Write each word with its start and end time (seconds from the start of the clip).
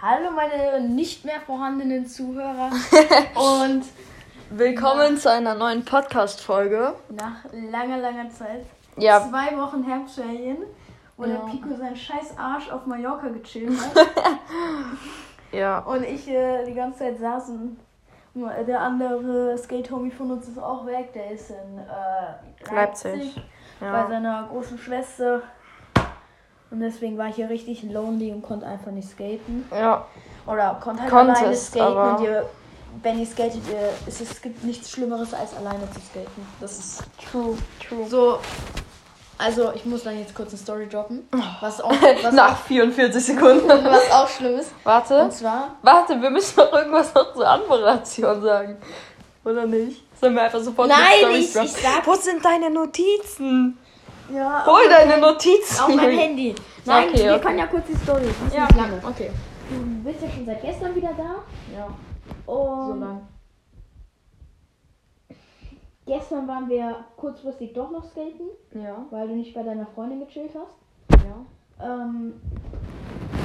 Hallo 0.00 0.30
meine 0.30 0.80
nicht 0.80 1.24
mehr 1.24 1.40
vorhandenen 1.40 2.06
Zuhörer 2.06 2.70
und 3.34 3.84
Willkommen 4.50 5.16
zu 5.16 5.30
einer 5.30 5.54
neuen 5.54 5.84
Podcast-Folge. 5.84 6.94
nach 7.10 7.44
langer, 7.52 7.98
langer 7.98 8.30
Zeit, 8.30 8.64
Ja, 8.96 9.20
zwei 9.28 9.56
Wochen 9.58 9.82
Herbstferien, 9.82 10.58
wo 11.16 11.24
Ja. 11.24 11.30
der 11.36 11.50
Pico 11.50 11.74
seinen 11.74 11.96
scheiß 11.96 12.38
Arsch 12.38 12.70
auf 12.70 12.86
Mallorca 12.86 13.28
gechillt 13.28 13.72
hat 13.78 14.06
ja. 15.52 15.80
und 15.80 16.04
ich 16.04 16.28
äh, 16.28 16.64
die 16.64 16.74
ganze 16.74 17.00
Zeit 17.00 17.18
saß 17.18 17.50
und 17.50 17.78
der 18.34 18.80
andere 18.80 19.58
Skate-Homie 19.58 20.12
von 20.12 20.30
uns 20.30 20.46
ist 20.46 20.58
auch 20.58 20.86
weg, 20.86 21.12
der 21.12 21.32
ist 21.32 21.50
in 21.50 21.78
äh, 21.78 22.72
Leipzig. 22.74 23.34
bei 23.80 23.86
ja. 23.86 24.06
seiner 24.06 24.46
großen 24.48 24.78
Schwester 24.78 25.42
und 26.70 26.80
deswegen 26.80 27.16
war 27.18 27.28
ich 27.28 27.36
hier 27.36 27.48
richtig 27.48 27.82
lonely 27.84 28.32
und 28.32 28.42
konnte 28.42 28.66
einfach 28.66 28.90
nicht 28.90 29.08
skaten. 29.10 29.66
Ja, 29.70 30.06
Oder 30.46 30.78
konnte 30.82 31.02
halt 31.02 31.10
Konntest, 31.10 31.40
alleine 31.42 31.56
skaten 31.56 31.96
aber- 31.96 32.16
und 32.18 32.24
ihr, 32.24 32.48
wenn 33.02 33.18
ihr 33.18 33.26
skatet, 33.26 33.60
ihr, 33.70 33.90
es, 34.06 34.20
es 34.20 34.40
gibt 34.42 34.64
nichts 34.64 34.90
Schlimmeres 34.90 35.32
als 35.34 35.54
alleine 35.56 35.88
zu 35.92 36.00
skaten. 36.00 36.46
Das 36.60 36.78
ist 36.78 37.02
true, 37.30 37.56
true. 37.86 38.06
so. 38.08 38.38
Also 39.40 39.70
ich 39.72 39.84
muss 39.84 40.02
dann 40.02 40.18
jetzt 40.18 40.34
kurz 40.34 40.48
eine 40.48 40.58
Story 40.58 40.88
droppen. 40.88 41.28
Was 41.60 41.80
auch, 41.80 41.92
was 42.22 42.32
Nach 42.34 42.56
44 42.64 43.24
Sekunden. 43.24 43.68
was 43.68 44.10
auch 44.10 44.28
schlimm 44.28 44.58
ist. 44.58 44.72
Warte, 44.82 45.22
Und 45.22 45.32
zwar, 45.32 45.76
warte, 45.82 46.20
wir 46.20 46.30
müssen 46.30 46.58
noch 46.58 46.72
irgendwas 46.72 47.14
noch 47.14 47.32
zur 47.34 47.46
Anmoderation 47.48 48.42
sagen. 48.42 48.76
Oder 49.44 49.64
nicht? 49.66 50.02
Sollen 50.20 50.34
wir 50.34 50.42
einfach 50.42 50.58
sofort 50.60 50.88
Nein, 50.88 50.98
Storys 51.20 51.44
ich- 51.46 51.52
droppen? 51.52 51.68
ich 51.68 51.72
sag- 51.82 52.06
Wo 52.06 52.14
sind 52.14 52.44
deine 52.44 52.68
Notizen? 52.70 53.78
Ja, 54.34 54.66
Hol 54.66 54.72
auf 54.74 54.88
deine 54.90 55.18
Notizen. 55.20 55.80
Auf 55.82 55.88
mein 55.88 56.10
Handy. 56.10 56.54
Nein, 56.84 57.08
Okay, 57.08 57.24
wir 57.24 57.34
okay. 57.34 57.40
können 57.44 57.58
ja 57.58 57.66
kurz 57.66 57.86
die 57.86 57.96
Story. 57.96 58.24
Das 58.44 58.54
Ja, 58.54 58.68
lange. 58.76 59.00
okay. 59.06 59.30
Du 59.70 60.02
bist 60.10 60.22
ja 60.22 60.30
schon 60.30 60.46
seit 60.46 60.62
gestern 60.62 60.94
wieder 60.94 61.10
da. 61.16 61.42
Ja, 61.76 61.86
Und 62.46 62.86
so 62.86 62.94
lang. 63.04 63.28
gestern 66.06 66.48
waren 66.48 66.68
wir 66.68 67.04
kurzfristig 67.16 67.72
doch 67.74 67.90
noch 67.90 68.04
skaten, 68.04 68.48
Ja, 68.74 69.04
weil 69.10 69.28
du 69.28 69.34
nicht 69.36 69.54
bei 69.54 69.62
deiner 69.62 69.86
Freundin 69.94 70.20
gechillt 70.20 70.52
hast. 70.54 70.76
ja. 71.24 71.84
Ähm, 71.86 72.34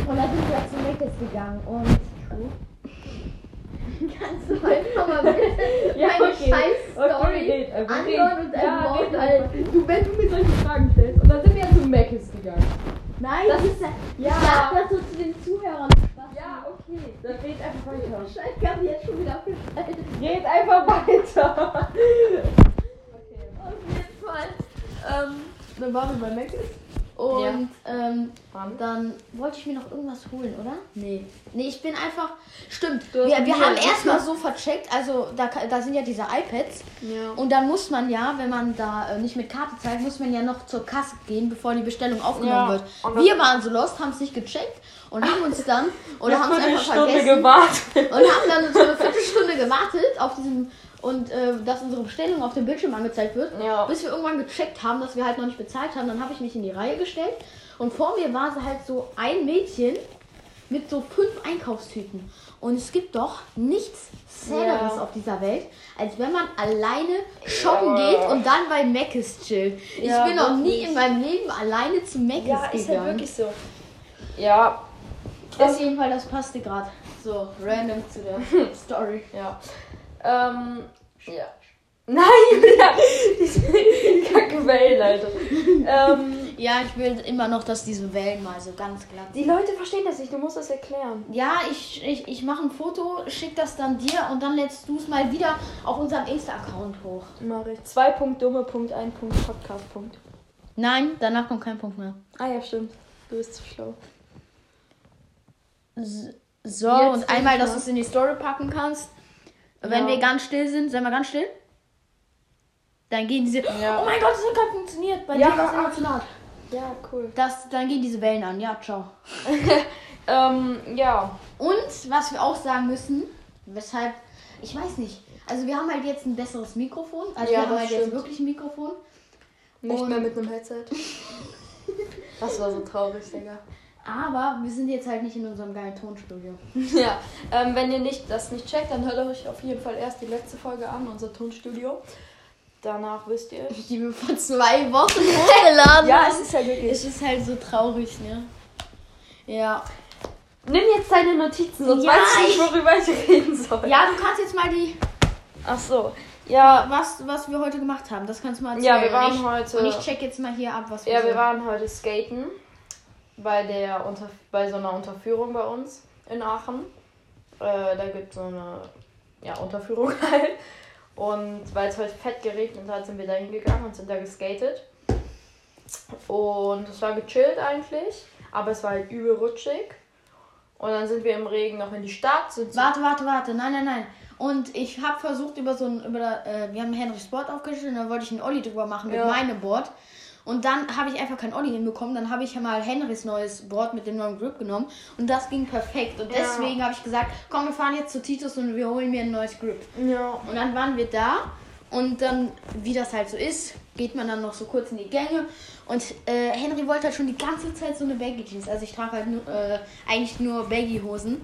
und 0.08 0.17
dann 0.17 0.30
sind 0.30 0.50
wir 0.50 0.67
zu 0.70 0.84
Meckes 0.88 1.20
gegangen 1.20 1.59
und. 1.67 2.00
Kannst 4.20 4.50
du 4.50 4.53
einfach 4.67 5.08
mal 5.08 5.23
bitte 5.34 5.42
Ja, 6.00 6.08
meine 6.20 6.34
okay. 6.34 6.50
scheiß 6.50 6.78
Okay, 6.95 7.09
Story 7.09 7.50
äh, 7.50 7.86
anhören 7.88 8.45
und 8.45 8.53
Ja, 8.53 8.78
ein 8.78 8.84
Wort 8.84 9.00
red 9.02 9.20
halten? 9.20 9.64
Du, 9.72 9.88
wenn 9.88 10.03
du 10.03 10.12
mir 10.12 10.30
solche 10.30 10.52
Fragen 10.66 10.89
stellst, 10.94 11.22
und 11.22 11.30
dann 11.30 11.42
sind 11.44 11.56
wir 11.56 11.62
ja 11.64 11.70
zu 11.70 11.88
Meckes 11.88 12.31
gegangen. 12.31 12.66
Nein, 13.20 13.48
Das 13.48 13.64
ist 13.64 13.81
ja. 13.81 13.88
Ja. 14.17 14.31
Sag 14.42 14.72
das 14.73 14.89
so 14.89 14.98
zu 14.98 15.17
den 15.17 15.34
Zuhörern. 15.44 15.89
Ja, 16.36 16.66
okay, 16.67 17.14
dann 17.22 17.31
red 17.34 17.61
einfach 17.61 17.92
weiter. 17.92 18.26
Kann 18.61 18.84
ich 18.84 18.92
jetzt 18.92 19.06
schon 19.06 19.20
wieder 19.22 19.31
abgeschaltet. 19.34 19.98
Red 20.22 20.45
einfach 20.45 20.88
weiter. 20.88 21.89
Auf 23.64 23.80
jeden 23.88 24.16
Fall. 24.22 24.48
Ähm, 25.08 25.31
dann 25.80 25.94
waren 25.94 26.20
wir 26.20 26.28
bei 26.28 26.36
Meckes. 26.36 26.83
Und 27.24 27.70
ähm, 27.86 28.32
Wann? 28.52 28.78
dann 28.78 29.14
wollte 29.34 29.58
ich 29.60 29.66
mir 29.66 29.76
noch 29.76 29.90
irgendwas 29.92 30.20
holen, 30.32 30.54
oder? 30.60 30.74
Nee. 30.96 31.26
Nee, 31.54 31.68
ich 31.68 31.82
bin 31.82 31.94
einfach. 31.96 32.30
Stimmt. 32.70 33.14
Wir, 33.14 33.26
wir 33.28 33.60
haben 33.60 33.76
erstmal 33.76 34.20
so 34.26 34.34
vercheckt, 34.34 34.88
also 34.94 35.28
da, 35.36 35.50
da 35.70 35.82
sind 35.82 35.94
ja 35.94 36.02
diese 36.02 36.24
iPads. 36.24 36.82
Ja. 37.02 37.32
Und 37.36 37.52
dann 37.52 37.68
muss 37.68 37.90
man 37.90 38.10
ja, 38.10 38.34
wenn 38.38 38.50
man 38.50 38.76
da 38.76 39.10
äh, 39.10 39.20
nicht 39.20 39.36
mit 39.36 39.50
Karte 39.50 39.76
zahlt, 39.82 40.02
muss 40.02 40.20
man 40.20 40.34
ja 40.34 40.42
noch 40.42 40.66
zur 40.66 40.86
Kasse 40.86 41.16
gehen, 41.28 41.50
bevor 41.50 41.74
die 41.74 41.84
Bestellung 41.84 42.22
aufgenommen 42.22 42.52
Ja, 42.56 42.70
wird. 42.70 42.84
Wir 43.26 43.38
waren 43.38 43.62
so 43.62 43.70
lost, 43.70 44.00
haben 44.00 44.12
es 44.12 44.20
nicht 44.20 44.34
gecheckt 44.34 44.82
und 45.10 45.24
haben 45.24 45.44
uns 45.44 45.64
dann 45.66 45.86
oder 46.20 46.40
haben 46.40 46.52
es 46.52 46.58
eine 46.58 46.68
einfach 46.68 46.84
Stunde 46.84 47.12
vergessen 47.12 47.38
gewartet. 47.38 48.12
und 48.12 48.14
haben 48.14 48.50
dann 48.50 48.74
so 48.74 48.80
eine 48.80 48.96
Viertelstunde 48.98 49.56
gewartet 49.56 50.20
auf 50.20 50.36
diesem 50.36 50.72
und 51.04 51.30
äh, 51.32 51.54
dass 51.64 51.82
unsere 51.84 52.02
Bestellung 52.04 52.42
auf 52.42 52.54
dem 52.56 52.66
Bildschirm 52.66 52.94
angezeigt 52.96 53.36
wird, 53.36 53.52
Ja. 53.64 53.86
bis 53.86 54.02
wir 54.04 54.10
irgendwann 54.10 54.39
gecheckt 54.39 54.82
haben, 54.82 55.00
dass 55.02 55.16
wir 55.16 55.26
halt 55.26 55.38
noch 55.38 55.45
nicht 55.45 55.58
bezahlt 55.60 55.95
haben. 55.95 56.08
Dann 56.08 56.20
habe 56.22 56.33
ich 56.33 56.39
mich 56.39 56.55
in 56.55 56.64
die 56.64 56.72
Reihe 56.72 56.98
gestellt 56.98 57.36
und 57.77 57.94
vor 57.94 58.16
mir 58.17 58.33
war 58.33 58.55
halt 58.55 58.86
so 58.88 59.08
ein 59.16 59.45
Mädchen 59.45 59.95
mit 60.70 60.89
so 60.89 61.02
fünf 61.02 61.30
Einkaufstüten. 61.45 62.32
Und 62.60 62.77
es 62.77 62.92
gibt 62.92 63.14
doch 63.16 63.42
nichts 63.55 64.08
Sadderes 64.27 64.95
Ja. 64.95 65.04
auf 65.04 65.11
dieser 65.14 65.39
Welt, 65.42 65.67
als 66.00 66.17
wenn 66.17 66.32
man 66.32 66.45
alleine 66.58 67.17
shoppen 67.45 67.95
Ja. 67.98 68.10
geht 68.10 68.32
und 68.32 68.45
dann 68.45 68.70
bei 68.70 68.83
Mc's 68.86 69.39
chillt. 69.45 69.80
Ich 69.98 70.06
Ja, 70.06 70.26
bin 70.26 70.36
noch 70.38 70.56
nie 70.56 70.80
in 70.83 70.94
meinem 70.94 71.22
Leben 71.22 71.52
alleine 71.52 72.04
zu 72.06 72.17
Mc's 72.20 72.48
Ja, 72.48 72.66
ist 72.67 72.88
gegangen. 72.88 73.00
halt 73.08 73.14
wirklich 73.17 73.33
so. 73.33 73.45
Ja, 74.38 74.82
Auf 75.60 75.80
jeden 75.80 75.95
Fall, 75.98 76.10
das 76.10 76.26
passte 76.26 76.61
gerade. 76.61 76.89
So, 77.23 77.50
random 77.64 78.04
zu 78.10 78.20
der 78.22 78.39
Story. 78.73 79.23
ja. 79.33 79.60
Ähm, 80.23 80.80
ja. 81.28 81.45
Nein, 82.06 82.26
Julia! 82.52 82.98
Diese 83.39 83.61
kacke 84.34 84.66
Wellen, 84.67 85.02
Alter. 85.02 85.28
ähm, 86.20 86.50
Ja, 86.58 86.82
ich 86.86 86.98
will 86.98 87.17
immer 87.26 87.48
noch, 87.48 87.64
dass 87.64 87.86
diese 87.86 88.14
Wellen 88.14 88.44
mal 88.44 88.60
so 88.60 88.73
ganz 88.73 89.08
glatt 89.08 89.33
sind. 89.33 89.42
die 89.45 89.50
Leute 89.50 89.72
verstehen 89.72 90.04
das 90.04 90.20
nicht, 90.20 90.33
du 90.33 90.38
musst 90.38 90.58
das 90.58 90.70
erklären. 90.70 91.23
Ja, 91.32 91.62
ich, 91.72 92.04
ich, 92.06 92.28
ich 92.28 92.44
mache 92.44 92.64
ein 92.64 92.72
Foto, 92.72 93.22
schick 93.28 93.56
das 93.56 93.78
dann 93.78 93.98
dir 93.98 94.20
und 94.32 94.44
dann 94.44 94.58
lädst 94.58 94.89
du 94.89 94.98
es 94.98 95.08
mal 95.08 95.32
wieder 95.32 95.58
auf 95.86 95.98
unserem 96.00 96.28
Insta-Account 96.28 96.98
hoch. 97.06 97.23
Mach 97.39 97.66
ich. 97.67 97.82
Zwei 97.86 98.12
Punkt 98.12 98.42
dumme 98.42 98.64
Punkt 98.64 98.92
ein 98.92 99.12
Punkt 99.14 99.36
Podcast 99.48 99.94
Punkt. 99.94 100.17
Nein, 100.76 101.12
danach 101.22 101.48
kommt 101.48 101.62
kein 101.62 101.78
Punkt 101.78 101.98
mehr. 101.98 102.14
Ah 102.38 102.48
ja, 102.48 102.62
stimmt. 102.62 102.92
Du 103.30 103.38
bist 103.38 103.56
zu 103.56 103.64
schlau. 103.64 103.94
So, 105.95 106.89
Jetzt 106.89 107.14
und 107.16 107.30
einmal, 107.30 107.58
dass 107.58 107.72
du 107.72 107.78
es 107.78 107.88
in 107.88 107.95
die 107.95 108.04
Story 108.04 108.36
packen 108.36 108.70
kannst. 108.70 109.10
Wenn 109.83 110.04
Ja. 110.04 110.08
wir 110.08 110.17
ganz 110.20 110.45
still 110.45 110.67
sind, 110.67 110.89
seien 110.89 111.04
wir 111.04 111.11
ganz 111.11 111.27
still. 111.27 111.45
Dann 113.10 113.27
gehen 113.27 113.45
diese. 113.45 113.60
Ja. 113.60 114.02
Oh 114.02 114.05
mein 114.05 114.20
Gott, 114.20 114.32
das 114.32 114.45
hat 114.48 114.55
gerade 114.55 114.71
funktioniert. 114.71 115.27
Bei 115.27 115.36
Ja, 115.36 115.52
dir 115.52 115.58
war 115.58 115.67
es 115.67 115.73
emotional. 115.73 116.21
Ja, 116.71 116.95
cool. 117.11 117.32
Das, 117.36 117.70
dann 117.70 117.88
gehen 117.88 118.02
diese 118.02 118.20
Wellen 118.21 118.44
an. 118.44 118.60
Ja, 118.60 118.77
ciao. 118.82 119.05
Ähm, 120.26 120.80
ja. 120.95 121.38
Und 121.58 122.10
was 122.10 122.32
wir 122.32 122.42
auch 122.42 122.55
sagen 122.55 122.88
müssen, 122.88 123.23
weshalb, 123.66 124.14
ich 124.61 124.73
weiß 124.73 124.98
nicht, 124.98 125.21
also 125.49 125.67
wir 125.67 125.76
haben 125.76 125.92
halt 125.92 126.05
jetzt 126.05 126.26
ein 126.26 126.38
besseres 126.38 126.77
Mikrofon. 126.77 127.26
Also 127.36 127.52
Ja, 127.52 127.60
wir 127.60 127.70
haben 127.70 127.77
halt 127.80 127.89
jetzt 127.89 128.00
stimmt. 128.04 128.13
wirklich 128.13 128.39
ein 128.39 128.45
Mikrofon. 128.45 128.92
Nicht 129.81 130.00
Und- 130.01 130.07
mehr 130.07 130.19
mit 130.21 130.38
einem 130.38 130.48
Headset. 130.48 130.86
Das 132.39 132.57
war 132.62 132.71
so 132.71 132.80
traurig, 132.80 133.30
Digga. 133.30 133.60
Aber 134.06 134.57
wir 134.62 134.69
sind 134.71 134.89
jetzt 134.89 135.07
halt 135.07 135.24
nicht 135.24 135.36
in 135.38 135.47
unserem 135.47 135.74
geilen 135.74 135.95
Tonstudio. 135.95 136.53
Ja, 137.00 137.19
ähm, 137.51 137.74
wenn 137.75 137.91
ihr 137.91 138.00
nicht, 138.00 138.30
das 138.30 138.51
nicht 138.51 138.65
checkt, 138.68 138.91
dann 138.91 139.06
hört 139.06 139.18
euch 139.18 139.47
auf 139.47 139.63
jeden 139.63 139.81
Fall 139.81 139.95
erst 139.95 140.21
die 140.21 140.25
letzte 140.25 140.57
Folge 140.57 140.88
an, 140.89 141.07
unser 141.07 141.31
Tonstudio. 141.31 142.01
Danach 142.81 143.25
wisst 143.27 143.53
ihr. 143.53 143.65
Die 143.89 144.01
wir 144.01 144.12
vor 144.12 144.36
zwei 144.36 144.91
Wochen 144.91 145.19
hochgeladen 145.21 146.09
Ja, 146.09 146.24
haben. 146.24 146.31
es 146.31 146.39
ist 146.41 146.51
ja 146.53 146.65
wirklich. 146.65 146.91
Es 146.91 147.06
ist 147.06 147.21
halt 147.25 147.45
so 147.45 147.56
traurig, 147.56 148.19
ne? 148.19 148.44
Ja. 149.47 149.81
Nimm 150.65 150.83
jetzt 150.97 151.09
deine 151.12 151.35
Notizen, 151.35 151.85
sonst 151.85 152.03
Ja, 152.03 152.12
weiß 152.12 152.18
ich 152.35 152.47
nicht, 152.47 152.56
ich- 152.57 152.59
worüber 152.74 152.91
ich 152.97 153.30
reden 153.30 153.56
soll. 153.56 153.81
Ja, 153.88 154.06
du 154.06 154.21
kannst 154.21 154.41
jetzt 154.41 154.53
mal 154.56 154.69
die, 154.69 154.97
Ach 155.65 155.80
so. 155.80 156.12
Ja, 156.45 156.85
was, 156.89 157.25
was 157.25 157.50
wir 157.50 157.57
heute 157.57 157.80
gemacht 157.80 158.12
haben, 158.12 158.27
das 158.27 158.41
kannst 158.41 158.59
du 158.59 158.65
mal 158.65 158.81
Ja, 158.83 158.95
erzählen. 158.97 159.12
wir 159.13 159.18
waren 159.18 159.33
ich, 159.33 159.44
heute- 159.44 159.77
Und 159.80 159.85
ich 159.85 160.00
check 160.00 160.21
jetzt 160.21 160.39
mal 160.39 160.53
hier 160.53 160.74
ab, 160.74 160.85
was 160.89 161.06
wir 161.06 161.13
ja, 161.13 161.21
so- 161.21 161.27
wir 161.27 161.35
waren 161.35 161.65
heute 161.65 161.88
skaten 161.88 162.45
bei 163.44 163.63
der 163.63 164.06
Unter 164.06 164.30
bei 164.51 164.69
so 164.69 164.77
einer 164.77 164.94
Unterführung 164.94 165.54
bei 165.54 165.63
uns 165.63 166.04
in 166.30 166.42
Aachen. 166.42 166.86
Äh, 167.59 167.95
da 167.98 168.06
gibt 168.12 168.30
es 168.30 168.36
so 168.36 168.42
eine 168.44 168.81
ja, 169.42 169.56
Unterführung 169.57 170.12
halt. 170.31 170.51
Und 171.15 171.62
weil 171.74 171.89
es 171.89 171.98
heute 171.98 172.09
fett 172.09 172.42
geregnet 172.42 172.89
hat, 172.89 173.06
sind 173.06 173.18
wir 173.18 173.27
da 173.27 173.33
hingegangen 173.33 173.86
und 173.86 173.95
sind 173.95 174.09
da 174.09 174.18
geskatet. 174.18 174.81
Und 176.27 176.88
es 176.89 177.01
war 177.01 177.13
gechillt 177.13 177.59
eigentlich, 177.59 178.25
aber 178.51 178.71
es 178.71 178.83
war 178.83 178.92
halt 178.92 179.12
übel 179.12 179.36
rutschig. 179.36 179.94
Und 180.80 180.89
dann 180.89 181.07
sind 181.07 181.24
wir 181.24 181.35
im 181.35 181.47
Regen 181.47 181.77
noch 181.77 181.94
in 181.94 182.01
die 182.01 182.09
Stadt. 182.09 182.51
Sind 182.51 182.75
Warte, 182.75 183.01
warte, 183.01 183.25
warte. 183.25 183.53
Nein, 183.53 183.71
nein, 183.73 183.85
nein. 183.85 184.07
Und 184.38 184.75
ich 184.75 185.00
habe 185.01 185.19
versucht 185.19 185.57
über 185.57 185.75
so 185.77 185.85
ein, 185.85 186.03
über, 186.03 186.45
äh, 186.45 186.73
wir 186.73 186.81
haben 186.81 186.91
Henrys 186.91 187.27
Board 187.27 187.50
aufgestellt 187.50 187.91
und 187.91 187.95
dann 187.95 188.09
wollte 188.09 188.25
ich 188.25 188.31
einen 188.31 188.41
Olli 188.41 188.62
drüber 188.62 188.85
machen 188.85 189.09
mit 189.12 189.19
Ja. 189.19 189.27
meinem 189.27 189.62
Board. 189.62 189.89
Und 190.45 190.66
dann 190.66 190.98
habe 190.98 191.10
ich 191.10 191.19
einfach 191.22 191.38
kein 191.38 191.54
Olli 191.54 191.69
hinbekommen. 191.72 192.16
Dann 192.16 192.30
habe 192.30 192.44
ich 192.44 192.54
ja 192.54 192.60
mal 192.62 192.81
Henrys 192.81 193.24
neues 193.24 193.62
Board 193.69 193.94
mit 193.94 194.06
dem 194.07 194.18
neuen 194.18 194.38
Grip 194.38 194.60
genommen. 194.60 194.88
Und 195.18 195.30
das 195.30 195.50
ging 195.50 195.66
perfekt. 195.66 196.19
Und 196.19 196.30
Ja. 196.31 196.40
deswegen 196.40 196.84
habe 196.84 196.94
ich 196.94 197.01
gesagt, 197.04 197.31
komm, 197.50 197.66
wir 197.66 197.74
fahren 197.74 197.95
jetzt 197.95 198.12
zu 198.12 198.22
Titus 198.22 198.57
und 198.57 198.75
wir 198.75 198.90
holen 198.90 199.10
mir 199.10 199.22
ein 199.22 199.31
neues 199.31 199.57
Grip. 199.57 199.81
Ja. 200.06 200.31
Und 200.45 200.56
dann 200.56 200.75
waren 200.75 200.98
wir 200.98 201.06
da. 201.06 201.51
Und 201.92 202.22
dann, 202.22 202.51
wie 202.81 202.94
das 202.94 203.13
halt 203.13 203.30
so 203.30 203.38
ist, 203.38 203.75
geht 203.95 204.16
man 204.16 204.28
dann 204.28 204.42
noch 204.42 204.54
so 204.54 204.66
kurz 204.66 204.92
in 204.92 204.98
die 204.98 205.10
Gänge. 205.10 205.45
Und 205.86 206.04
äh, 206.25 206.50
Henry 206.51 206.88
wollte 206.88 207.04
halt 207.06 207.16
schon 207.16 207.28
die 207.28 207.38
ganze 207.38 207.74
Zeit 207.74 207.98
so 207.98 208.06
eine 208.06 208.16
Baggy 208.16 208.44
Jeans. 208.44 208.68
Also 208.68 208.84
ich 208.84 208.94
trage 208.94 209.12
halt 209.13 209.28
nur, 209.28 209.42
äh, 209.48 209.80
eigentlich 210.10 210.40
nur 210.40 210.63
Baggy 210.69 211.01
Hosen. 211.04 211.42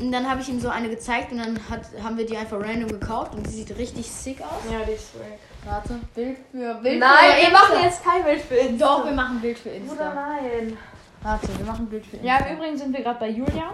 Und 0.00 0.12
dann 0.12 0.28
habe 0.30 0.40
ich 0.40 0.48
ihm 0.48 0.60
so 0.60 0.68
eine 0.68 0.88
gezeigt 0.88 1.32
und 1.32 1.38
dann 1.38 1.58
hat, 1.68 1.82
haben 2.02 2.16
wir 2.16 2.26
die 2.26 2.36
einfach 2.36 2.60
random 2.60 2.88
gekauft 2.88 3.34
und 3.34 3.46
die 3.46 3.50
sieht 3.50 3.76
richtig 3.76 4.08
sick 4.10 4.40
aus. 4.42 4.70
Ja, 4.70 4.84
die 4.84 4.92
ist 4.92 5.14
weg. 5.18 5.38
Warte, 5.64 5.98
Bild 6.14 6.36
für 6.52 6.74
Bild 6.74 7.00
Nein, 7.00 7.10
für 7.18 7.36
wir 7.36 7.48
Insta. 7.48 7.52
machen 7.52 7.84
jetzt 7.84 8.04
kein 8.04 8.22
Bild 8.24 8.40
für 8.42 8.54
Insta. 8.54 8.86
Doch, 8.86 9.04
wir 9.04 9.12
machen 9.12 9.40
Bild 9.40 9.58
für 9.58 9.70
Bruder, 9.70 9.80
Insta. 9.82 10.14
nein. 10.14 10.76
Warte, 11.22 11.48
wir 11.58 11.66
machen 11.66 11.86
Bild 11.86 12.06
für 12.06 12.16
Insta. 12.16 12.28
Ja, 12.28 12.46
im 12.46 12.56
Übrigen 12.56 12.78
sind 12.78 12.96
wir 12.96 13.02
gerade 13.02 13.18
bei 13.18 13.28
Julia. 13.28 13.72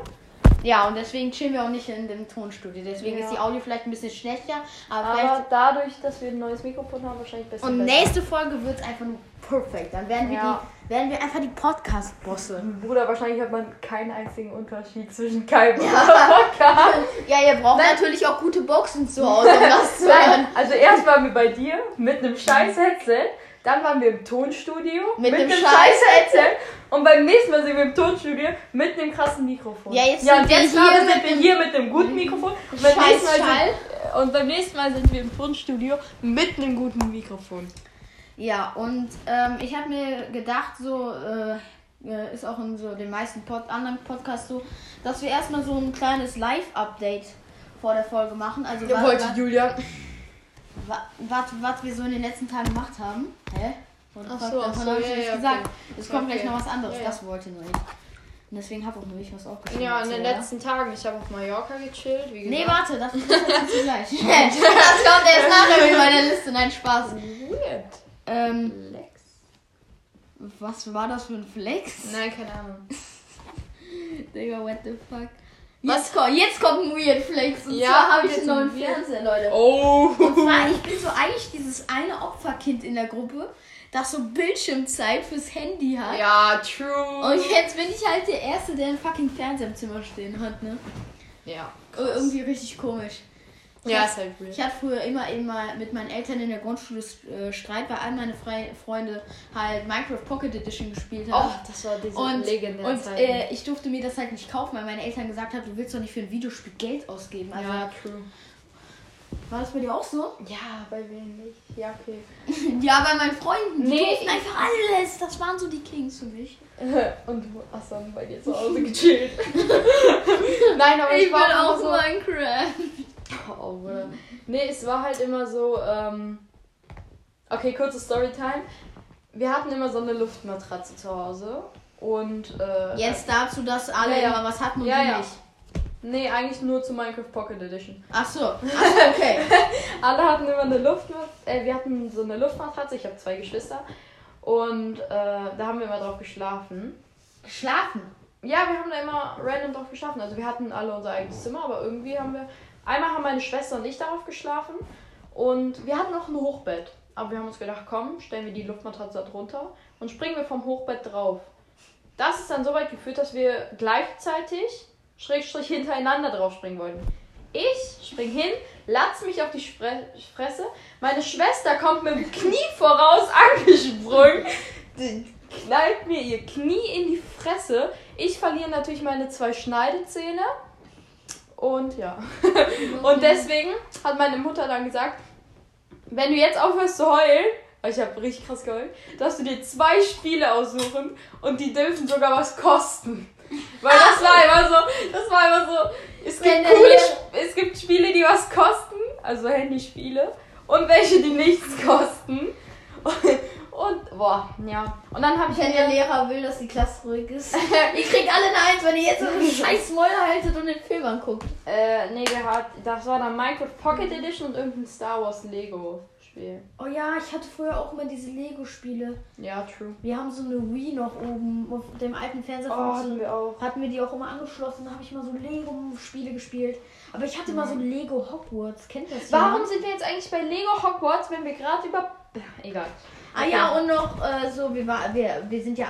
Ja, 0.64 0.88
und 0.88 0.96
deswegen 0.96 1.31
chillen 1.31 1.52
wir 1.52 1.62
auch 1.62 1.69
nicht 1.69 1.88
in 1.88 2.08
dem 2.08 2.26
Tonstudio. 2.26 2.82
Deswegen 2.84 3.19
Ja. 3.19 3.25
ist 3.26 3.32
die 3.34 3.38
Audio 3.38 3.61
vielleicht 3.61 3.87
ein 3.87 3.90
bisschen 3.90 4.11
schlechter, 4.11 4.55
aber, 4.88 5.08
Aber 5.20 5.46
dadurch, 5.50 5.93
dass 6.02 6.20
wir 6.22 6.28
ein 6.31 6.38
neues 6.38 6.62
Mikrofon 6.64 7.02
haben, 7.08 7.19
wahrscheinlich 7.19 7.49
besser. 7.50 7.66
Und 7.66 7.84
nächste 7.84 8.22
Folge 8.22 8.62
wird 8.64 8.81
es 8.81 8.87
einfach 8.87 9.05
nur 9.05 9.19
perfekt. 9.46 9.93
Dann 9.93 10.08
werden 10.08 10.31
wir, 10.31 10.37
Ja. 10.38 10.62
die, 10.88 10.90
werden 10.94 11.11
wir 11.11 11.22
einfach 11.22 11.40
die 11.40 11.49
Podcast-Bosse. 11.49 12.62
Bruder, 12.82 13.06
wahrscheinlich 13.06 13.40
hat 13.43 13.52
man 13.52 13.66
keinen 13.82 14.11
einzigen 14.11 14.52
Unterschied 14.52 15.14
zwischen 15.14 15.44
Kai 15.46 15.72
und 15.75 15.81
Podcast. 15.81 16.99
Ja, 17.26 17.37
ihr 17.46 17.56
braucht 17.61 17.78
Nein. 17.78 17.94
natürlich 17.94 18.26
auch 18.26 18.40
gute 18.40 18.62
Boxen 18.62 19.06
zu 19.08 19.22
Hause, 19.28 19.50
um 19.50 19.61
das 19.69 19.99
zu 19.99 20.06
hören. 20.06 20.46
Also 20.55 20.72
erst 20.72 21.06
waren 21.06 21.25
wir 21.25 21.34
bei 21.34 21.49
dir 21.49 21.75
mit 21.99 22.19
einem 22.25 22.37
scheiß 22.37 22.75
Headset, 22.76 23.28
dann 23.64 23.82
waren 23.82 24.00
wir 24.00 24.11
im 24.11 24.25
Tonstudio 24.25 25.02
Mit 25.19 25.34
einem 25.34 25.50
einem 25.50 25.61
scheiß 25.61 26.00
Headset 26.14 26.56
und 26.90 27.02
beim 27.02 27.25
nächsten 27.25 27.50
Mal 27.50 27.64
sind 27.64 27.76
wir 27.76 27.82
im 27.84 27.94
Tonstudio 27.94 28.50
mit 28.72 28.99
einem 29.00 29.12
krassen 29.12 29.44
Mikrofon. 29.46 29.93
Ja, 29.93 30.05
jetzt 30.05 30.25
ja 30.25 30.34
sind 30.34 30.43
und 30.44 30.49
wir 30.50 30.56
jetzt 30.58 30.72
hier 30.72 30.81
mit 31.02 31.12
sind 31.12 31.25
wir 31.25 31.37
hier 31.37 31.58
mit 31.58 31.75
einem 31.75 31.90
guten 31.90 32.14
Mikrofon 32.14 32.52
und 32.70 32.82
beim, 32.82 32.93
Scheiß 32.93 33.06
nächsten 33.08 33.46
Mal 33.46 33.64
sind, 33.66 34.22
und 34.22 34.32
beim 34.32 34.46
nächsten 34.46 34.76
Mal 34.76 34.93
sind 34.94 35.12
wir 35.12 35.20
im 35.22 35.37
Tonstudio 35.37 35.96
mit 36.22 36.56
einem 36.58 36.76
guten 36.76 37.11
Mikrofon. 37.11 37.66
Ja, 38.37 38.72
und 38.75 39.08
ähm, 39.26 39.56
ich 39.61 39.75
habe 39.75 39.88
mir 39.88 40.26
gedacht, 40.32 40.72
so 40.78 41.12
äh, 41.12 41.55
äh, 42.08 42.34
ist 42.34 42.44
auch 42.44 42.58
in 42.58 42.76
so 42.76 42.94
den 42.94 43.08
meisten 43.08 43.43
Pod 43.43 43.62
anderen 43.69 43.96
Podcasts 44.05 44.49
so, 44.49 44.62
dass 45.02 45.22
wir 45.22 45.31
erstmal 45.31 45.62
so 45.62 45.76
ein 45.78 45.93
kleines 45.93 46.37
Live-Update 46.37 47.26
vor 47.81 47.94
der 47.94 48.05
Folge 48.05 48.34
machen. 48.34 48.66
Also 48.66 48.87
wa- 48.90 49.32
Julia. 49.37 49.75
Wa- 50.87 51.06
was, 51.19 51.44
was 51.61 51.82
wir 51.82 51.94
so 51.94 52.03
in 52.05 52.12
den 52.12 52.23
letzten 52.23 52.49
Tagen 52.49 52.69
gemacht 52.69 52.93
haben. 52.99 53.26
Hä? 53.59 53.75
The 54.15 54.21
Ach 54.31 54.41
so, 54.41 54.61
davon 54.61 54.85
so, 54.85 54.91
hab 54.93 55.00
ich 55.00 55.09
ja, 55.09 55.17
ja, 55.17 55.37
gesagt. 55.37 55.61
okay. 55.67 56.00
Es 56.00 56.09
kommt 56.09 56.25
Okay. 56.25 56.32
gleich 56.35 56.44
noch 56.44 56.55
was 56.61 56.69
anderes. 56.69 56.97
Ja. 56.99 57.05
Das 57.05 57.25
wollte 57.26 57.50
nur 57.50 57.62
ich. 57.62 57.69
Und 58.50 58.59
deswegen 58.59 58.87
habe 58.87 59.00
auch 59.00 59.06
nur 59.06 59.19
ich 59.19 59.35
was 59.35 59.44
aufgeschrieben. 59.47 59.85
Ja, 59.85 60.00
in 60.03 60.11
den 60.11 60.21
oder? 60.21 60.31
letzten 60.37 60.61
Tagen, 60.61 60.93
ich 60.93 61.05
habe 61.05 61.17
auf 61.17 61.29
Mallorca 61.31 61.76
gechillt, 61.76 62.32
wie 62.32 62.49
Nee, 62.49 62.62
gesagt. 62.62 62.91
warte, 62.91 62.99
das, 63.00 63.12
das 63.12 63.21
du 63.73 63.82
gleich. 63.82 64.09
das 64.11 64.21
kommt 64.21 65.26
erst 65.26 65.49
nachher 65.49 65.85
mit 65.88 65.99
meiner 65.99 66.23
Liste. 66.23 66.53
Nein, 66.53 66.71
Spaß. 66.71 67.15
Weird. 67.17 67.85
Ähm, 68.26 68.93
Lex. 68.93 69.21
was 70.61 70.94
war 70.94 71.09
das 71.09 71.25
für 71.25 71.35
ein 71.35 71.44
Flex? 71.47 72.12
Nein, 72.12 72.31
keine 72.37 72.53
Ahnung. 72.53 72.76
Digga, 74.35 74.61
what 74.61 74.79
the 74.85 74.93
fuck? 75.11 75.29
Was? 75.86 75.96
Jetzt, 75.96 76.14
kommt, 76.14 76.36
jetzt 76.38 76.60
kommt 76.60 76.81
ein 76.82 76.90
Weird 76.96 77.22
Flex. 77.25 77.66
Und 77.66 77.75
Ja, 77.78 77.88
zwar 77.88 78.12
habe 78.12 78.26
ich 78.26 78.36
einen 78.38 78.46
neuen 78.46 78.70
Fernseher, 78.72 79.22
Leute. 79.22 79.50
Oh. 79.52 80.14
Und 80.19 80.34
zwar, 80.34 80.70
ich 80.70 80.78
bin 80.78 80.98
so 80.98 81.08
eigentlich 81.08 81.50
dieses 81.52 81.88
eine 81.88 82.14
Opferkind 82.20 82.84
in 82.84 82.94
der 82.94 83.06
Gruppe, 83.06 83.52
das 83.92 84.10
so 84.10 84.19
Bildschirmzeit 84.32 85.25
fürs 85.25 85.54
Handy 85.54 85.96
hat. 86.00 86.19
Ja, 86.19 86.60
true. 86.64 87.32
Und 87.32 87.50
jetzt 87.50 87.76
bin 87.76 87.86
ich 87.88 88.04
halt 88.06 88.26
der 88.26 88.40
Erste, 88.40 88.75
der 88.75 88.88
einen 88.88 88.98
fucking 88.98 89.28
Fernseher 89.31 89.66
im 89.69 89.75
Zimmer 89.76 90.02
stehen 90.02 90.38
hat, 90.40 90.62
ne? 90.62 90.76
ja. 91.44 91.70
Ir- 91.96 92.14
Irgendwie 92.16 92.40
richtig 92.40 92.76
komisch. 92.78 93.20
Ja, 93.84 94.04
ist 94.04 94.16
halt 94.16 94.32
weird. 94.40 94.50
Ich 94.50 94.60
hatte 94.62 94.75
früher 94.81 95.00
immer 95.02 95.31
eben 95.31 95.44
mal 95.46 95.76
mit 95.76 95.92
meinen 95.92 96.08
Eltern 96.10 96.40
in 96.40 96.48
der 96.48 96.58
Grundschule 96.58 97.00
äh, 97.00 97.52
Streit, 97.52 97.88
weil 97.90 97.98
all 97.98 98.12
meine 98.12 98.32
Fre 98.34 98.66
Freunde 98.84 99.22
halt 99.54 99.86
Minecraft 99.86 100.25
Pocket 100.26 100.54
Edition 100.54 100.92
gespielt 100.92 101.26
Oh, 101.28 101.34
haben. 101.34 101.52
das 101.66 101.84
war 101.84 101.98
diese 102.02 102.16
Und, 102.16 102.46
legendäre 102.46 102.88
und 102.88 103.00
äh, 103.19 103.50
ich 103.50 103.62
durfte 103.64 103.90
mir 103.90 104.02
das 104.02 104.16
halt 104.16 104.32
nicht 104.32 104.50
kaufen, 104.50 104.76
weil 104.76 104.84
meine 104.86 105.02
Eltern 105.04 105.28
gesagt 105.28 105.52
haben, 105.52 105.62
du 105.66 105.76
willst 105.76 105.94
doch 105.94 106.00
nicht 106.00 106.12
für 106.14 106.20
ein 106.20 106.31
Videospiel 106.31 106.72
Geld 106.78 107.08
ausgeben. 107.08 107.52
Also 107.52 107.69
ja, 107.69 107.90
true. 108.02 108.22
war 109.50 109.60
das 109.60 109.70
bei 109.72 109.81
dir 109.81 109.94
auch 109.94 110.02
so? 110.02 110.32
Ja, 110.48 110.87
bei 110.88 111.00
wem 111.10 111.37
nicht? 111.44 111.58
Ja, 111.76 111.94
okay. 112.00 112.19
Ja, 112.80 113.06
bei 113.06 113.14
meinen 113.16 113.37
Freunden. 113.37 113.84
Die 113.84 113.90
Nee, 113.90 113.98
durften 113.98 114.25
ich- 114.25 114.30
einfach 114.30 114.60
alles. 114.60 115.19
Das 115.19 115.38
waren 115.40 115.58
so 115.58 115.69
die 115.69 115.80
Kings 115.80 116.20
für 116.20 116.26
mich. 116.26 116.56
Und 117.26 117.42
du 117.44 117.62
hast 117.70 117.92
dann 117.92 118.12
bei 118.14 118.25
dir 118.25 118.42
zu 118.42 118.58
Hause 118.58 118.82
gechillt. 118.82 119.30
Nein, 120.78 121.00
aber 121.00 121.16
ich, 121.16 121.30
war 121.32 121.50
immer 121.50 121.78
so. 121.78 121.90
Minecraft. 121.90 122.66
Oh, 123.61 123.73
Bruder. 123.79 124.06
Nee, 124.47 124.69
es 124.69 124.85
war 124.87 125.03
halt 125.03 125.21
immer 125.21 125.47
so, 125.47 125.79
ähm. 125.81 126.38
Okay, 127.50 127.73
kurze 127.73 127.99
Storytime. 128.00 128.62
Wir 129.32 129.53
hatten 129.53 129.71
immer 129.73 129.88
so 129.88 129.99
eine 129.99 130.12
Luftmatratze 130.12 130.97
zu 130.97 131.09
Hause. 131.11 131.62
Und, 132.00 132.59
äh. 132.61 132.97
Jetzt 132.97 133.29
dazu, 133.29 133.62
dass 133.62 133.88
alle 133.91 134.12
Ja, 134.17 134.23
ja. 134.23 134.29
immer 134.35 134.44
was 134.49 134.61
hatten 134.61 134.81
und 134.82 134.87
Ja, 134.87 135.00
du 135.03 135.09
ja. 135.09 135.19
nicht. 135.19 135.31
Nee, 136.03 136.29
eigentlich 136.29 136.61
nur 136.61 136.82
zu 136.82 136.93
Minecraft 136.93 137.32
Pocket 137.32 137.62
Edition. 137.62 138.05
Ach 138.12 138.26
so. 138.29 138.41
Ach 138.44 138.61
so, 138.61 139.11
okay. 139.11 139.38
Alle 140.03 140.23
hatten 140.23 140.44
immer 140.47 140.59
eine 140.61 140.79
Luftmatratze. 140.79 141.31
Äh, 141.47 141.65
wir 141.65 141.75
hatten 141.75 142.11
so 142.11 142.23
eine 142.23 142.37
Luftmatratze. 142.37 142.97
Ich 142.97 143.05
habe 143.06 143.17
zwei 143.17 143.37
Geschwister. 143.37 143.81
Und 144.43 144.99
äh, 145.00 145.09
da 145.09 145.67
haben 145.67 145.79
wir 145.79 145.87
immer 145.87 145.99
drauf 145.99 146.19
geschlafen. 146.19 146.94
Geschlafen. 147.43 148.03
Ja, 148.43 148.59
wir 148.69 148.79
haben 148.79 148.91
da 148.91 149.00
immer 149.00 149.38
random 149.43 149.73
drauf 149.73 149.88
geschlafen. 149.91 150.21
Also 150.21 150.37
wir 150.37 150.44
hatten 150.44 150.71
alle 150.73 150.94
unser 150.94 151.12
eigenes 151.12 151.43
Zimmer, 151.43 151.65
aber 151.65 151.81
irgendwie 151.82 152.19
haben 152.19 152.35
wir. 152.35 152.47
Einmal 152.84 153.10
haben 153.10 153.22
meine 153.22 153.40
Schwester 153.40 153.76
und 153.76 153.84
ich 153.84 153.98
darauf 153.98 154.25
geschlafen. 154.25 154.75
Und 155.34 155.84
wir 155.86 155.98
hatten 155.98 156.14
auch 156.14 156.28
ein 156.28 156.36
Hochbett. 156.36 156.92
Aber 157.14 157.31
wir 157.31 157.38
haben 157.38 157.46
uns 157.46 157.58
gedacht, 157.58 157.84
komm, 157.88 158.20
stellen 158.20 158.46
wir 158.46 158.52
die 158.52 158.62
Luftmatratze 158.62 159.25
drunter 159.31 159.72
und 160.00 160.10
springen 160.10 160.36
wir 160.36 160.44
vom 160.44 160.64
Hochbett 160.64 161.06
drauf. 161.06 161.40
Das 162.16 162.40
ist 162.40 162.50
dann 162.50 162.64
so 162.64 162.75
weit 162.75 162.90
geführt, 162.90 163.19
dass 163.19 163.34
wir 163.34 163.70
gleichzeitig 163.78 164.86
Schrägstrich 165.16 165.66
hintereinander 165.69 166.31
drauf 166.31 166.54
springen 166.54 166.78
wollten. 166.78 167.06
Ich 167.52 168.08
spring 168.08 168.32
hin, 168.32 168.50
latz 168.87 169.22
mich 169.25 169.40
auf 169.40 169.50
die 169.52 169.60
Spre 169.60 170.08
Fresse. 170.34 170.66
Meine 171.00 171.22
Schwester 171.22 171.76
kommt 171.76 172.02
mit 172.02 172.16
dem 172.16 172.30
Knie 172.30 172.56
voraus 172.76 173.28
angesprungen, 173.56 174.44
knallt 174.96 176.06
mir 176.06 176.20
ihr 176.20 176.44
Knie 176.44 176.87
in 176.94 177.12
die 177.12 177.22
Fresse. 177.38 177.92
Ich 178.16 178.40
verliere 178.40 178.70
natürlich 178.70 179.02
meine 179.02 179.28
zwei 179.28 179.52
Schneidezähne. 179.52 180.42
Und 181.64 181.96
ja. 181.96 182.19
Und 183.02 183.22
deswegen 183.22 183.70
hat 184.05 184.19
meine 184.19 184.37
Mutter 184.37 184.69
dann 184.69 184.84
gesagt, 184.84 185.19
wenn 186.11 186.28
du 186.28 186.37
jetzt 186.37 186.61
aufhörst 186.61 186.99
zu 186.99 187.06
heulen, 187.06 187.46
weil 187.81 187.90
ich 187.90 187.99
habe 187.99 188.20
richtig 188.20 188.46
krass 188.46 188.64
geheult, 188.64 188.94
darfst 189.19 189.38
du 189.38 189.44
dir 189.44 189.62
zwei 189.62 189.99
Spiele 190.02 190.52
aussuchen 190.52 191.16
und 191.40 191.58
die 191.58 191.72
dürfen 191.72 192.06
sogar 192.06 192.37
was 192.37 192.58
kosten. 192.58 193.31
Weil 193.81 193.93
das 193.93 194.22
war 194.22 194.44
immer 194.44 194.69
so, 194.69 194.75
das 195.11 195.31
war 195.31 195.46
immer 195.46 195.66
so, 195.66 195.90
es 196.26 196.43
gibt 196.43 196.66
coole, 196.66 196.99
es 197.32 197.55
gibt 197.55 197.78
Spiele, 197.78 198.12
die 198.12 198.25
was 198.25 198.50
kosten, 198.50 199.00
also 199.22 199.49
Handyspiele, 199.49 200.32
und 200.66 200.87
welche, 200.87 201.22
die 201.22 201.31
nichts 201.31 201.82
kosten. 201.82 202.49
Und, 203.75 204.17
boah, 204.17 204.49
ja. 204.67 204.85
Und 205.11 205.21
dann 205.21 205.37
habe 205.37 205.50
ich 205.53 205.59
Wenn 205.59 205.73
der 205.73 205.88
Lehrer 205.88 206.29
will, 206.29 206.43
dass 206.43 206.59
die 206.61 206.69
Klasse 206.69 207.09
ruhig 207.09 207.29
ist. 207.31 207.55
ihr 207.97 208.03
kriegt 208.05 208.32
alle 208.32 208.47
eine 208.47 208.56
Eins, 208.56 208.85
wenn 208.85 208.97
ihr 208.97 209.03
jetzt 209.03 209.21
so 209.21 209.26
eine 209.26 209.44
scheiß 209.50 209.91
Mäuler 209.91 210.29
haltet 210.29 210.56
und 210.56 210.67
den 210.67 210.79
Film 210.81 211.05
anguckt. 211.05 211.44
äh, 211.66 212.09
nee, 212.14 212.25
der 212.25 212.45
hat, 212.45 212.66
das 212.85 213.04
war 213.07 213.19
dann 213.19 213.37
Minecraft 213.37 213.76
Pocket 213.83 214.12
Edition 214.12 214.49
und 214.49 214.57
irgendein 214.57 214.87
Star 214.87 215.21
Wars 215.21 215.43
Lego 215.45 216.00
Spiel. 216.23 216.62
Oh 216.78 216.87
ja, 216.87 217.14
ich 217.19 217.33
hatte 217.33 217.47
früher 217.49 217.78
auch 217.78 217.93
immer 217.93 218.04
diese 218.07 218.31
Lego-Spiele. 218.31 219.16
Ja, 219.38 219.62
true. 219.62 219.95
Wir 220.02 220.16
haben 220.16 220.31
so 220.33 220.43
eine 220.45 220.57
Wii 220.75 220.95
noch 220.95 221.14
oben 221.21 221.69
auf 221.73 221.85
dem 222.00 222.14
alten 222.14 222.43
Fernseher 222.43 222.73
Oh, 222.76 222.95
hatten 222.95 223.19
wir 223.21 223.33
auch. 223.33 223.61
hatten 223.61 223.81
wir 223.81 223.88
die 223.88 224.00
auch 224.00 224.12
immer 224.12 224.28
angeschlossen, 224.28 224.85
da 224.85 224.93
habe 224.93 225.02
ich 225.02 225.12
immer 225.12 225.23
so 225.25 225.33
Lego-Spiele 225.33 226.33
gespielt. 226.33 226.78
Aber 227.12 227.25
ich 227.25 227.38
hatte 227.38 227.52
immer 227.52 227.66
so 227.66 227.75
Lego 227.76 228.25
Hogwarts, 228.31 228.88
kennt 228.88 229.11
das 229.12 229.31
Warum 229.33 229.52
jemand? 229.52 229.69
sind 229.69 229.83
wir 229.83 229.90
jetzt 229.90 230.04
eigentlich 230.04 230.31
bei 230.31 230.40
Lego 230.43 230.83
Hogwarts, 230.83 231.31
wenn 231.31 231.45
wir 231.45 231.52
gerade 231.54 231.87
über. 231.88 232.11
Egal. 232.64 232.87
Ah 233.35 233.47
ja, 233.47 233.76
und 233.76 233.88
noch 233.88 234.21
äh, 234.23 234.50
so, 234.50 234.73
wir, 234.75 234.87
war, 234.87 235.12
wir, 235.12 235.43
wir 235.49 235.62
sind 235.62 235.76
ja, 235.76 235.88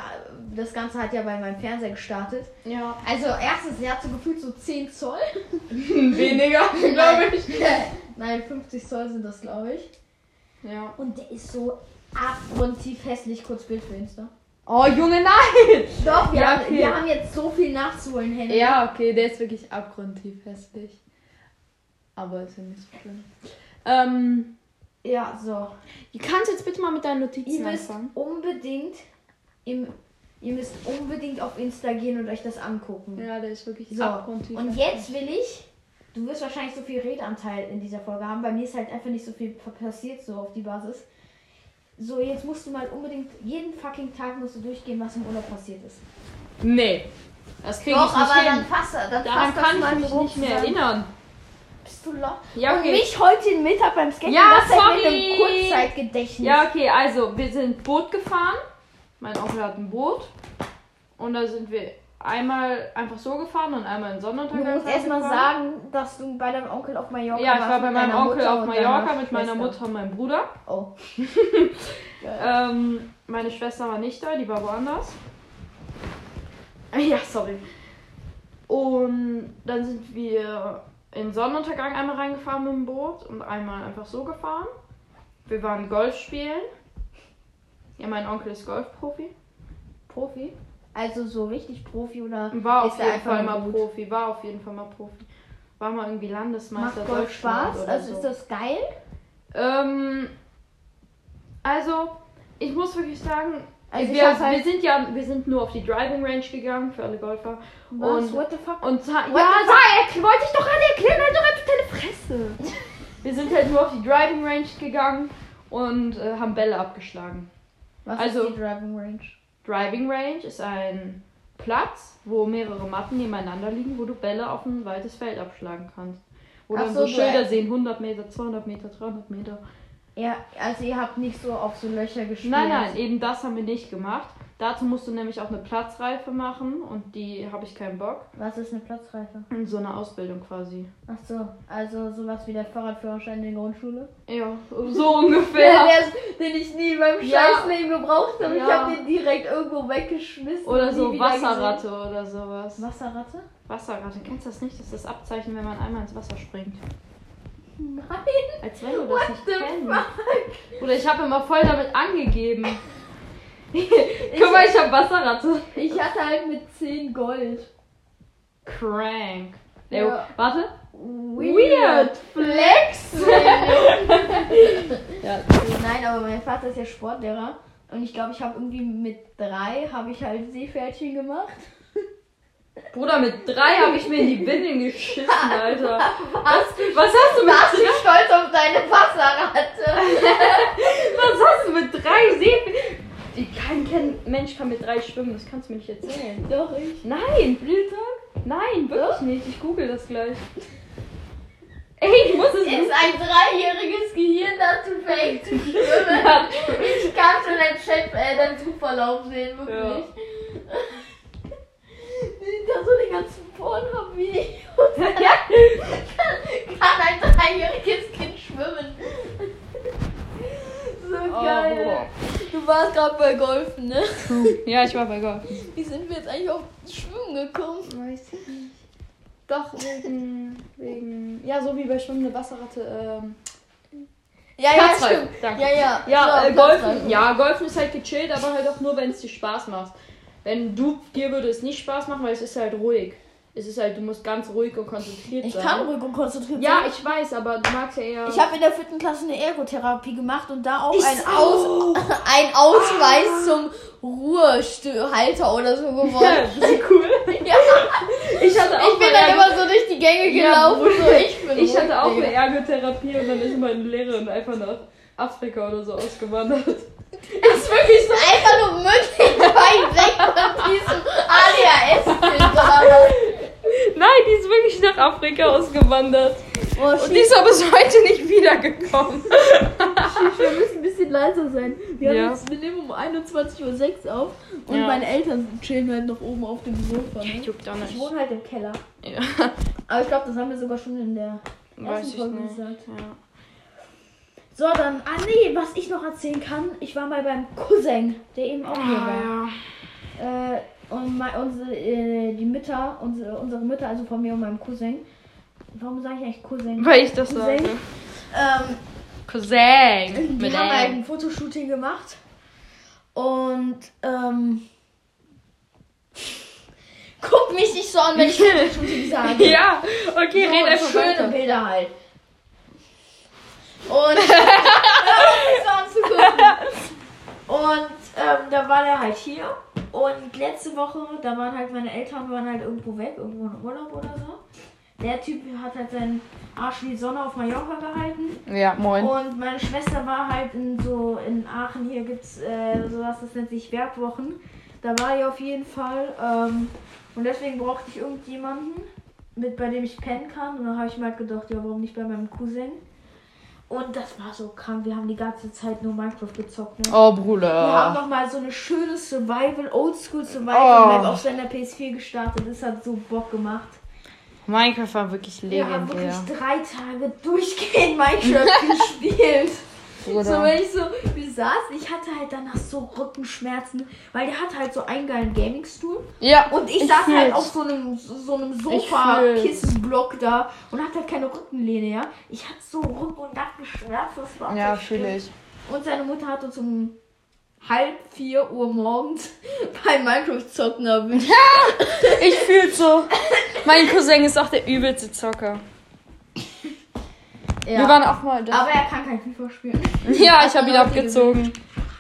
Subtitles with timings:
[0.57, 2.47] das Ganze hat ja bei meinem Fernseher gestartet.
[2.65, 2.97] Ja.
[3.07, 5.19] Also erstens, der hat so gefühlt so 10 Zoll.
[5.71, 7.45] Weniger, glaube ich.
[8.17, 10.71] Nein, 50 Zoll sind das, glaube ich.
[10.71, 10.95] Ja.
[10.97, 11.79] Und der ist so
[12.15, 14.29] abgrundtief hässlich, kurz Bild für Insta.
[14.67, 15.85] Oh, Junge, nein!
[16.07, 16.79] Doch, wir, Ja, haben, okay.
[16.79, 18.59] wir haben jetzt so viel nachzuholen, Henry.
[18.59, 20.91] Ja, okay, der ist wirklich abgrundtief hässlich.
[22.17, 23.25] Aber ist ja nicht so schlimm.
[23.85, 24.57] Ähm.
[25.04, 25.68] Ja, so.
[26.12, 28.11] Du kannst jetzt bitte mal mit deinen Ihr Notizen müsst anfangen.
[28.14, 28.96] unbedingt,
[29.64, 29.87] im,
[30.40, 33.18] ihr müsst unbedingt auf Insta gehen und euch das angucken.
[33.18, 35.64] Ja, der ist wirklich So, abgrundtief und jetzt will ich,
[36.14, 38.40] du wirst wahrscheinlich so viel Redanteil in dieser Folge haben.
[38.42, 41.04] Bei mir ist halt einfach nicht so viel passiert, so auf die Basis.
[41.99, 45.49] So, jetzt musst du mal unbedingt, jeden fucking Tag musst du durchgehen, was im Urlaub
[45.49, 45.96] passiert ist.
[46.62, 47.04] Nee.
[47.62, 48.44] Das kriege Doch, ich nicht aber hin.
[48.46, 51.04] dann fass, dann Daran kann ich mich nicht mehr erinnern.
[51.85, 52.33] Bist du lost?
[52.55, 52.93] Ja, Und okay.
[52.93, 55.33] mich heute Mittag beim Skaten Ja, das halt mit sorry.
[55.33, 56.47] einem Kurzzeitgedächtnis.
[56.47, 58.57] Ja, okay, also wir sind Boot gefahren.
[59.21, 60.23] Mein Onkel hat ein Boot.
[61.19, 64.75] Und da sind wir einmal einfach so gefahren und einmal in Du Sonnenuntergang.
[64.76, 67.91] musst erstmal sagen, dass du bei deinem Onkel auf Mallorca Ja, ich warst war bei
[67.91, 69.55] meinem Onkel Mutter auf und Mallorca mit meiner.
[69.55, 70.45] Mutter und meinem Bruder.
[70.67, 70.87] Oh.
[72.43, 75.12] Ähm, meine Schwester war nicht da, die war woanders.
[76.99, 77.59] Ja, sorry.
[78.69, 80.81] Und dann sind wir
[81.14, 84.66] in Sonnenuntergang einmal reingefahren mit dem Boot und einmal einfach so gefahren.
[85.47, 86.62] Wir waren Golf spielen.
[87.99, 89.30] Ja, mein Onkel ist Golfprofi.
[90.09, 90.52] Profi?
[90.92, 93.73] Also so richtig Profi oder War ist auf jeden Fall mal gut?
[93.73, 94.11] Profi.
[94.11, 95.25] War auf jeden Fall mal Profi.
[95.78, 97.00] War mal irgendwie Landesmeister.
[97.00, 97.87] Macht Golf Spaß?
[97.87, 98.14] Also so.
[98.14, 98.78] ist das geil?
[99.54, 100.28] Ähm,
[101.62, 102.11] also,
[102.59, 103.62] ich muss wirklich sagen,
[103.95, 107.05] Also wir, halt- wir sind ja, wir sind nur auf die Driving Range gegangen für
[107.05, 107.59] alle Golfer.
[107.91, 108.25] Was?
[108.25, 108.83] Und, What the fuck?
[108.83, 112.03] und ha- What ja, the sag, wollte ich doch gerade erklären, halt doch einfach deine
[112.03, 112.75] Fresse.
[113.23, 115.31] wir sind halt nur auf die Driving Range gegangen
[115.71, 117.51] und äh, haben Bälle abgeschlagen.
[118.05, 119.21] Was also- ist die Driving Range?
[119.67, 121.23] Driving Range ist ein
[121.57, 126.21] Platz, wo mehrere Matten nebeneinander liegen, wo du Bälle auf ein weites Feld abschlagen kannst.
[126.69, 129.59] Wo Ach dann so, so Schilder sehen, 100 Meter, 200 Meter, 300 Meter.
[130.16, 132.52] Ja, also ihr habt nicht so auf so Löcher gespielt.
[132.52, 134.28] Nein, nein, eben das haben wir nicht gemacht.
[134.59, 138.21] Dazu musst du nämlich auch eine Platzreife machen und die habe ich keinen Bock.
[138.35, 139.42] Was ist eine Platzreife?
[139.64, 140.87] So einer Ausbildung quasi.
[141.09, 144.09] Ach so, also sowas wie der Fahrradführerschein in der Grundschule?
[144.28, 145.73] Ja, so ungefähr.
[146.38, 147.40] der, den ich nie in meinem Ja.
[147.40, 148.54] Scheißleben gebraucht habe.
[148.56, 148.85] Ich Ja.
[148.85, 150.66] habe den direkt irgendwo weggeschmissen.
[150.66, 152.76] Oder so Wasserratte oder sowas.
[152.76, 152.88] gesehen.
[152.88, 153.40] Wasserratte?
[153.66, 154.78] Wasserratte, kennst du das nicht?
[154.78, 156.75] Das ist das Abzeichen, wenn man einmal ins Wasser springt.
[157.78, 158.07] Nein.
[158.62, 160.83] Als wenn du das What nicht kennst.
[160.83, 162.66] Oder ich habe immer voll damit angegeben.
[163.73, 165.61] Guck mal, ich habe Wasserratte.
[165.75, 167.61] Ich hatte halt mit 10 Gold.
[168.64, 169.54] Crank.
[169.90, 170.04] Ja.
[170.04, 170.28] Ja.
[170.37, 170.64] Warte.
[170.93, 173.14] Weird Flex.
[175.23, 175.40] Ja.
[175.83, 177.57] Nein, aber mein Vater ist ja Sportlehrer.
[177.90, 181.57] Und ich glaube, ich habe irgendwie mit drei habe ich halt Seepferdchen gemacht.
[182.93, 185.99] Bruder, mit drei habe ich mir in die Windeln geschissen, Alter.
[186.33, 189.61] Was, was hast du mit Warst du stolz auf deine Wasserratte?
[191.16, 193.47] Was hast du mit drei See?
[193.57, 196.47] Kein Ken Mensch kann mit drei schwimmen, das kannst du mir nicht erzählen.
[196.50, 197.04] Doch, ich.
[197.04, 198.45] Nein, Real Talk?
[198.45, 199.49] nein, wirklich nicht.
[199.49, 200.37] Ich google das gleich.
[202.00, 205.75] Ey, ich muss es Ist ein dreijähriges Gehirn dazu fähig zu schwimmen?
[207.07, 210.04] Ich kann schon deinen Chat, äh, deinen Suchverlauf sehen, wirklich.
[212.67, 214.95] Da so die ganzen Pornhub-Videos.
[214.97, 215.15] kann,
[216.79, 218.95] kann ein dreijähriges Kind schwimmen?
[221.09, 221.99] So geil.
[222.51, 224.03] du warst gerade bei Golfen, ne?
[224.67, 225.43] Ja, ich war bei Golf.
[225.75, 227.83] Wie sind wir jetzt eigentlich auf Schwimmen gekommen?
[228.11, 228.71] Weiß ich nicht.
[229.47, 231.47] Doch, wegen, wegen.
[231.47, 232.81] Ja, so wie bei schwimmende Wasserratte.
[233.23, 233.35] Ähm,
[234.57, 235.29] Ja, ja, stimmt.
[235.43, 235.63] danke.
[235.63, 236.01] Ja, ja.
[236.07, 236.83] Ja, So, äh, Platzreife.
[236.87, 239.93] Golfen, ja, Golfen ist halt gechillt, aber halt auch nur, wenn es dir Spaß macht.
[240.45, 243.15] Wenn du, dir würde es nicht Spaß machen, weil es ist halt ruhig.
[243.57, 245.63] Es ist halt, du musst ganz ruhig und konzentriert Ich sein.
[245.65, 246.91] kann ruhig und konzentriert Ja, sein.
[246.93, 248.29] ich weiß, aber du magst ja eher.
[248.29, 251.19] Ich habe in der vierten Klasse eine Ergotherapie gemacht und da auch Ich ein.
[251.25, 251.97] Aus,
[252.37, 253.71] ein Ausweis zum
[254.03, 256.13] Ruhehalter oder so gewonnen.
[256.61, 257.07] Ja, cool.
[257.45, 257.55] ja,
[258.43, 260.91] Ich hatte auch ich bin dann immer so durch die Gänge Ja, gelaufen.
[261.05, 262.33] so, ich bin Ich hatte auch eine.
[262.33, 264.79] Ergotherapie und dann ist meine Lehrerin einfach nach
[265.17, 266.65] Afrika oder so ausgewandert.
[267.14, 271.02] Ist wirklich so einfach nur möglich weit weg von diesem
[272.54, 272.94] was?
[273.97, 276.37] Nein, die ist wirklich nach Afrika ausgewandert.
[276.80, 279.23] Oh, Und die ist aber bis heute nicht wiedergekommen.
[279.25, 281.76] wir müssen ein bisschen leiser sein.
[281.99, 282.30] Wir, haben Ja.
[282.30, 284.33] jetzt, wir nehmen um 21.06 Uhr auf
[284.66, 284.87] und Ja.
[284.87, 287.25] meine Eltern chillen halt noch oben auf dem Sofa.
[287.25, 287.40] Ne?
[287.42, 288.73] Juckt auch Ich wohne halt im Keller.
[289.04, 289.21] Ja,
[289.87, 291.38] Aber ich glaube, das haben wir sogar schon in der
[291.76, 292.56] weiß ersten ich Folge nicht.
[292.56, 292.78] gesagt.
[292.88, 293.04] Ja.
[294.56, 298.44] So, dann, ah nee, was ich noch erzählen kann, ich war mal beim Cousin, der
[298.44, 299.49] eben auch hier war.
[299.49, 304.40] Ah, Äh, und mein, unsere, äh, die Mütter, unsere, unsere Mütter, also von mir und
[304.40, 304.99] meinem Cousin.
[305.75, 306.84] Warum sage ich eigentlich Cousin?
[306.84, 307.58] Weil ich das Cousin.
[307.58, 307.70] sage.
[308.37, 308.76] Ähm,
[309.26, 310.38] Cousin.
[310.38, 312.16] die haben halt ein Fotoshooting gemacht.
[313.14, 314.62] Und, ähm,
[317.20, 319.50] guck mich nicht so an, wenn ich Fotoshooting sage.
[319.50, 319.82] Ja,
[320.14, 321.28] okay, so, red einfach schöne weiter.
[321.28, 321.88] Bilder halt.
[323.88, 324.19] Und.
[327.47, 329.45] Und ähm, da war der halt hier.
[329.93, 333.93] Und letzte Woche, da waren halt meine Eltern waren halt irgendwo weg, irgendwo in Urlaub
[333.93, 334.38] oder so.
[335.03, 336.21] Der Typ hat halt seinen
[336.57, 338.37] Arsch in die Sonne auf Mallorca gehalten.
[338.53, 339.07] Ja, moin.
[339.07, 343.50] Und meine Schwester war halt in so in Aachen, hier gibt's äh, sowas, das nennt
[343.50, 344.41] sich Werkwochen.
[344.83, 346.14] Da war ich auf jeden Fall.
[346.21, 346.69] Ähm,
[347.14, 348.83] und deswegen brauchte ich irgendjemanden,
[349.37, 350.59] mit bei dem ich pennen kann.
[350.59, 352.73] Und dann habe ich mir halt gedacht, ja, warum nicht bei meinem Cousin?
[353.75, 354.85] Und das war so krank.
[354.85, 356.78] Wir haben die ganze Zeit nur Minecraft gezockt.
[356.78, 356.85] Ne?
[356.90, 357.95] Oh, Wir haben Bruder.
[357.95, 361.07] noch mal so eine schöne Survival, Oldschool Survival Map Oh.
[361.09, 362.45] auf seiner PS4 gestartet.
[362.49, 363.69] Das hat so Bock gemacht.
[364.47, 366.12] Minecraft war wirklich Wir haben legendär.
[366.26, 368.47] wirklich drei Tage durchgehend Minecraft
[369.00, 369.52] gespielt.
[370.04, 370.42] So, Bruder.
[370.42, 370.80] wenn ich so,
[371.14, 375.32] wir saßen, ich hatte halt danach so Rückenschmerzen, weil der hatte halt so einen geilen
[375.32, 376.00] Gaming-Stuhl.
[376.20, 377.34] Ja, Und ich, Ich saß halt fühl's.
[377.34, 378.82] auf so einem, so, so einem fühl's.
[378.84, 382.02] Sofa-Kissenblock da und hatte halt keine Rückenlehne, ja.
[382.28, 385.30] Ich hatte so Rücken- und Nackenschmerzen, das war ja, so fühle ich.
[385.70, 386.90] Und seine Mutter hat uns um
[387.66, 389.30] halb vier Uhr morgens
[389.84, 391.30] beim Minecraft-Zocken erwischt.
[392.20, 393.04] Ich fühle so.
[393.64, 395.58] Mein Cousin ist auch der übelste Zocker.
[397.66, 397.78] Ja.
[397.80, 398.61] Wir waren auch mal da.
[398.62, 399.80] Aber er kann kein FIFA spielen.
[400.18, 401.52] Ja, ich habe ihn abgezogen.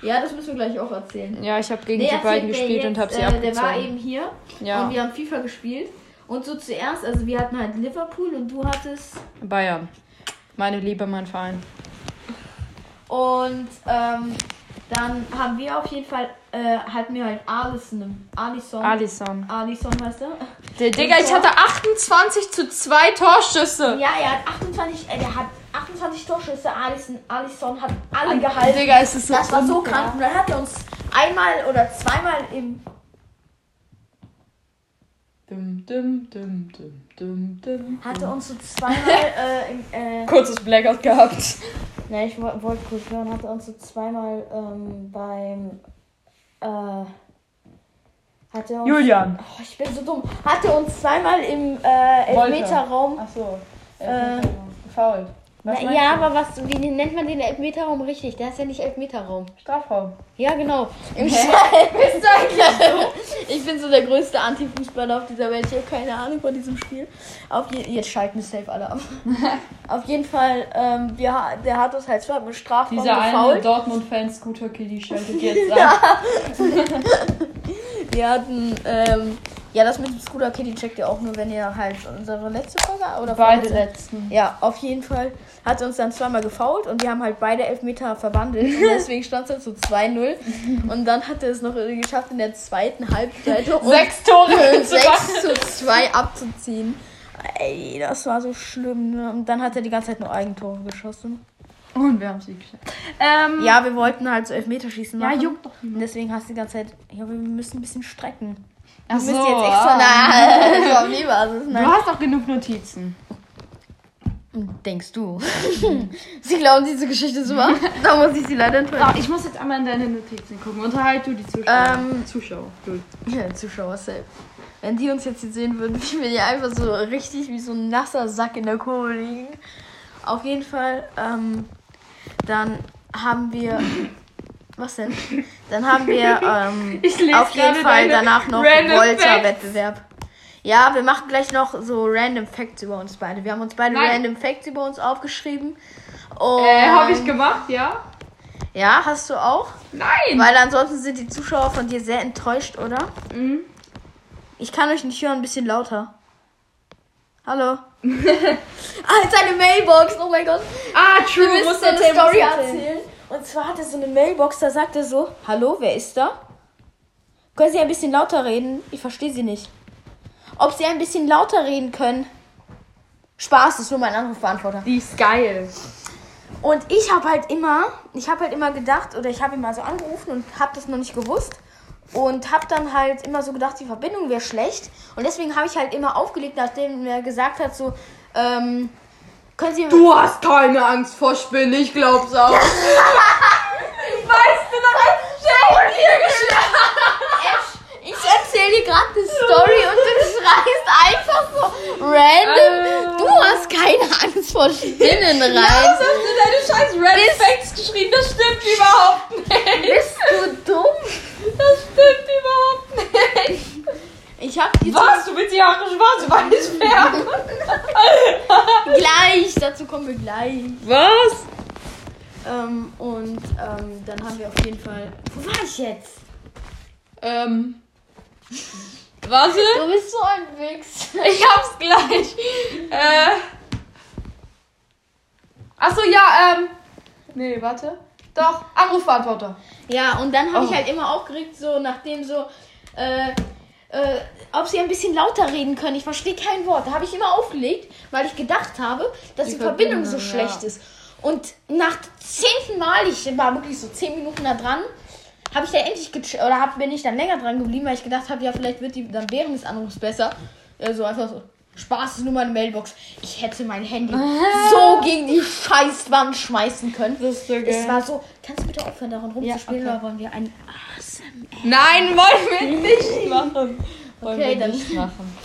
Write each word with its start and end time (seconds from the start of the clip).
Ja, 0.02 0.20
das 0.20 0.32
müssen 0.32 0.48
wir 0.58 0.66
gleich 0.66 0.78
auch 0.78 0.92
erzählen. 0.92 1.42
Ja, 1.42 1.58
ich 1.58 1.70
habe 1.70 1.82
gegen 1.86 2.02
Nee, 2.02 2.10
die 2.12 2.22
beiden 2.22 2.48
gespielt 2.48 2.84
und 2.84 2.90
jetzt, 2.90 2.98
habe 3.00 3.12
sie 3.14 3.20
äh, 3.20 3.40
Der 3.40 3.56
war 3.56 3.64
abgezogen. 3.70 3.86
eben 3.88 3.96
hier 3.96 4.30
Ja, 4.60 4.84
und 4.84 4.92
wir 4.94 5.02
haben 5.02 5.12
FIFA 5.12 5.38
gespielt. 5.38 5.88
Und 6.26 6.44
so 6.44 6.56
zuerst, 6.56 7.04
also 7.04 7.26
wir 7.26 7.38
hatten 7.38 7.58
halt 7.58 7.76
Liverpool 7.76 8.34
und 8.34 8.48
du 8.48 8.62
hattest. 8.64 9.16
Bayern. 9.42 9.88
Meine 10.56 10.78
Liebe, 10.80 11.06
mein 11.06 11.26
Verein. 11.26 11.62
Und 13.08 13.68
ähm, 13.86 14.34
dann 14.90 15.26
haben 15.36 15.58
wir 15.58 15.78
auf 15.78 15.86
jeden 15.86 16.06
Fall, 16.06 16.28
äh, 16.54 16.78
hatten 16.78 17.14
wir 17.14 17.24
halt 17.24 17.40
Alisson. 17.46 18.28
Alisson. 18.36 18.82
Alisson. 18.84 19.44
Alisson 19.50 19.92
heißt 20.04 20.22
er. 20.22 20.28
Der 20.78 20.90
Digga, 20.90 21.16
ich 21.18 21.32
hatte 21.32 21.48
28 21.48 22.50
zu 22.52 22.68
2 22.68 23.10
Torschüsse. 23.12 23.96
Ja, 24.00 24.08
er 24.22 24.30
hat 24.32 24.48
28, 24.48 25.08
äh, 25.10 25.18
der 25.18 25.34
hat 25.34 25.46
28 25.72 26.24
Torschüsse. 26.26 26.70
Alisson, 26.74 27.18
Alisson 27.28 27.80
hat 27.80 27.90
alle 28.12 28.38
gehalten. 28.38 28.78
Digga, 28.78 29.00
es 29.00 29.14
ist 29.14 29.26
so 29.28 29.34
Das 29.34 29.50
war 29.52 29.66
so 29.66 29.82
krank. 29.82 30.14
Und 30.14 30.20
dann 30.20 30.34
hat 30.34 30.48
er 30.48 30.58
uns 30.60 30.74
einmal 31.12 31.64
oder 31.68 31.90
zweimal 31.92 32.36
im. 32.52 32.80
Dum, 35.46 35.84
dum, 35.86 36.26
dum, 36.30 36.68
dum, 36.72 37.02
dum, 37.18 37.60
dum. 37.62 37.98
Hat 38.02 38.22
er 38.22 38.32
uns 38.32 38.48
so 38.48 38.54
zweimal 38.54 38.96
äh, 39.06 39.72
im. 39.72 39.84
Äh, 39.92 40.26
Kurzes 40.26 40.56
Blackout 40.56 41.02
gehabt. 41.02 41.56
ne, 42.08 42.26
ich 42.26 42.40
wo- 42.40 42.62
wollte 42.62 42.82
kurz 42.88 43.10
hören, 43.10 43.30
hat 43.30 43.44
er 43.44 43.50
uns 43.50 43.66
so 43.66 43.72
zweimal 43.74 44.42
ähm, 44.52 45.10
beim. 45.12 45.80
Äh, 46.64 47.04
hat 48.56 48.70
er 48.70 48.80
uns, 48.80 48.88
Julian. 48.88 49.38
Oh, 49.38 49.60
ich 49.62 49.76
bin 49.76 49.92
so 49.92 50.02
dumm. 50.02 50.22
Hat 50.44 50.64
er 50.64 50.78
uns 50.78 50.98
zweimal 51.00 51.40
im 51.40 51.78
äh. 51.84 52.24
Elfmeterraum. 52.34 53.18
Achso. 53.18 53.58
Äh, 53.98 54.40
Faul. 54.94 55.26
Was 55.66 55.78
Na, 55.82 55.92
ja, 55.92 56.14
du? 56.14 56.22
aber 56.22 56.34
was, 56.34 56.46
wie 56.68 56.90
nennt 56.90 57.14
man 57.14 57.26
den 57.26 57.40
Elfmeterraum 57.40 58.02
richtig? 58.02 58.36
Der 58.36 58.50
ist 58.50 58.58
ja 58.58 58.66
nicht 58.66 58.80
Elfmeterraum. 58.80 59.46
Strafraum. 59.58 60.12
Ja, 60.36 60.54
genau. 60.54 60.88
Im 61.16 61.26
Stall 61.26 61.48
bist 61.92 62.22
du 62.22 62.28
eigentlich. 62.28 63.06
Ich 63.48 63.64
bin 63.64 63.78
so 63.78 63.88
der 63.90 64.02
größte 64.02 64.38
Anti-Fußballer 64.40 65.18
auf 65.18 65.26
dieser 65.26 65.50
Welt. 65.50 65.66
Ich 65.66 65.72
habe 65.72 65.84
keine 65.88 66.14
Ahnung 66.14 66.40
von 66.40 66.52
diesem 66.52 66.76
Spiel. 66.76 67.06
Auf 67.48 67.66
je 67.72 67.80
jetzt 67.94 68.08
schalten 68.08 68.36
wir 68.36 68.42
safe 68.42 68.70
alle 68.70 68.90
ab. 68.90 68.98
auf 69.88 70.04
jeden 70.04 70.24
Fall, 70.24 70.66
ähm, 70.74 71.12
wir, 71.16 71.34
der 71.64 71.78
hat 71.78 71.94
uns 71.94 72.06
halt 72.08 72.22
zwar 72.22 72.46
im 72.46 72.52
Strafraum 72.52 72.98
Dieser 72.98 73.18
eine 73.20 73.32
gefault. 73.32 73.64
Dortmund-Fan 73.64 74.30
Scooter 74.30 74.68
Kitty 74.68 75.00
schaltet 75.00 75.40
jetzt 75.40 75.72
ab. 75.72 76.20
Wir 78.12 78.28
hatten, 78.30 78.74
ähm, 78.84 79.38
ja, 79.72 79.84
das 79.84 79.98
mit 79.98 80.08
dem 80.08 80.20
Scooter 80.20 80.50
Kitty 80.50 80.74
checkt 80.74 80.98
ihr 80.98 81.08
auch 81.08 81.20
nur, 81.20 81.34
wenn 81.36 81.50
ihr 81.50 81.74
halt 81.74 81.96
unsere 82.16 82.48
letzte 82.48 82.82
Folge 82.86 83.04
oder 83.22 83.34
Beide 83.34 83.68
letzten. 83.68 84.30
Ja, 84.30 84.56
auf 84.60 84.76
jeden 84.78 85.02
Fall 85.02 85.32
hat 85.64 85.80
uns 85.82 85.96
dann 85.96 86.12
zweimal 86.12 86.42
gefault 86.42 86.86
und 86.86 87.02
wir 87.02 87.10
haben 87.10 87.22
halt 87.22 87.40
beide 87.40 87.64
Elfmeter 87.64 88.14
verwandelt. 88.16 88.74
Und 88.74 88.80
deswegen 88.90 89.22
stand 89.24 89.44
es 89.44 89.50
halt 89.50 89.62
so 89.62 89.70
2-0. 89.72 90.36
Und 90.90 91.04
dann 91.04 91.22
hat 91.26 91.42
er 91.42 91.50
es 91.50 91.62
noch 91.62 91.74
geschafft, 91.74 92.30
in 92.32 92.38
der 92.38 92.54
zweiten 92.54 93.08
Halbzeit 93.08 93.64
Sechs 93.66 94.22
Tore 94.24 94.52
zu 94.82 94.88
6 94.88 95.04
machen. 95.06 95.28
zu 95.40 95.54
2 95.54 96.12
abzuziehen. 96.14 96.94
Ey, 97.58 97.98
das 97.98 98.26
war 98.26 98.40
so 98.40 98.52
schlimm. 98.54 99.10
Ne? 99.16 99.30
Und 99.30 99.46
dann 99.48 99.60
hat 99.62 99.76
er 99.76 99.82
die 99.82 99.90
ganze 99.90 100.08
Zeit 100.08 100.20
nur 100.20 100.30
Eigentore 100.30 100.78
geschossen. 100.80 101.44
Und 101.94 102.20
wir 102.20 102.28
haben 102.28 102.40
sie 102.40 102.54
geschafft. 102.54 102.82
Ähm, 103.20 103.62
Ja, 103.64 103.84
wir 103.84 103.94
wollten 103.94 104.28
halt 104.30 104.46
so 104.48 104.54
Elfmeterschießen 104.54 105.20
ja, 105.20 105.28
machen. 105.28 105.40
juckt 105.40 105.64
doch 105.64 105.70
Und 105.82 106.00
deswegen 106.00 106.32
hast 106.32 106.44
du 106.44 106.48
die 106.48 106.58
ganze 106.58 106.78
Zeit, 106.78 106.86
ja, 107.12 107.18
wir 107.18 107.36
müssen 107.36 107.78
ein 107.78 107.80
bisschen 107.80 108.02
strecken. 108.02 108.56
Ach 109.08 109.14
Du 109.18 109.20
so, 109.20 109.30
jetzt 109.30 109.38
extra 109.40 109.94
ah. 109.94 109.98
na, 109.98 110.84
so 110.88 111.06
auf 111.06 111.18
die 111.18 111.24
Basis. 111.24 111.64
Du 111.64 111.70
Nein. 111.70 111.86
hast 111.86 112.08
doch 112.08 112.18
genug 112.18 112.48
Notizen. 112.48 113.14
Denkst 114.54 115.10
du? 115.12 115.40
sie 116.40 116.58
glauben, 116.58 116.84
diese 116.84 117.08
Geschichte 117.08 117.40
ist 117.40 117.56
wahr? 117.56 117.74
da 118.02 118.16
muss 118.16 118.36
ich 118.36 118.46
sie 118.46 118.54
leider 118.54 118.78
enttäuschen. 118.78 119.12
So, 119.12 119.18
ich 119.18 119.28
muss 119.28 119.44
jetzt 119.44 119.60
einmal 119.60 119.80
in 119.80 119.86
deine 119.86 120.08
Notizen 120.08 120.60
gucken. 120.60 120.84
Unterhalt 120.84 121.26
du 121.26 121.34
die 121.34 121.44
Zuschauer. 121.44 121.94
Ähm, 121.94 122.26
Zuschauer. 122.26 122.70
Du. 122.86 123.00
Ja, 123.26 123.52
Zuschauer 123.52 123.96
selbst. 123.96 124.30
Wenn 124.80 124.96
die 124.96 125.10
uns 125.10 125.24
jetzt 125.24 125.40
hier 125.40 125.50
sehen 125.50 125.78
würden, 125.78 126.00
wie 126.02 126.20
wir 126.20 126.28
hier 126.28 126.46
einfach 126.46 126.70
so 126.70 126.92
richtig 126.92 127.48
wie 127.48 127.58
so 127.58 127.72
ein 127.72 127.88
nasser 127.88 128.28
Sack 128.28 128.56
in 128.56 128.64
der 128.64 128.78
Kurve 128.78 129.14
liegen. 129.14 129.48
Auf 130.24 130.44
jeden 130.44 130.62
Fall, 130.62 131.08
ähm, 131.16 131.64
dann 132.46 132.78
haben 133.14 133.52
wir. 133.52 133.80
Was 134.76 134.96
denn? 134.96 135.14
Dann 135.70 135.86
haben 135.86 136.06
wir 136.06 136.40
ähm, 136.42 136.98
Ich 137.02 137.18
lese 137.20 137.40
auf 137.40 137.50
jeden 137.50 137.76
Fall 137.76 138.08
danach 138.08 138.48
noch 138.48 138.60
Volta-Wettbewerb. 138.60 140.00
Ja, 140.64 140.92
wir 140.94 141.02
machen 141.02 141.28
gleich 141.28 141.52
noch 141.52 141.74
so 141.82 142.06
Random 142.06 142.46
Facts 142.46 142.82
über 142.82 142.98
uns 142.98 143.18
beide. 143.18 143.44
Wir 143.44 143.52
haben 143.52 143.60
uns 143.60 143.74
beide 143.74 143.94
Nein. 143.94 144.10
Random 144.10 144.34
Facts 144.36 144.66
über 144.66 144.84
uns 144.86 144.98
aufgeschrieben. 144.98 145.76
Und 146.38 146.64
Äh, 146.64 146.88
habe 146.88 147.12
ich 147.12 147.22
gemacht, 147.22 147.68
ja? 147.68 148.00
Ja, 148.72 149.02
hast 149.04 149.28
du 149.28 149.34
auch? 149.34 149.68
Nein! 149.92 150.38
Weil 150.38 150.56
ansonsten 150.56 150.98
sind 150.98 151.18
die 151.18 151.28
Zuschauer 151.28 151.70
von 151.70 151.86
dir 151.86 152.00
sehr 152.00 152.20
enttäuscht, 152.22 152.78
oder? 152.78 152.96
Mhm. 153.34 153.60
Ich 154.58 154.72
kann 154.72 154.88
euch 154.88 155.04
nicht 155.04 155.20
hören, 155.22 155.34
ein 155.34 155.42
bisschen 155.42 155.66
lauter. 155.66 156.14
Hallo. 157.46 157.72
ah, 158.02 159.28
seine 159.30 159.56
Mailbox, 159.58 160.16
oh 160.18 160.30
mein 160.30 160.46
Gott. 160.46 160.62
Ah, 160.94 161.22
true. 161.30 161.44
Wir 161.44 161.52
müssen 161.52 161.68
musst 161.68 161.84
eine 161.84 161.98
Story 161.98 162.38
erzählen. 162.38 162.74
erzählen. 162.74 162.98
Und 163.28 163.46
zwar 163.46 163.68
hat 163.68 163.78
er 163.78 163.84
so 163.84 163.98
eine 163.98 164.06
Mailbox, 164.06 164.60
da 164.60 164.70
sagt 164.70 164.96
er 164.96 165.04
so, 165.04 165.28
hallo, 165.46 165.76
wer 165.78 165.94
ist 165.94 166.16
da? 166.16 166.30
Können 167.54 167.70
Sie 167.70 167.78
ein 167.78 167.88
bisschen 167.88 168.12
lauter 168.12 168.46
reden? 168.46 168.82
Ich 168.90 169.00
verstehe 169.02 169.30
Sie 169.32 169.42
nicht. 169.42 169.68
Ob 170.58 170.72
Sie 170.72 170.84
ein 170.84 170.98
bisschen 170.98 171.26
lauter 171.26 171.64
reden 171.64 171.90
können? 171.92 172.26
Spaß, 173.36 173.76
das 173.76 173.86
ist 173.86 173.90
nur 173.90 174.00
mein 174.00 174.14
Anrufbeantworter. 174.14 174.82
Die 174.86 174.98
ist 174.98 175.16
geil. 175.18 175.68
Und 176.62 176.80
ich 176.90 177.12
habe 177.12 177.28
halt 177.28 177.50
immer, 177.50 177.86
ich 178.12 178.28
habe 178.28 178.40
halt 178.40 178.52
immer 178.52 178.70
gedacht, 178.70 179.16
oder 179.16 179.28
ich 179.28 179.42
habe 179.42 179.54
ihn 179.54 179.60
mal 179.60 179.74
so 179.74 179.82
angerufen 179.82 180.30
und 180.30 180.44
habe 180.58 180.72
das 180.74 180.86
noch 180.88 180.98
nicht 180.98 181.14
gewusst. 181.14 181.54
Und 182.12 182.52
habe 182.52 182.66
dann 182.68 182.92
halt 182.92 183.26
immer 183.26 183.42
so 183.42 183.52
gedacht, 183.52 183.80
die 183.80 183.86
Verbindung 183.86 184.30
wäre 184.30 184.40
schlecht. 184.40 184.90
Und 185.16 185.24
deswegen 185.26 185.56
habe 185.56 185.66
ich 185.66 185.76
halt 185.76 185.92
immer 185.92 186.16
aufgelegt, 186.16 186.56
nachdem 186.56 187.04
er 187.06 187.22
gesagt 187.22 187.58
hat, 187.58 187.74
so, 187.74 187.92
ähm, 188.34 188.88
können 189.56 189.74
Sie... 189.74 189.88
Du 189.88 190.14
hast 190.14 190.40
keine 190.42 190.84
Angst 190.84 191.14
vor 191.14 191.34
Spinnen, 191.34 191.74
ich 191.74 191.92
glaub's 191.92 192.34
auch. 192.34 192.52
weißt 192.52 192.60
du 194.70 194.76
noch, 194.80 194.94
als 195.76 195.92
Ich 195.96 196.48
erzähle 198.54 198.76
dir 198.76 198.84
gerade 198.84 199.06
eine 199.14 199.26
Story 199.26 199.80
und 199.90 199.98
du 199.98 200.24
schreist 200.38 200.86
einfach 201.06 201.44
so 201.52 202.04
random. 202.04 203.18
Du 203.18 203.28
hast 203.28 203.68
keine 203.70 204.04
Angst 204.22 204.52
vor 204.52 204.70
Spinnen 204.70 205.42
rein. 205.42 205.54
Was 205.54 205.98
hast 205.98 206.00
du 206.00 206.30
deine 206.42 206.60
scheiß 206.66 206.94
Red 206.94 207.32
Facts 207.36 207.74
geschrieben? 207.74 208.12
Das 208.12 208.26
stimmt 208.26 208.62
überhaupt 208.74 209.30
nicht. 209.48 209.94
Bist 209.94 210.16
du 210.30 210.72
dumm? 210.72 210.84
Das 211.58 211.78
stimmt 211.82 212.28
überhaupt 212.40 213.48
nicht. 213.48 213.64
Ich 214.40 214.58
hab 214.58 214.78
die 214.80 214.94
Was? 214.94 215.24
Du 215.24 215.34
willst 215.36 215.54
die 215.54 215.62
Haare 215.62 215.84
schwarz-weiß 215.88 216.72
färben? 216.78 217.26
gleich. 218.96 219.54
Dazu 219.58 219.86
kommen 219.86 220.06
wir 220.08 220.14
gleich. 220.14 220.64
Was? 220.84 221.44
Ähm, 222.46 222.92
und 222.98 223.38
ähm, 223.38 224.04
dann 224.04 224.22
haben 224.22 224.38
wir 224.38 224.48
auf 224.48 224.64
jeden 224.64 224.78
Fall. 224.78 225.10
Wo 225.34 225.46
war 225.46 225.64
ich 225.64 225.78
jetzt? 225.78 226.18
Ähm. 227.22 227.83
Warte. 229.28 229.58
Du 229.78 229.86
bist 229.90 230.10
so 230.10 230.18
ein 230.20 230.58
Wichs. 230.58 231.08
Ich 231.14 231.44
hab's 231.48 231.78
gleich. 231.78 232.36
Äh. 232.90 233.30
Achso, 235.78 236.02
ja, 236.02 236.54
ähm. 236.58 236.68
Nee, 237.34 237.60
warte. 237.60 237.98
Doch, 238.34 238.64
Anrufbeantworter. 238.74 239.56
Ja, 239.88 240.18
und 240.18 240.32
dann 240.34 240.52
habe 240.52 240.66
Oh. 240.66 240.68
ich 240.68 240.74
halt 240.76 240.88
immer 240.88 241.10
aufgeregt, 241.14 241.56
so 241.56 241.78
nachdem 241.78 242.24
so, 242.24 242.46
äh, 242.96 243.30
äh, 243.90 244.20
ob 244.52 244.66
sie 244.66 244.78
ein 244.80 244.88
bisschen 244.88 245.14
lauter 245.14 245.50
reden 245.52 245.74
können. 245.76 245.96
Ich 245.96 246.04
verstehe 246.04 246.34
kein 246.34 246.66
Wort. 246.66 246.86
Da 246.86 246.92
habe 246.92 247.04
ich 247.04 247.14
immer 247.14 247.32
aufgelegt, 247.34 247.92
weil 248.10 248.26
ich 248.26 248.34
gedacht 248.36 248.78
habe, 248.78 249.12
dass 249.36 249.48
die, 249.48 249.54
Die 249.54 249.60
Verbindung, 249.60 250.04
so 250.04 250.18
Verbindung, 250.18 250.30
schlecht 250.48 250.62
ja. 250.62 250.68
ist. 250.68 250.80
Und 251.22 251.54
nach 251.68 251.96
zehnten 252.18 252.78
Mal, 252.78 253.06
ich 253.08 253.36
war 253.38 253.54
wirklich 253.54 253.78
so 253.78 253.88
zehn 253.88 254.16
Minuten 254.16 254.44
da 254.44 254.54
dran, 254.54 254.80
habe 255.54 255.66
ich 255.66 255.72
da 255.72 255.78
endlich 255.78 256.10
gech 256.12 256.34
oder 256.34 256.60
hab, 256.60 256.78
bin 256.78 256.90
ich 256.90 257.02
dann 257.02 257.16
länger 257.16 257.38
dran 257.38 257.58
geblieben, 257.58 257.86
weil 257.86 257.94
ich 257.94 258.04
gedacht 258.04 258.28
habe, 258.28 258.44
ja, 258.44 258.52
vielleicht 258.52 258.80
wird 258.80 258.94
die 258.94 259.10
dann 259.10 259.26
während 259.30 259.54
des 259.54 259.64
Anrufs 259.64 259.98
besser. 259.98 260.30
Also 260.80 261.04
einfach 261.04 261.28
so. 261.28 261.42
Spaß 261.76 262.18
ist 262.18 262.24
nur 262.24 262.32
meine 262.32 262.52
Mailbox. 262.52 262.94
Ich 263.20 263.42
hätte 263.42 263.64
mein 263.64 263.82
Handy 263.82 264.12
so 264.70 265.00
gegen 265.02 265.26
die 265.26 265.40
Scheißwand 265.40 266.36
schmeißen 266.36 266.92
können. 266.92 267.16
Das 267.20 267.32
ist 267.36 267.46
so 267.48 267.54
geil. 267.54 267.64
Es 267.66 267.88
war 267.88 268.00
so. 268.00 268.22
Kannst 268.44 268.62
du 268.62 268.66
bitte 268.68 268.86
aufhören, 268.86 269.10
daran 269.10 269.32
rumzuspielen, 269.32 269.82
okay. 269.82 269.90
oder 269.90 270.02
wollen 270.02 270.18
wir 270.18 270.32
ein 270.32 270.52
ASMR? 270.96 271.24
Nein, 271.64 272.16
wollen 272.16 272.70
wir 272.70 272.80
nicht 272.80 273.28
machen. 273.28 273.52
Wollen 274.20 274.40
Okay, 274.40 274.50
wir 274.50 274.56
dann- 274.60 274.70
nicht 274.70 274.92
machen. 274.92 275.38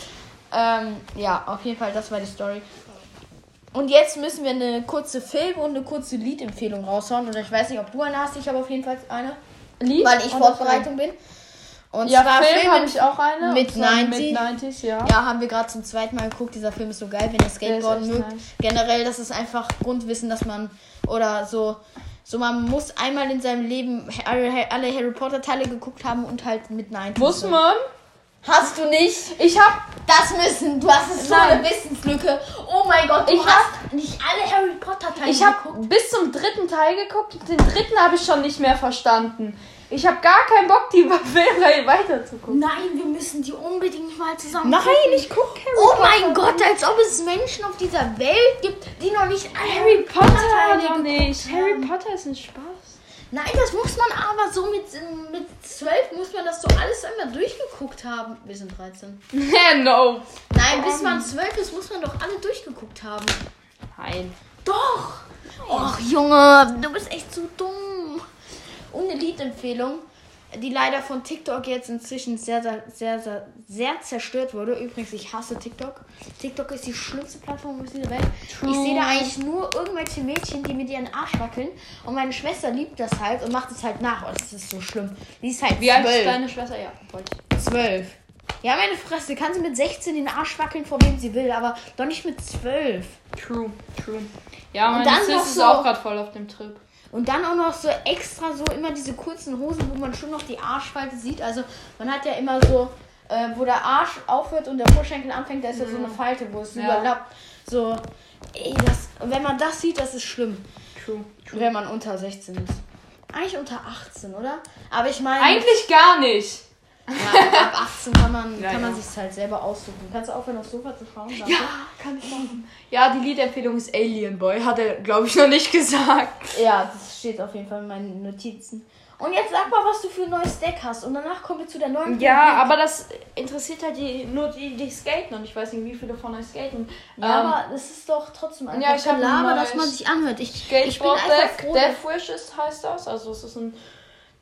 Ähm, 0.52 0.96
ja, 1.16 1.44
auf 1.48 1.64
jeden 1.66 1.78
Fall, 1.78 1.92
das 1.94 2.12
war 2.12 2.20
die 2.20 2.26
Story. 2.26 2.62
Und 3.74 3.90
jetzt 3.90 4.18
müssen 4.18 4.44
wir 4.44 4.52
eine 4.52 4.82
kurze 4.84 5.22
Film- 5.22 5.60
und 5.60 5.72
eine 5.76 5.84
kurze 5.84 6.16
Liedempfehlung 6.16 6.84
raushauen. 6.84 7.28
Oder 7.28 7.42
ich 7.42 7.52
weiß 7.52 7.70
nicht, 7.70 7.80
ob 7.80 7.92
du 7.92 8.02
eine 8.02 8.18
hast, 8.18 8.36
ich 8.38 8.48
habe 8.48 8.58
auf 8.58 8.70
jeden 8.70 8.84
Fall 8.84 8.98
eine. 9.10 9.34
Lied? 9.80 10.06
Weil 10.06 10.20
ich 10.20 10.32
Vorbereitung 10.32 10.96
bin. 10.98 11.12
Und 11.92 12.08
Ja, 12.08 12.22
zwar 12.22 12.44
Film 12.44 12.60
Film 12.60 12.72
habe 12.72 12.86
ich 12.86 13.02
auch 13.02 13.18
eine. 13.18 13.54
mit 13.54 13.68
und 13.70 13.74
zwar 13.84 13.96
90. 13.96 14.32
Mit 14.32 14.42
90, 14.42 14.84
ja. 14.84 15.06
Ja, 15.10 15.26
haben 15.26 15.42
wir 15.42 15.48
gerade 15.48 15.70
zum 15.70 15.84
zweiten 15.84 16.16
Mal 16.16 16.30
geguckt. 16.30 16.54
Dieser 16.54 16.72
Film 16.72 16.92
ist 16.92 17.00
so 17.00 17.08
geil, 17.08 17.30
wenn 17.32 17.44
ihr 17.44 17.50
Skateboarden 17.50 18.08
mögt. 18.08 18.30
nice. 18.30 18.42
Generell, 18.60 19.04
das 19.04 19.18
ist 19.18 19.32
einfach 19.32 19.68
Grundwissen, 19.84 20.30
dass 20.30 20.46
man 20.46 20.70
oder 21.08 21.46
so 21.46 21.78
so 22.24 22.38
man 22.38 22.66
muss 22.66 22.96
einmal 22.96 23.32
in 23.32 23.42
seinem 23.42 23.68
Leben 23.68 24.08
alle, 24.26 24.72
alle 24.72 24.94
Harry 24.94 25.10
Potter 25.10 25.42
Teile 25.42 25.64
geguckt 25.68 26.04
haben 26.04 26.26
und 26.26 26.46
halt 26.46 26.70
mit 26.70 26.92
90. 26.92 27.18
Muss 27.18 27.44
man? 27.44 27.74
Hast 28.48 28.78
du 28.78 28.86
nicht? 28.86 29.36
Ich 29.40 29.60
hab. 29.60 29.82
Das 30.08 30.32
müssen. 30.36 30.80
Du 30.80 30.90
hast 30.90 31.12
es 31.14 31.28
so 31.28 31.36
eine 31.36 31.64
Wissenslücke. 31.64 32.40
Oh 32.68 32.84
mein 32.88 33.08
Gott, 33.08 33.30
du 33.30 33.34
Ich 33.34 33.46
hast 33.46 33.94
nicht 33.94 34.18
alle 34.28 34.52
Harry 34.52 34.72
Potter 34.80 35.14
Teile 35.14 35.30
Ich 35.30 35.44
habe 35.44 35.56
geguckt. 35.64 35.88
bis 35.90 36.10
zum 36.10 36.32
dritten 36.32 36.68
Teil 36.68 36.96
geguckt 36.96 37.36
und 37.36 37.48
den 37.48 37.58
dritten 37.58 37.96
habe 38.00 38.16
ich 38.16 38.22
schon 38.26 38.42
nicht 38.42 38.60
mehr 38.60 38.76
verstanden. 38.76 39.56
Ich 39.92 40.06
habe 40.08 40.18
gar 40.22 40.46
keinen 40.48 40.68
Bock, 40.68 40.90
die 40.92 41.04
Filmreihe 41.34 41.86
weiterzugucken. 41.86 42.58
Nein, 42.60 42.90
wir 42.96 43.06
müssen 43.06 43.44
die 43.44 43.52
unbedingt 43.54 44.18
mal 44.18 44.36
zusammen 44.38 44.72
Nein, 44.72 44.82
gucken. 44.82 45.14
ich 45.16 45.30
guck 45.30 45.56
Harry 45.56 45.78
Oh 45.78 45.90
Potter. 45.90 46.02
mein 46.02 46.34
Gott, 46.34 46.62
als 46.64 46.84
ob 46.84 46.98
es 47.00 47.22
Menschen 47.24 47.66
auf 47.66 47.78
dieser 47.78 48.18
Welt 48.18 48.62
gibt, 48.64 48.86
die 49.04 49.12
noch 49.12 49.26
nicht 49.28 49.48
alle 49.56 49.80
Harry 49.80 50.02
Potter 50.12 50.28
doch 50.74 50.82
geguckt 50.82 51.04
nicht. 51.04 51.52
Harry 51.52 51.74
haben. 51.74 51.88
Potter 51.88 52.14
ist 52.16 52.26
ein 52.26 52.36
Spaß. 52.36 52.64
Nein, 53.32 53.52
das 53.54 53.74
muss 53.74 53.96
man 53.96 54.12
aber 54.12 54.52
so 54.52 54.72
mit, 54.72 54.86
mit 55.32 55.48
12 55.64 56.12
muss 56.16 56.34
man 56.34 56.46
das 56.46 56.62
so 56.62 56.68
alles 56.70 57.06
einmal 57.06 57.32
durchgeguckt 57.32 58.04
haben. 58.04 58.38
Wir 58.44 58.56
sind 58.56 58.76
13. 58.76 59.22
no. 59.84 60.22
Nein, 60.56 60.84
bis 60.84 61.02
man 61.02 61.22
12 61.22 61.58
ist, 61.58 61.74
muss 61.74 61.90
man 61.92 62.02
doch 62.02 62.14
alle 62.22 62.40
durchgeguckt 62.40 63.04
haben. 63.04 63.26
Nein. 63.98 64.34
Doch! 64.66 65.22
Och, 65.68 66.00
Junge, 66.00 66.78
du 66.82 66.92
bist 66.92 67.12
echt 67.12 67.32
zu 67.34 67.48
dumm. 67.56 68.22
Eine 68.92 69.14
Liedempfehlung, 69.14 70.00
die 70.62 70.70
leider 70.70 71.00
von 71.02 71.24
TikTok 71.24 71.68
jetzt 71.68 71.90
inzwischen 71.90 72.38
sehr, 72.38 72.62
sehr, 72.64 72.84
sehr, 72.94 73.20
sehr, 73.20 73.46
sehr 73.68 74.02
zerstört 74.02 74.54
wurde. 74.54 74.74
Übrigens, 74.80 75.14
ich 75.14 75.32
hasse 75.32 75.58
TikTok. 75.60 76.02
TikTok 76.42 76.72
ist 76.72 76.88
die 76.88 76.94
schlimmste 76.94 77.38
Plattform 77.40 77.82
auf 77.82 77.88
dieser 77.92 78.10
Welt. 78.10 78.24
Ich 78.48 78.58
sehe 78.76 78.96
da 78.96 79.08
eigentlich 79.08 79.38
nur 79.38 79.70
irgendwelche 79.76 80.22
Mädchen, 80.22 80.64
die 80.64 80.74
mit 80.74 80.90
ihren 80.90 81.08
Arsch 81.14 81.38
wackeln. 81.40 81.70
Und 82.06 82.16
meine 82.16 82.34
Schwester 82.34 82.72
liebt 82.72 83.00
das 83.00 83.12
halt 83.20 83.44
und 83.44 83.52
macht 83.52 83.70
es 83.72 83.84
halt 83.84 84.02
nach. 84.02 84.28
Und 84.28 84.40
das 84.42 84.52
ist 84.54 84.70
so 84.72 84.82
schlimm. 84.82 85.16
Die 85.42 85.50
ist 85.50 85.62
halt 85.62 85.80
Wie 85.80 85.92
alt 85.92 86.04
ist 86.06 86.12
zwölf. 86.14 86.26
deine 86.26 86.50
Schwester? 86.50 86.78
Ja. 86.80 86.92
Zwölf. 87.60 88.08
Ja, 88.64 88.76
meine 88.76 88.98
Fresse, 88.98 89.36
kann 89.36 89.54
sie 89.54 89.60
mit 89.62 89.78
16 89.78 90.16
den 90.16 90.28
Arsch 90.28 90.58
wackeln, 90.58 90.84
vor 90.86 91.00
wem 91.04 91.18
sie 91.20 91.34
will, 91.34 91.52
aber 91.52 91.78
doch 91.96 92.06
nicht 92.06 92.26
mit 92.26 92.42
12. 92.42 93.06
True, 93.40 93.70
true. 94.04 94.22
Ja, 94.74 94.88
Und 94.90 94.94
meine 95.00 95.06
dann 95.06 95.26
Sis 95.26 95.36
ist 95.44 95.56
so- 95.56 95.64
auch 95.64 95.84
gerade 95.84 96.00
voll 96.00 96.18
auf 96.18 96.32
dem 96.32 96.48
Trip. 96.48 96.76
Und 97.12 97.28
dann 97.28 97.44
auch 97.44 97.56
noch 97.56 97.74
so 97.74 97.90
extra 98.06 98.54
so 98.54 98.64
immer 98.66 98.92
diese 98.92 99.14
kurzen 99.14 99.58
Hosen, 99.60 99.90
wo 99.92 99.98
man 100.00 100.14
schon 100.14 100.30
noch 100.32 100.44
die 100.44 100.58
Arschfalte 100.60 101.16
sieht. 101.18 101.42
Also 101.42 101.64
man 101.98 102.12
hat 102.12 102.26
ja 102.26 102.34
immer 102.34 102.62
so, 102.62 102.90
äh, 103.30 103.50
wo 103.56 103.66
der 103.66 103.84
Arsch 103.84 104.20
aufhört 104.28 104.68
und 104.68 104.78
der 104.78 104.88
Oberschenkel 104.92 105.32
anfängt, 105.32 105.64
da 105.64 105.70
ist 105.70 105.80
ja 105.80 105.88
so 105.88 105.98
eine 105.98 106.08
Falte, 106.08 106.48
wo 106.54 106.62
es 106.62 106.76
Ja. 106.76 106.84
überlappt. 106.84 107.34
So, 107.70 107.96
ey, 108.54 108.74
das, 108.86 109.10
wenn 109.24 109.42
man 109.42 109.58
das 109.58 109.82
sieht, 109.82 110.00
das 110.00 110.14
ist 110.14 110.24
schlimm. 110.24 110.58
True. 111.04 111.24
Wenn 111.54 111.74
man 111.74 111.88
unter 111.88 112.18
16 112.18 112.56
ist. 112.56 112.74
Eigentlich 113.34 113.58
unter 113.58 113.80
18, 113.86 114.34
oder? 114.34 114.60
Aber 114.92 115.10
ich 115.10 115.20
meine, 115.20 115.44
Eigentlich 115.44 115.88
gar 115.88 116.20
nicht. 116.20 116.62
Ja, 117.10 117.62
ab 117.68 117.82
18 117.84 118.14
kann 118.14 118.32
man, 118.32 118.62
Ja, 118.62 118.72
kann 118.72 118.82
man 118.82 118.96
ja. 118.96 119.02
sich 119.02 119.18
halt 119.18 119.34
selber 119.34 119.62
aussuchen. 119.64 120.10
Kannst 120.12 120.30
du 120.30 120.34
aufhören, 120.36 120.58
aufs 120.58 120.72
Sofa 120.72 120.96
zu 120.98 121.06
schauen? 121.14 121.30
Danke. 121.38 121.52
Ja, 121.54 121.58
kann 122.02 122.18
ich 122.18 122.30
machen. 122.30 122.68
Ja, 122.92 123.10
die 123.14 123.20
Liedempfehlung 123.20 123.78
ist 123.78 123.94
Alien 123.94 124.38
Boy. 124.38 124.62
Hat 124.62 124.80
er, 124.80 124.96
glaube 125.02 125.28
ich, 125.28 125.36
noch 125.36 125.48
nicht 125.48 125.72
gesagt. 125.72 126.58
Ja, 126.62 126.90
das 126.94 127.20
steht 127.20 127.40
auf 127.42 127.54
jeden 127.56 127.68
Fall 127.68 127.80
in 127.82 127.88
meinen 127.88 128.24
Notizen. 128.24 128.86
Und 129.18 129.34
jetzt 129.34 129.52
sag 129.52 129.70
mal, 129.70 129.84
was 129.84 130.02
du 130.02 130.08
für 130.08 130.24
ein 130.24 130.30
neues 130.30 130.60
Deck 130.62 130.78
hast. 130.82 131.04
Und 131.04 131.14
danach 131.14 131.44
kommen 131.44 131.60
wir 131.60 131.68
zu 131.68 131.78
der 131.78 131.90
neuen 131.90 132.18
Ja, 132.22 132.52
Rubrik. 132.52 132.64
aber 132.64 132.78
das 132.78 133.10
interessiert 133.36 133.84
halt 133.84 133.98
die, 133.98 134.24
nur 134.24 134.48
die, 134.48 134.78
die 134.78 134.90
skaten 134.90 135.36
und 135.36 135.44
ich 135.44 135.54
weiß 135.54 135.74
nicht, 135.74 135.84
wie 135.84 135.94
viele 135.94 136.14
von 136.16 136.34
euch 136.36 136.46
skaten. 136.46 136.88
Ja, 137.18 137.42
Ähm, 137.42 137.48
aber 137.48 137.76
es 137.76 137.90
ist 137.92 138.08
doch 138.08 138.30
trotzdem 138.32 138.70
einfach 138.70 138.82
Ja, 138.90 138.96
ich 138.96 139.10
ein 139.10 139.20
neues 139.20 139.56
dass 139.56 139.76
man 139.76 139.88
sich 139.90 140.08
anhört. 140.08 140.40
Ich, 140.40 140.72
ich 140.72 141.00
bin 141.00 141.10
einfach 141.10 141.28
Deck, 141.28 141.66
froh. 141.66 141.74
Death 141.74 141.98
Wish 142.16 142.30
ist, 142.30 142.56
heißt 142.56 142.82
das. 142.86 143.10
Also 143.10 143.32
es 143.32 143.44
ist 143.44 143.58
ein 143.58 143.74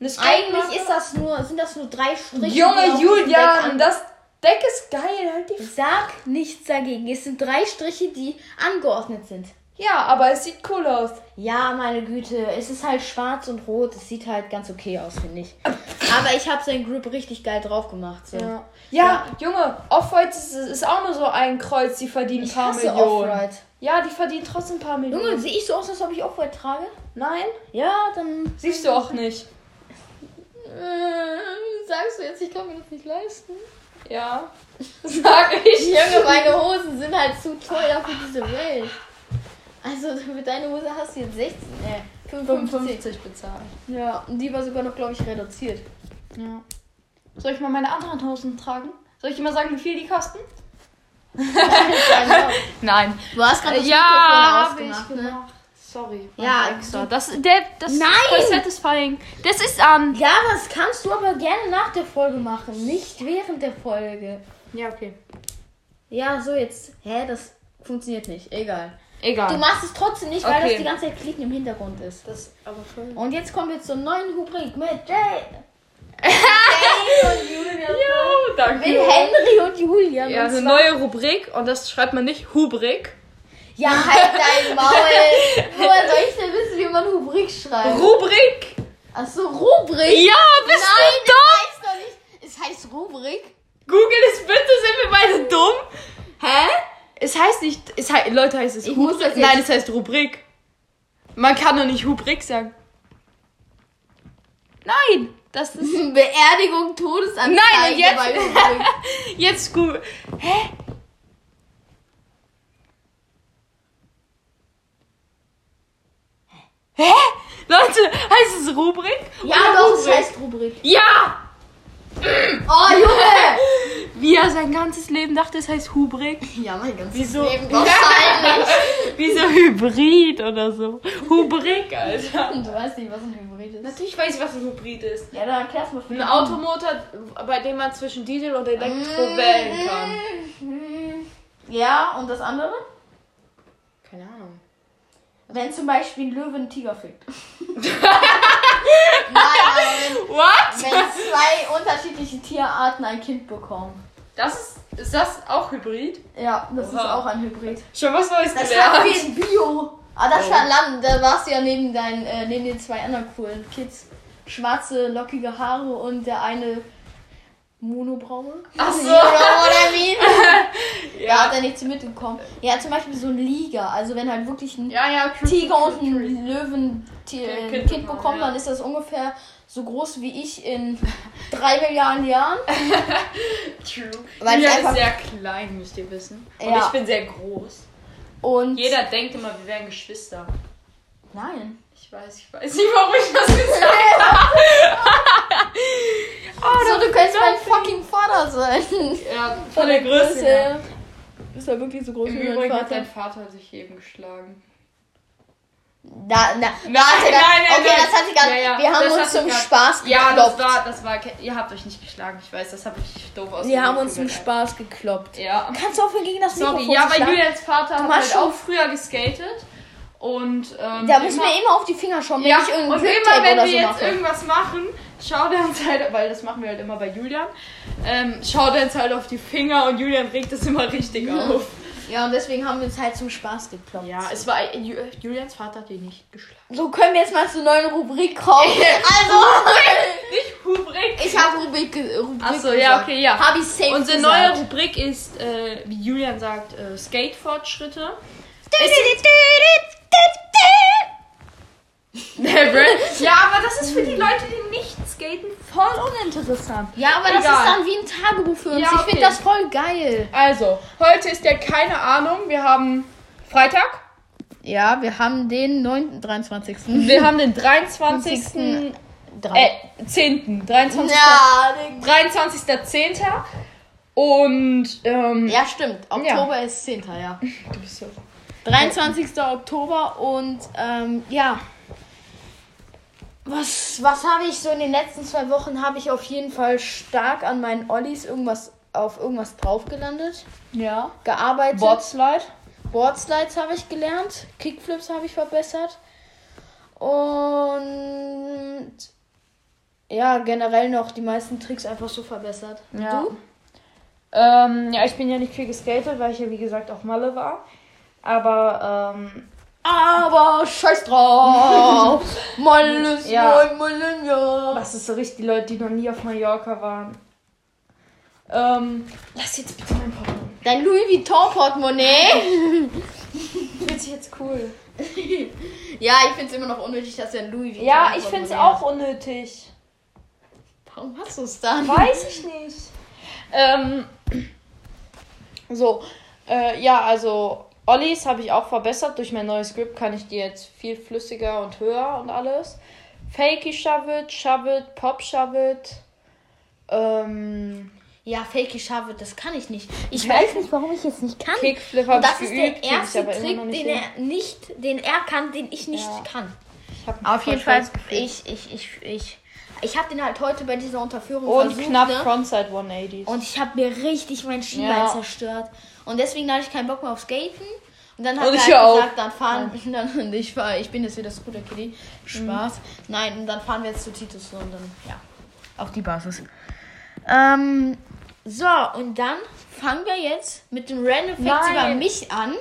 Eigentlich 0.00 0.76
ist 0.80 0.88
das 0.88 1.14
nur, 1.14 1.42
sind 1.44 1.58
das 1.58 1.74
nur 1.76 1.86
drei 1.86 2.14
Striche. 2.16 2.46
Junge 2.56 3.38
an- 3.38 3.78
das 3.78 4.00
Deck 4.42 4.60
ist 4.66 4.90
geil, 4.90 5.32
halt 5.34 5.50
die 5.50 5.62
Sag 5.62 6.26
nichts 6.26 6.66
dagegen. 6.68 7.08
Es 7.08 7.24
sind 7.24 7.40
drei 7.40 7.64
Striche, 7.66 8.08
die 8.08 8.36
angeordnet 8.64 9.26
sind. 9.26 9.46
Ja, 9.76 9.94
aber 10.06 10.32
es 10.32 10.42
sieht 10.44 10.56
cool 10.68 10.84
aus. 10.86 11.10
Ja, 11.36 11.72
meine 11.72 12.02
Güte, 12.02 12.46
es 12.56 12.68
ist 12.68 12.84
halt 12.84 13.00
schwarz 13.00 13.46
und 13.46 13.60
rot. 13.68 13.94
Es 13.94 14.08
sieht 14.08 14.26
halt 14.26 14.50
ganz 14.50 14.70
okay 14.70 14.98
aus, 14.98 15.14
finde 15.20 15.40
ich. 15.42 15.54
Aber 15.64 16.34
ich 16.34 16.48
habe 16.50 16.64
seinen 16.64 16.84
Grip 16.84 17.12
richtig 17.12 17.44
geil 17.44 17.60
drauf 17.60 17.88
gemacht. 17.90 18.26
So. 18.26 18.38
Ja, 18.38 18.64
ja 18.90 19.26
Junge, 19.38 19.76
Off-White 19.90 20.30
ist, 20.30 20.54
ist 20.54 20.86
auch 20.88 21.04
nur 21.04 21.12
so 21.14 21.26
ein 21.26 21.58
Kreuz, 21.58 21.98
die 21.98 22.08
verdienen 22.08 22.42
ein 22.44 22.48
Ich 22.48 22.54
paar 22.54 22.70
hasse 22.70 22.86
Millionen. 22.90 23.30
Off-White. 23.30 23.56
Ja, 23.80 24.00
die 24.00 24.08
verdienen 24.10 24.44
trotzdem 24.50 24.76
ein 24.76 24.80
paar 24.80 24.98
Millionen. 24.98 25.24
Junge, 25.26 25.38
sehe 25.38 25.52
ich 25.52 25.66
so 25.66 25.74
aus, 25.74 25.88
als 25.90 26.00
ob 26.00 26.10
ich 26.10 26.24
Off-White 26.24 26.56
trage? 26.58 26.86
Nein, 27.14 27.44
Ja, 27.72 27.92
dann 28.16 28.52
siehst 28.56 28.84
du 28.84 28.90
auch 28.90 29.12
nicht. 29.12 29.46
Äh, 30.78 31.86
sagst 31.86 32.18
du 32.18 32.22
jetzt, 32.22 32.42
ich 32.42 32.52
kann 32.52 32.66
mir 32.66 32.74
das 32.74 32.90
nicht 32.90 33.04
leisten? 33.04 33.52
Ja, 34.08 34.50
sag 35.02 35.52
ich. 35.64 35.88
Junge, 35.88 36.24
meine 36.24 36.60
Hosen 36.60 36.98
sind 36.98 37.14
halt 37.16 37.40
zu 37.40 37.58
teuer 37.58 38.02
für 38.04 38.26
diese 38.26 38.40
Welt. 38.40 38.90
Also 39.82 40.08
mit 40.32 40.46
deiner 40.46 40.68
Hose 40.68 40.88
hast 40.94 41.16
du 41.16 41.20
jetzt 41.20 41.34
16, 41.34 41.58
äh, 41.84 42.28
55. 42.28 42.70
55 42.70 43.20
bezahlt. 43.20 43.62
Ja, 43.88 44.24
und 44.26 44.38
die 44.38 44.52
war 44.52 44.62
sogar 44.62 44.82
noch, 44.82 44.94
glaube 44.94 45.12
ich, 45.12 45.26
reduziert. 45.26 45.80
Ja. 46.36 46.62
Soll 47.36 47.52
ich 47.52 47.60
mal 47.60 47.70
meine 47.70 47.90
anderen 47.92 48.22
Hosen 48.28 48.56
tragen? 48.56 48.90
Soll 49.20 49.30
ich 49.30 49.36
dir 49.36 49.42
mal 49.42 49.52
sagen, 49.52 49.70
wie 49.74 49.78
viel 49.78 49.98
die 49.98 50.06
kosten? 50.06 50.38
Nein. 52.82 53.18
Du 53.34 53.44
hast 53.44 53.62
gerade 53.62 53.76
das 53.76 53.86
ja, 53.86 54.66
Mikrofon 54.72 54.92
ausgemacht, 54.92 55.10
ich 55.10 55.22
ne? 55.22 55.44
Sorry. 55.90 56.28
Ja, 56.36 56.76
extra. 56.76 57.06
Das, 57.06 57.30
der, 57.40 57.62
das 57.78 57.92
Nein! 57.92 58.08
ist 58.10 58.28
voll 58.46 58.56
satisfying. 58.58 59.18
Das 59.42 59.56
ist 59.62 59.80
an. 59.80 60.14
Ja, 60.16 60.32
das 60.52 60.68
kannst 60.68 61.02
du 61.06 61.12
aber 61.12 61.32
gerne 61.34 61.70
nach 61.70 61.92
der 61.94 62.04
Folge 62.04 62.36
machen, 62.36 62.84
nicht 62.84 63.24
während 63.24 63.62
der 63.62 63.72
Folge. 63.72 64.38
Ja, 64.74 64.88
okay. 64.88 65.14
Ja, 66.10 66.40
so 66.42 66.54
jetzt. 66.54 66.92
Hä, 67.02 67.24
das 67.26 67.54
funktioniert 67.82 68.28
nicht. 68.28 68.52
Egal. 68.52 68.98
Egal. 69.22 69.48
Du 69.48 69.56
machst 69.58 69.84
es 69.84 69.92
trotzdem 69.94 70.28
nicht, 70.28 70.44
weil 70.44 70.56
Okay. 70.62 70.68
das 70.68 70.76
die 70.78 70.84
ganze 70.84 71.06
Zeit 71.06 71.20
Klicken 71.20 71.44
im 71.44 71.52
Hintergrund 71.52 71.98
ist. 72.02 72.28
das 72.28 72.52
aber 72.66 72.84
schön. 72.94 73.16
Und 73.16 73.32
jetzt 73.32 73.52
kommen 73.54 73.70
wir 73.70 73.80
zur 73.80 73.96
neuen 73.96 74.34
Rubrik 74.34 74.76
mit 74.76 74.88
Jay. 75.08 75.40
Und 76.22 77.48
Julian. 77.50 77.80
Ja, 77.80 78.54
danke. 78.56 78.88
Mit 78.88 78.98
Henry 78.98 79.60
und 79.70 79.78
Julian. 79.78 80.28
Ja, 80.30 80.44
und 80.46 80.50
eine 80.50 80.62
neue 80.62 80.92
Rubrik 81.00 81.48
und 81.54 81.66
das 81.66 81.88
schreibt 81.90 82.12
man 82.12 82.24
nicht 82.24 82.52
Hubrik. 82.54 83.12
Ja, 83.78 83.90
halt 83.90 84.32
dein 84.34 84.74
Maul. 84.74 84.86
Woher 85.76 86.08
soll 86.08 86.18
ich 86.28 86.34
denn 86.36 86.52
wissen, 86.52 86.78
wie 86.78 86.86
man 86.88 87.06
Rubrik 87.06 87.48
schreibt? 87.48 87.96
Rubrik? 88.00 88.74
Achso, 89.14 89.42
Rubrik? 89.46 90.18
Ja, 90.26 90.34
bist 90.66 90.84
Nein, 90.84 91.12
du 91.24 91.30
dumm? 91.30 91.36
das 91.46 91.60
heißt 91.60 91.80
doch 91.84 91.94
nicht. 91.94 92.44
Es 92.44 92.60
heißt 92.60 92.92
Rubrik. 92.92 93.54
Google 93.86 94.18
es 94.32 94.40
bitte, 94.40 94.72
sind 94.82 94.96
wir 95.02 95.10
beide 95.10 95.44
dumm? 95.44 95.74
Hä? 96.40 96.68
Es 97.20 97.38
heißt 97.38 97.62
nicht, 97.62 97.80
es 97.96 98.12
heißt, 98.12 98.30
Leute 98.30 98.58
heißt 98.58 98.76
es 98.76 98.86
Ich 98.86 98.96
Rubrik. 98.96 99.36
Nein, 99.36 99.60
es 99.60 99.68
heißt 99.68 99.88
Rubrik. 99.90 100.38
Man 101.36 101.54
kann 101.54 101.76
doch 101.76 101.84
nicht 101.84 102.04
Hubrik 102.04 102.42
sagen. 102.42 102.74
Nein, 104.84 105.34
das 105.52 105.76
ist 105.76 105.92
Beerdigung, 106.14 106.96
Todesanzeige. 106.96 107.60
Nein, 107.80 107.98
jetzt- 107.98 108.18
Rubrik. 108.20 108.86
jetzt 109.36 109.72
Google. 109.74 110.02
Hä? 110.38 110.70
Hä? 116.98 117.12
Leute, 117.68 118.10
heißt 118.12 118.60
es 118.60 118.76
Rubrik? 118.76 119.20
Ja, 119.44 119.56
doch, 119.76 119.94
es 119.94 120.00
Rubrik? 120.00 120.14
heißt 120.16 120.38
Rubrik. 120.40 120.76
Ja! 120.82 121.38
Oh, 122.20 122.92
Junge! 122.92 123.58
wie 124.20 124.34
er 124.34 124.50
sein 124.50 124.72
ganzes 124.72 125.08
Leben 125.10 125.36
dachte, 125.36 125.58
es 125.58 125.68
heißt 125.68 125.94
Hubrik. 125.94 126.40
Ja, 126.60 126.76
mein 126.76 126.96
ganzes 126.96 127.14
Wieso? 127.14 127.42
Leben 127.44 127.66
wahrscheinlich. 127.70 128.66
Wie 129.16 129.32
so 129.32 129.48
Hybrid 129.48 130.40
oder 130.40 130.72
so. 130.72 131.00
Hubrik, 131.30 131.96
Alter. 131.96 132.52
du 132.64 132.74
weißt 132.74 132.98
nicht, 132.98 133.12
was 133.12 133.20
ein 133.20 133.38
Hybrid 133.40 133.74
ist. 133.74 133.84
Natürlich 133.84 134.18
weiß 134.18 134.34
ich, 134.34 134.40
was 134.40 134.54
ein 134.54 134.62
Hybrid 134.62 135.02
ist. 135.04 135.32
Ja, 135.32 135.46
dann 135.46 135.60
erklär's 135.62 135.92
mal 135.92 136.02
für 136.02 136.14
Ein 136.14 136.22
Automotor, 136.22 136.88
bei 137.46 137.60
dem 137.60 137.76
man 137.76 137.94
zwischen 137.94 138.24
Diesel 138.24 138.56
und 138.56 138.66
Elektro 138.66 139.22
wählen 139.36 139.86
kann. 139.86 141.26
Ja, 141.68 142.16
und 142.18 142.28
das 142.28 142.40
andere? 142.40 142.72
Keine 144.10 144.24
Ahnung. 144.24 144.58
Wenn 145.48 145.72
zum 145.72 145.86
Beispiel 145.86 146.26
ein 146.28 146.34
Löwe 146.34 146.56
einen 146.56 146.68
Tiger 146.70 146.94
fickt. 146.94 147.24
Nein, 149.32 149.42
aber 150.16 150.28
What? 150.28 150.82
wenn, 150.82 150.90
wenn 150.92 151.06
zwei 151.10 151.78
unterschiedliche 151.78 152.38
Tierarten 152.40 153.04
ein 153.04 153.20
Kind 153.20 153.46
bekommen. 153.46 153.92
Das 154.36 154.54
ist, 154.54 154.76
ist 155.00 155.14
das 155.14 155.40
auch 155.48 155.70
Hybrid? 155.72 156.20
Ja, 156.36 156.68
das 156.74 156.88
ist 156.88 156.94
Oha. 156.94 157.14
auch 157.14 157.26
ein 157.26 157.40
Hybrid. 157.42 157.82
Schon 157.94 158.12
was 158.14 158.30
Neues 158.30 158.54
Das 158.54 158.68
gelernt. 158.68 159.04
wie 159.04 159.18
in 159.26 159.34
Bio. 159.34 159.98
Ah, 160.14 160.28
das 160.28 160.46
Oh. 160.46 160.50
war 160.50 160.64
Land. 160.66 161.02
Da 161.04 161.20
warst 161.22 161.46
du 161.46 161.50
ja 161.52 161.60
neben, 161.60 161.92
deinen, 161.92 162.24
äh, 162.26 162.46
neben 162.46 162.64
den 162.64 162.78
zwei 162.80 163.00
anderen 163.02 163.26
coolen 163.34 163.64
Kids. 163.70 164.06
Schwarze, 164.46 165.08
lockige 165.08 165.58
Haare 165.58 165.92
und 165.92 166.24
der 166.26 166.42
eine 166.42 166.78
Monobraue. 167.80 168.54
Ach 168.76 168.92
so. 168.92 169.00
You 169.00 169.04
know 169.04 169.12
what 169.12 169.70
I 169.88 169.96
mean? 169.96 170.16
Ja. 171.20 171.26
Da 171.36 171.44
hat 171.44 171.54
er 171.54 171.60
nichts 171.60 171.82
mitbekommen. 171.82 172.40
Ja, 172.60 172.78
zum 172.80 172.90
Beispiel 172.90 173.14
so 173.14 173.28
ein 173.28 173.38
Liga. 173.38 173.88
Also 173.88 174.14
wenn 174.16 174.30
halt 174.30 174.46
wirklich 174.46 174.76
ein 174.78 174.90
Ja, 174.90 175.08
ja, 175.10 175.32
Tiger 175.46 175.84
und 175.86 176.02
ein 176.02 176.46
Löwen 176.46 177.06
Kind 177.26 177.46
Kind, 177.70 177.88
bekommen, 178.02 178.06
bekommen, 178.06 178.40
ja. 178.40 178.46
dann 178.46 178.56
ist 178.56 178.66
das 178.66 178.80
ungefähr 178.80 179.32
so 179.66 179.84
groß 179.84 180.20
wie 180.20 180.42
ich 180.42 180.64
in 180.64 180.98
drei 181.52 181.78
Milliarden 181.80 182.26
Jahren. 182.26 182.58
True. 183.84 184.10
Weil 184.40 184.60
ich 184.60 184.68
einfach- 184.68 184.90
ist 184.90 184.96
sehr 184.96 185.10
klein, 185.12 185.78
müsst 185.78 185.96
ihr 185.98 186.10
wissen. 186.10 186.46
Und 186.58 186.68
Ja. 186.70 186.78
ich 186.86 186.92
bin 186.92 187.06
sehr 187.06 187.26
groß. 187.26 187.84
Und 188.40 188.76
Jeder 188.78 189.04
denkt 189.04 189.34
immer, 189.34 189.50
wir 189.58 189.66
wären 189.66 189.86
Geschwister. 189.86 190.46
nein. 191.32 191.78
Ich 192.00 192.12
weiß, 192.12 192.38
ich 192.38 192.50
weiß 192.52 192.74
nicht, 192.74 192.86
warum 192.94 193.14
ich 193.16 193.32
das 193.34 193.46
gesagt 193.46 194.18
habe. 194.18 194.58
so, 196.60 197.00
du 197.06 197.12
könntest 197.12 197.36
mein 197.40 197.56
fucking 197.58 198.02
Vater 198.04 198.50
sein. 198.50 198.82
Ja, 199.34 199.56
von 199.74 199.86
der 199.88 200.00
Größe 200.02 200.44
her. 200.44 200.80
Du 201.38 201.44
bist 201.54 201.68
ja 201.68 201.78
wirklich 201.78 202.04
so 202.04 202.12
groß 202.12 202.28
Im 202.28 202.34
wie 202.40 202.44
mein 202.44 202.52
Übrigen 202.54 202.74
hat 202.74 202.80
Vater. 202.82 202.94
dein 202.96 203.06
Vater 203.06 203.50
sich 203.50 203.72
eben 203.72 203.96
geschlagen. 203.96 204.62
Na, 206.02 206.36
na, 206.58 206.68
Nein, 206.84 206.94
warte, 206.94 207.22
nein, 207.24 207.32
das- 207.32 207.32
nein, 207.32 207.62
okay, 207.70 207.82
nein. 207.84 207.96
das 207.96 208.12
hatte 208.20 208.28
ich 208.30 208.34
gerade. 208.34 208.50
Ja, 208.52 208.56
ja, 208.72 208.78
wir 208.78 208.92
haben 208.92 209.04
das 209.04 209.12
uns 209.18 209.32
zum 209.32 209.50
Spaß 209.50 210.02
Ja, 210.06 210.28
gekloppt. 210.28 210.58
das 210.58 210.58
war, 210.74 210.84
das 210.84 211.04
war, 211.04 211.20
ihr 211.42 211.54
habt 211.54 211.72
euch 211.72 211.84
nicht 211.84 212.00
geschlagen, 212.00 212.38
ich 212.42 212.50
weiß, 212.52 212.70
das 212.70 212.86
habe 212.86 212.96
ich 213.00 213.32
doof 213.34 213.52
aus. 213.52 213.66
wir 213.66 213.82
haben 213.82 213.98
uns 213.98 214.14
zum 214.14 214.28
Spaß 214.28 214.76
gekloppt. 214.76 215.36
Ja. 215.38 215.70
Kannst 215.78 215.98
du 215.98 216.02
aufhören 216.04 216.24
gegen 216.24 216.40
das 216.40 216.54
Sorry, 216.56 216.86
Mikrofon 216.86 216.94
ja, 216.94 217.02
weil 217.10 217.16
schlagen? 217.16 217.30
Julians 217.32 217.60
Vater 217.60 217.94
hat 217.96 218.08
machst 218.08 218.34
halt 218.34 218.42
schon- 218.42 218.50
auch 218.50 218.54
früher 218.54 218.88
geskatet. 218.88 219.56
Und, 220.18 220.66
ähm, 220.80 221.06
Der 221.06 221.20
muss 221.20 221.36
mir 221.36 221.44
immer 221.62 221.76
auf 221.76 221.84
die 221.84 221.94
Finger 221.94 222.20
schauen, 222.20 222.42
wenn 222.42 222.50
ja, 222.50 222.58
ich 222.60 222.68
irgendeinen 222.68 222.92
und 223.00 223.06
immer 223.06 223.42
wenn 223.44 223.56
wir 223.56 223.66
so 223.66 223.72
jetzt 223.72 223.84
mache. 223.86 224.04
irgendwas 224.06 224.44
machen, 224.46 224.86
schaut 225.24 225.52
er 225.52 225.64
uns 225.64 225.78
halt, 225.86 226.12
weil 226.12 226.28
das 226.28 226.42
machen 226.42 226.60
wir 226.62 226.70
halt 226.70 226.80
immer 226.80 226.96
bei 226.96 227.08
Julian, 227.10 227.46
ähm, 228.04 228.40
schaut 228.42 228.74
er 228.74 228.82
uns 228.82 228.94
halt 228.96 229.12
auf 229.12 229.28
die 229.28 229.38
Finger 229.38 229.86
und 229.88 229.98
Julian 229.98 230.26
regt 230.28 230.50
das 230.50 230.66
immer 230.66 230.90
richtig 230.92 231.30
auf. 231.30 231.62
Ja, 232.10 232.24
und 232.24 232.32
deswegen 232.32 232.66
haben 232.66 232.80
wir 232.80 232.86
uns 232.86 232.98
halt 232.98 233.14
zum 233.16 233.28
Spaß 233.28 233.68
gekloppt. 233.70 234.08
Ja, 234.08 234.18
es 234.32 234.46
war, 234.46 234.56
Ju- 234.72 234.96
Julians 235.20 235.54
Vater 235.54 235.80
hat 235.80 235.90
ihn 235.90 236.06
nicht 236.06 236.32
geschlagen. 236.32 236.56
So 236.70 236.88
können 236.90 237.12
wir 237.12 237.20
jetzt 237.20 237.34
mal 237.34 237.46
zur 237.48 237.62
neuen 237.62 237.86
Rubrik 237.90 238.34
kommen. 238.34 238.72
also, 238.72 239.44
Nicht 240.30 240.54
Hubrik! 240.64 241.22
ich 241.22 241.36
habe 241.38 241.58
Rubrik, 241.58 241.94
Rubrik 242.18 242.44
Achso, 242.50 242.72
ja, 242.72 243.02
okay, 243.02 243.20
ja. 243.20 243.38
Habe 243.38 243.58
ich 243.58 243.66
safe 243.66 243.90
Unsere 243.94 244.16
gesagt. 244.16 244.54
neue 244.54 244.58
Rubrik 244.58 244.96
ist, 244.96 245.38
äh, 245.38 245.82
wie 245.84 246.00
Julian 246.02 246.40
sagt, 246.40 246.72
äh, 246.78 246.96
Skate-Fortschritte. 246.96 248.10
Ja, 253.20 253.32
aber 253.50 253.62
das 253.64 253.82
ist 253.82 253.92
für 253.92 254.02
die 254.02 254.14
Leute, 254.14 254.44
die 254.48 254.76
nicht 254.76 254.96
skaten, 255.08 255.48
voll 255.72 256.10
uninteressant. 256.22 256.88
Ja, 256.96 257.16
aber 257.16 257.28
das 257.32 257.44
Egal. 257.44 257.54
ist 257.54 257.66
dann 257.66 257.86
wie 257.86 257.98
ein 257.98 258.06
Tagebuch 258.06 258.56
für 258.56 258.70
uns. 258.70 258.80
Ja, 258.80 258.88
Ich 258.92 259.00
okay. 259.00 259.10
finde 259.10 259.20
das 259.22 259.38
voll 259.38 259.68
geil. 259.70 260.28
Also, 260.32 260.78
heute 260.98 261.28
ist 261.28 261.44
ja 261.44 261.54
keine 261.56 261.98
Ahnung, 261.98 262.48
wir 262.48 262.62
haben 262.62 263.04
Freitag, 263.50 264.00
Ja, 264.62 265.00
wir 265.00 265.18
haben 265.18 265.48
den 265.48 265.82
9., 265.82 266.20
23. 266.20 266.76
wir 266.86 267.24
haben 267.24 267.38
den 267.38 267.54
23. 267.54 268.92
Drei. 269.40 269.70
Äh, 269.98 270.04
10. 270.04 270.66
23. 270.66 271.16
ja, 271.16 271.74
den 271.88 272.02
23.10. 272.02 273.20
Und, 274.14 274.88
ähm, 275.04 275.46
ja, 275.46 275.64
stimmt. 275.64 275.98
Oktober 276.10 276.60
ist 276.62 276.84
10. 276.84 277.04
Ja. 277.20 277.38
du 277.72 277.80
bist 277.80 277.98
so. 277.98 278.06
23. 278.68 279.42
Oktober 279.42 280.18
und 280.20 280.58
ähm, 280.76 281.24
ja. 281.28 281.58
Was, 283.44 284.02
was 284.02 284.24
habe 284.24 284.44
ich 284.44 284.58
so 284.58 284.68
in 284.70 284.78
den 284.78 284.90
letzten 284.92 285.24
zwei 285.24 285.48
Wochen? 285.48 285.80
Habe 285.82 285.96
ich 285.98 286.10
auf 286.10 286.22
jeden 286.24 286.52
Fall 286.52 286.78
stark 286.78 287.42
an 287.44 287.60
meinen 287.62 287.90
Ollies 287.90 288.26
irgendwas 288.26 288.72
auf 288.92 289.18
irgendwas 289.18 289.56
drauf 289.56 289.84
gelandet, 289.86 290.44
Ja. 290.72 291.10
gearbeitet. 291.24 291.80
Boardslide. 291.80 292.42
Boardslides 292.92 293.56
habe 293.56 293.74
ich 293.74 293.88
gelernt, 293.88 294.46
Kickflips 294.58 295.10
habe 295.10 295.26
ich 295.26 295.32
verbessert 295.34 295.98
und 296.98 298.92
ja, 300.10 300.38
generell 300.38 300.88
noch 300.88 301.10
die 301.10 301.20
meisten 301.20 301.60
Tricks 301.60 301.84
einfach 301.84 302.08
so 302.08 302.22
verbessert. 302.22 302.80
Ja. 302.92 303.22
Du? 303.22 303.36
Ähm, 304.32 304.92
ja, 304.92 305.04
ich 305.04 305.14
bin 305.14 305.28
ja 305.30 305.38
nicht 305.38 305.52
viel 305.52 305.66
geskatet, 305.66 306.18
weil 306.18 306.32
ich 306.32 306.38
ja 306.38 306.50
wie 306.50 306.56
gesagt 306.56 306.90
auch 306.90 307.02
Malle 307.04 307.34
war. 307.36 307.64
Aber, 308.22 309.14
ähm, 309.16 309.48
Aber 309.82 310.66
scheiß 310.66 311.04
drauf! 311.04 312.22
Mal 312.58 313.18
Ja. 313.26 313.64
ja. 313.64 313.74
mal 313.74 313.92
ja. 314.24 314.74
was 314.74 314.94
ist 314.94 315.06
so 315.06 315.14
richtig 315.14 315.38
die 315.38 315.46
Leute, 315.46 315.66
die 315.66 315.78
noch 315.78 315.90
nie 315.90 316.10
auf 316.10 316.24
Mallorca 316.24 316.80
waren? 316.80 317.16
Ähm, 318.50 319.06
lass 319.34 319.58
jetzt 319.58 319.76
bitte 319.76 319.94
mein 319.94 320.10
Portemonnaie. 320.10 320.48
Dein 320.64 320.84
Louis 320.84 321.02
Vuitton 321.08 321.52
Portemonnaie? 321.52 322.88
Fühlt 323.78 324.00
sich 324.00 324.12
jetzt 324.12 324.30
cool. 324.40 324.72
ja, 326.00 326.14
ich 326.26 326.34
finde 326.34 326.46
es 326.46 326.52
immer 326.54 326.66
noch 326.66 326.84
unnötig, 326.84 327.14
dass 327.16 327.34
er 327.34 327.44
ein 327.44 327.52
Louis 327.52 327.72
Vuitton 327.72 327.86
Ja, 327.86 328.12
ich 328.16 328.24
finde 328.24 328.44
es 328.44 328.50
Portemonnaie 328.50 328.74
auch 328.74 328.82
unnötig. 328.92 329.72
Warum 330.94 331.16
hast 331.18 331.38
du 331.38 331.42
es 331.42 331.60
dann? 331.60 331.86
Weiß 331.86 332.26
ich 332.28 332.44
nicht. 332.44 332.76
Ähm, 333.52 334.04
so, 335.70 336.02
äh, 336.48 336.80
ja, 336.80 337.02
also 337.02 337.66
Ollies 337.88 338.26
habe 338.26 338.42
ich 338.42 338.52
auch 338.52 338.68
verbessert. 338.68 339.16
Durch 339.18 339.32
mein 339.32 339.46
neues 339.46 339.74
Grip 339.74 339.96
kann 339.96 340.12
ich 340.12 340.28
die 340.28 340.36
jetzt 340.36 340.68
viel 340.78 340.94
flüssiger 340.94 341.62
und 341.62 341.80
höher 341.80 342.18
und 342.20 342.28
alles. 342.28 342.78
Fakey 343.34 343.72
Shove 343.72 344.20
It, 344.24 344.30
Shove 344.30 344.66
It, 344.78 344.94
Pop 344.94 345.22
Shove 345.22 345.54
It. 345.72 345.96
Ähm, 346.90 347.90
Ja, 348.24 348.44
Fakey 348.44 348.78
Shove 348.78 349.10
It, 349.12 349.20
das 349.22 349.34
kann 349.36 349.54
ich 349.54 349.70
nicht. 349.70 349.88
Ich 350.10 350.28
weiß 350.28 350.54
nicht, 350.56 350.70
warum 350.70 350.92
ich 350.92 351.02
es 351.02 351.22
nicht 351.22 351.38
kann. 351.38 351.54
Kickflip 351.60 352.06
Und 352.06 352.12
habe 352.14 352.22
das 352.22 352.40
ich 352.42 352.46
ist 352.46 352.50
geübt, 352.50 352.62
der 352.62 352.72
krieg 352.72 352.84
ich 352.84 352.90
erste 352.90 353.24
Trick, 353.24 353.70
den 353.72 353.86
er 353.88 354.00
nicht, 354.18 354.58
den 354.84 354.98
er 354.98 355.20
kann, 355.26 355.52
den 355.52 355.68
ich 355.72 355.88
nicht 355.88 356.04
Ja. 356.04 356.24
kann. 356.30 356.52
Ich 356.92 357.26
Auf 357.26 357.46
jeden 357.46 357.60
Fall, 357.60 357.88
ich, 358.10 358.42
ich, 358.44 358.70
ich, 358.74 358.88
ich, 359.02 359.38
ich 359.80 359.96
habe 359.96 360.10
den 360.10 360.22
halt 360.22 360.40
heute 360.40 360.64
bei 360.64 360.76
dieser 360.76 361.00
Unterführung 361.00 361.48
Und 361.48 361.66
versucht, 361.72 361.86
knapp 361.86 362.08
ne? 362.08 362.16
Frontside 362.16 362.68
180s. 362.70 363.26
Und 363.26 363.42
ich 363.42 363.58
habe 363.58 363.70
mir 363.76 363.96
richtig 363.96 364.44
mein 364.44 364.62
Schienbein 364.62 364.98
Ja. 364.98 365.06
zerstört. 365.06 365.70
Und 366.08 366.16
deswegen 366.16 366.50
hatte 366.50 366.62
ich 366.62 366.72
keinen 366.72 366.86
Bock 366.86 367.02
mehr 367.02 367.12
auf 367.12 367.20
Skaten. 367.20 367.66
Und 368.16 368.24
dann 368.24 368.40
hat 368.40 368.48
Und 368.48 368.54
er 368.54 368.58
ich 368.58 368.66
halt 368.66 368.76
auch. 368.76 368.94
gesagt, 368.96 369.18
dann 369.18 369.30
fahren 369.30 369.70
dann, 369.92 370.18
und 370.18 370.32
ich 370.32 370.54
fahr, 370.54 370.78
ich 370.78 370.90
bin 370.90 371.04
jetzt 371.04 371.16
wieder 371.18 371.30
Scooter 371.30 371.60
Kitty. 371.60 371.94
Spaß. 372.24 372.74
Mhm. 372.74 372.80
Nein, 373.08 373.38
und 373.38 373.46
dann 373.46 373.60
fahren 373.60 373.82
wir 373.82 373.90
jetzt 373.90 374.04
zu 374.04 374.12
Titus 374.12 374.48
und 374.52 374.72
dann, 374.72 374.90
ja, 375.06 375.20
auf 375.76 375.92
die 375.92 376.00
Basis. 376.00 376.42
Ähm, 377.28 377.96
so, 378.44 378.66
und 378.94 379.18
dann 379.18 379.36
fangen 379.78 380.04
wir 380.06 380.18
jetzt 380.18 380.72
mit 380.72 380.88
den 380.88 381.06
Random 381.06 381.36
Facts 381.46 381.70
über 381.70 381.94
mich 381.94 382.32
an. 382.32 382.54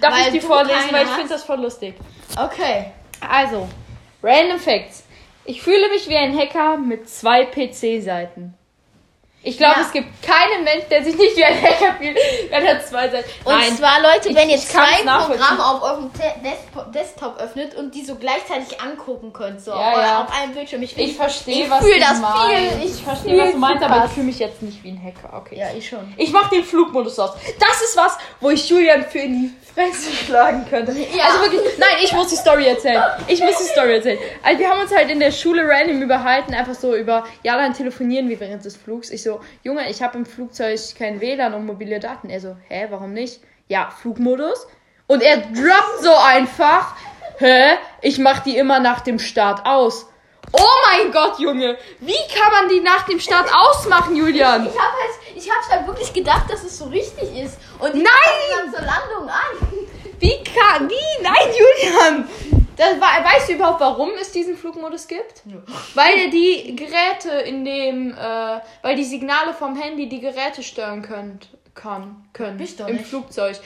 Darf 0.00 0.14
weil 0.14 0.26
ich 0.28 0.32
die 0.32 0.40
vorlesen, 0.40 0.90
weil 0.90 1.04
ich 1.04 1.12
finde 1.12 1.28
das 1.28 1.44
voll 1.44 1.60
lustig. 1.60 1.94
Okay. 2.38 2.92
Also, 3.20 3.68
Random 4.22 4.58
Facts. 4.58 5.04
Ich 5.44 5.60
fühle 5.60 5.90
mich 5.90 6.08
wie 6.08 6.16
ein 6.16 6.36
Hacker 6.36 6.78
mit 6.78 7.08
zwei 7.08 7.44
PC-Seiten. 7.44 8.54
Ich 9.46 9.58
glaube, 9.58 9.74
Ja. 9.80 9.82
es 9.86 9.92
gibt 9.92 10.08
keinen 10.22 10.64
Mensch, 10.64 10.84
der 10.90 11.04
sich 11.04 11.16
nicht 11.16 11.36
wie 11.36 11.44
ein 11.44 11.60
Hacker 11.62 11.94
fühlt, 12.00 12.16
wenn 12.50 12.64
er 12.64 12.82
zwei 12.84 13.08
Seiten. 13.10 13.28
Und 13.44 13.76
zwar, 13.76 14.00
Leute, 14.00 14.34
wenn 14.34 14.48
ihr 14.48 14.56
ich 14.56 14.66
zwei. 14.66 15.02
Programme 15.04 15.64
auf 15.66 15.82
eurem 15.82 16.10
Te 16.14 16.22
Desktop, 16.94 17.38
öffnet 17.40 17.74
und 17.74 17.94
die 17.94 18.04
so 18.04 18.14
gleichzeitig 18.16 18.80
angucken 18.80 19.32
könnt, 19.32 19.60
so 19.62 19.70
Ja, 19.72 19.76
auf, 19.92 19.98
ja. 19.98 20.22
auf 20.22 20.32
einem 20.32 20.54
Bildschirm. 20.54 20.82
Ich, 20.82 20.96
ich 20.96 21.14
verstehe, 21.16 21.64
ich 21.64 21.70
was 21.70 21.84
fühl 21.84 22.00
das 22.00 22.18
viel. 22.20 22.84
Ich 22.86 22.94
Ich 22.96 23.02
verstehe, 23.02 23.38
was 23.38 23.52
du 23.52 23.58
meinst, 23.58 23.82
aber 23.84 24.06
ich 24.06 24.12
fühle 24.12 24.26
mich 24.26 24.38
jetzt 24.38 24.62
nicht 24.62 24.82
wie 24.82 24.90
ein 24.90 25.02
Hacker. 25.02 25.36
Okay. 25.36 25.58
Ja, 25.58 25.66
ich 25.76 25.86
schon. 25.88 26.12
Ich 26.16 26.32
mache 26.32 26.54
den 26.54 26.64
Flugmodus 26.64 27.18
aus. 27.18 27.32
Das 27.60 27.82
ist 27.82 27.96
was, 27.96 28.16
wo 28.40 28.50
ich 28.50 28.66
Julian 28.68 29.04
für 29.04 29.18
in 29.18 29.34
die 29.42 29.63
Fresse 29.74 30.12
schlagen 30.12 30.64
könnte. 30.70 30.92
Ja. 30.92 31.24
Also 31.24 31.42
wirklich, 31.42 31.78
nein, 31.78 31.96
ich 32.02 32.12
muss 32.12 32.28
die 32.28 32.36
Story 32.36 32.66
erzählen. 32.66 33.02
Ich 33.26 33.40
muss 33.40 33.58
die 33.58 33.64
Story 33.64 33.94
erzählen. 33.94 34.18
Also 34.42 34.58
wir 34.60 34.70
haben 34.70 34.80
uns 34.80 34.94
halt 34.94 35.10
in 35.10 35.18
der 35.18 35.32
Schule 35.32 35.68
random 35.68 36.00
überhalten, 36.00 36.54
einfach 36.54 36.74
so 36.74 36.94
über, 36.94 37.24
ja, 37.42 37.56
dann 37.56 37.74
telefonieren 37.74 38.28
wir 38.28 38.38
während 38.38 38.64
des 38.64 38.76
Flugs. 38.76 39.10
Ich 39.10 39.22
so, 39.22 39.40
Junge, 39.64 39.90
ich 39.90 40.02
habe 40.02 40.16
im 40.18 40.26
Flugzeug 40.26 40.78
kein 40.96 41.20
WLAN 41.20 41.54
und 41.54 41.66
mobile 41.66 41.98
Daten. 41.98 42.30
Er 42.30 42.40
so, 42.40 42.56
hä, 42.68 42.86
warum 42.90 43.12
nicht? 43.12 43.40
Ja, 43.68 43.90
Flugmodus. 44.00 44.66
Und 45.06 45.22
er 45.22 45.38
droppt 45.38 46.02
so 46.02 46.14
einfach, 46.14 46.94
hä, 47.38 47.76
ich 48.00 48.18
mach 48.18 48.40
die 48.40 48.56
immer 48.56 48.78
nach 48.78 49.00
dem 49.00 49.18
Start 49.18 49.66
aus. 49.66 50.06
Oh 50.52 50.74
mein 50.86 51.10
Gott, 51.10 51.40
Junge, 51.40 51.76
wie 51.98 52.12
kann 52.32 52.52
man 52.52 52.68
die 52.68 52.80
nach 52.80 53.06
dem 53.06 53.18
Start 53.18 53.50
ausmachen, 53.52 54.14
Julian? 54.14 54.66
Ich 54.66 54.78
hab 54.78 54.92
halt, 54.92 55.10
ich 55.36 55.50
hab's 55.50 55.68
halt 55.70 55.86
wirklich 55.86 56.12
gedacht, 56.12 56.50
dass 56.50 56.64
es 56.64 56.78
so 56.78 56.86
richtig 56.86 57.36
ist. 57.36 57.58
Und 57.78 57.94
die 57.94 58.02
Nein! 58.02 58.10
dann 58.56 58.72
zur 58.72 58.82
Landung 58.82 59.28
an. 59.28 59.78
Wie 60.20 60.42
kann, 60.44 60.88
wie? 60.88 61.22
Nein, 61.22 61.48
Julian! 61.50 62.28
Das 62.76 62.98
weißt 63.00 63.48
du 63.48 63.52
überhaupt, 63.54 63.80
warum 63.80 64.10
es 64.20 64.32
diesen 64.32 64.56
Flugmodus 64.56 65.06
gibt? 65.06 65.42
Weil 65.94 66.14
er 66.18 66.28
die 66.30 66.74
Geräte 66.74 67.30
in 67.44 67.64
dem, 67.64 68.12
äh, 68.12 68.60
weil 68.82 68.96
die 68.96 69.04
Signale 69.04 69.52
vom 69.52 69.76
Handy 69.76 70.08
die 70.08 70.20
Geräte 70.20 70.62
stören 70.62 71.02
könnt, 71.02 71.48
kann, 71.74 72.24
können. 72.32 72.56
Bist 72.56 72.80
Im 72.80 72.96
nicht. 72.96 73.06
Flugzeug. 73.06 73.60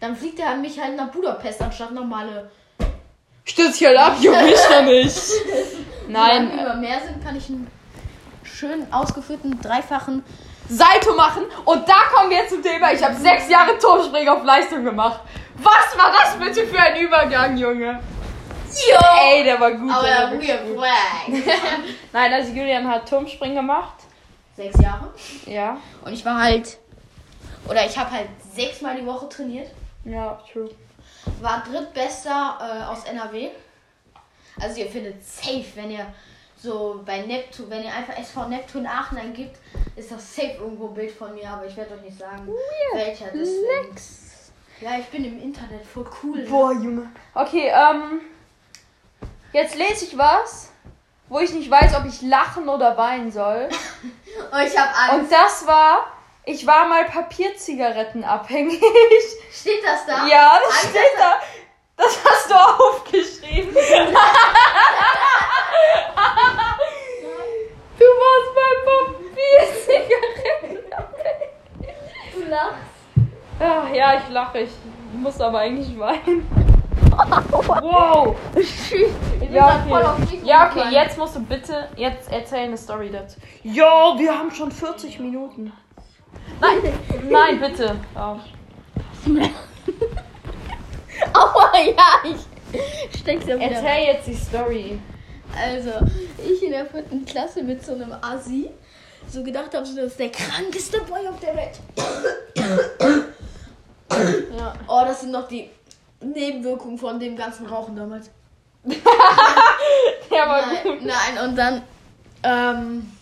Dann 0.00 0.16
fliegt 0.16 0.40
er 0.40 0.56
mich 0.56 0.80
halt 0.80 0.96
nach 0.96 1.10
Budapest 1.10 1.60
anstatt 1.60 1.92
normale. 1.92 2.50
Stürz 3.44 3.78
dich 3.78 3.86
halt 3.86 3.98
ab, 3.98 4.16
Junge, 4.20 4.48
ich 4.52 4.60
doch 4.60 4.82
nicht. 4.82 5.16
Nein. 6.08 6.48
Nein, 6.48 6.48
Wenn 6.48 6.56
wir 6.56 6.64
über 6.64 6.74
Meer 6.74 7.00
sind, 7.06 7.24
kann 7.24 7.36
ich 7.36 7.48
einen 7.48 7.66
schön 8.42 8.92
ausgeführten, 8.92 9.60
dreifachen. 9.60 10.24
Salto 10.70 11.14
machen. 11.14 11.44
Und 11.64 11.88
da 11.88 12.02
kommen 12.14 12.30
wir 12.30 12.46
zum 12.48 12.62
Thema. 12.62 12.92
Ich 12.92 13.02
habe 13.02 13.14
sechs 13.16 13.48
Jahre 13.48 13.76
Turmspringen 13.76 14.28
auf 14.28 14.44
Leistung 14.44 14.84
gemacht. 14.84 15.20
Was 15.56 15.98
war 15.98 16.12
das 16.12 16.36
bitte 16.38 16.66
für 16.66 16.78
ein 16.80 16.96
Übergang, 17.00 17.56
Junge? 17.56 18.00
Jo! 18.70 18.98
Ey, 19.20 19.42
der 19.42 19.58
war 19.58 19.72
gut. 19.72 19.90
Aber 19.92 20.06
der 20.06 20.30
Weird 20.30 20.66
gut. 20.66 20.78
Flag. 20.78 21.26
Nein, 22.12 22.32
also 22.32 22.52
Julian 22.52 22.88
hat 22.88 23.08
Turmspringen 23.08 23.56
gemacht. 23.56 23.94
Sechs 24.56 24.80
Jahre. 24.80 25.12
Ja. 25.46 25.76
Und 26.04 26.12
ich 26.12 26.24
war 26.24 26.40
halt. 26.40 26.78
Oder 27.68 27.84
ich 27.84 27.98
habe 27.98 28.10
halt 28.12 28.28
sechsmal 28.54 28.96
die 28.96 29.06
Woche 29.06 29.28
trainiert. 29.28 29.70
Ja, 30.04 30.38
true. 30.50 30.70
War 31.40 31.64
drittbester 31.68 32.58
äh, 32.60 32.84
aus 32.84 33.04
NRW. 33.04 33.50
Also 34.60 34.80
ihr 34.80 34.86
findet 34.86 35.24
safe, 35.24 35.64
wenn 35.74 35.90
ihr 35.90 36.06
so 36.62 37.00
bei 37.06 37.20
Neptun, 37.22 37.70
wenn 37.70 37.84
ihr 37.84 37.92
einfach 37.92 38.18
SV 38.18 38.48
Neptun 38.48 38.86
Aachen 38.86 39.18
eingibt, 39.18 39.56
ist 39.96 40.10
das 40.10 40.34
safe 40.34 40.56
irgendwo 40.60 40.88
ein 40.88 40.94
Bild 40.94 41.12
von 41.12 41.34
mir, 41.34 41.48
aber 41.48 41.66
ich 41.66 41.76
werde 41.76 41.94
euch 41.94 42.02
nicht 42.02 42.18
sagen, 42.18 42.48
welcher 42.92 43.26
deswegen. 43.26 43.96
Ja, 44.80 44.98
ich 44.98 45.06
bin 45.06 45.24
im 45.24 45.40
Internet 45.42 45.84
voll 45.86 46.08
cool. 46.22 46.38
ne? 46.42 46.48
Boah, 46.48 46.72
Junge. 46.72 47.10
Okay, 47.34 47.70
ähm. 47.74 48.20
Jetzt 49.52 49.74
lese 49.74 50.04
ich 50.06 50.16
was, 50.16 50.70
wo 51.28 51.40
ich 51.40 51.52
nicht 51.52 51.70
weiß, 51.70 51.94
ob 51.96 52.04
ich 52.06 52.22
lachen 52.22 52.68
oder 52.68 52.96
weinen 52.96 53.32
soll. 53.32 53.68
Und 54.52 54.60
ich 54.66 54.78
habe 54.78 54.94
Angst. 54.96 55.14
Und 55.14 55.32
das 55.32 55.66
war, 55.66 56.06
ich 56.44 56.66
war 56.66 56.86
mal 56.86 57.04
Papierzigaretten 57.04 58.24
abhängig. 58.24 58.80
Steht 59.52 59.84
das 59.84 60.06
da? 60.06 60.26
ja, 60.26 60.58
das 60.64 60.72
Angst, 60.72 60.90
steht 60.90 61.18
da. 61.18 61.32
Das 61.96 62.18
hast 62.24 62.50
du 62.50 62.54
aufgeschrieben. 62.54 63.74
du 67.98 68.04
warst 68.04 68.54
bei 68.54 68.70
Papierzigaretten 69.84 70.92
abhängig. 70.92 71.50
Du 72.32 72.40
lachst. 72.48 72.90
Ah, 73.58 73.86
ja, 73.92 74.14
ich 74.14 74.28
lache. 74.30 74.60
Ich 74.60 74.70
muss 75.40 75.46
aber 75.46 75.58
eigentlich 75.60 75.98
weinen. 75.98 76.46
Wow. 77.66 78.36
Ja, 79.50 79.84
okay. 79.84 80.40
ja, 80.44 80.70
okay, 80.70 80.84
jetzt 80.92 81.18
musst 81.18 81.34
du 81.36 81.40
bitte 81.40 81.88
jetzt 81.96 82.30
erzählen 82.30 82.68
eine 82.68 82.76
Story 82.78 83.10
dazu. 83.10 83.38
Jo, 83.62 84.14
wir 84.16 84.36
haben 84.36 84.50
schon 84.50 84.70
40 84.70 85.18
Minuten. 85.18 85.72
Nein, 86.60 86.78
nein, 87.28 87.60
bitte. 87.60 87.96
Oh. 88.14 88.36
Aua, 91.34 91.72
ja, 91.78 92.22
ich 92.24 93.18
steck's 93.18 93.46
ja 93.46 93.56
wieder. 93.56 93.70
Erzähl 93.70 94.04
jetzt 94.06 94.28
die 94.28 94.34
Story. 94.34 94.98
Also, 95.58 95.90
ich 96.38 96.62
in 96.62 96.70
der 96.70 96.86
vierten 96.86 97.24
Klasse 97.24 97.62
mit 97.62 97.84
so 97.84 97.94
einem 97.94 98.14
Asi 98.20 98.70
so 99.28 99.42
gedacht 99.42 99.74
habe, 99.74 99.84
so, 99.84 99.96
das 99.96 100.06
ist 100.12 100.18
der 100.18 100.30
krankeste 100.30 101.00
Boy 101.00 101.26
auf 101.28 101.40
der 101.40 101.56
Welt. 101.56 101.80
Ja. 104.56 104.74
Oh, 104.88 105.02
das 105.04 105.20
sind 105.22 105.32
noch 105.32 105.48
die 105.48 105.68
Nebenwirkungen 106.20 106.98
von 106.98 107.18
dem 107.18 107.36
ganzen 107.36 107.66
Rauchen 107.66 107.96
damals. 107.96 108.30
Der 108.84 110.48
war 110.48 110.66
Nein, 110.66 110.82
gut. 110.84 111.02
nein, 111.02 111.48
und 111.48 111.56
dann, 111.56 111.82
ähm, 112.42 113.12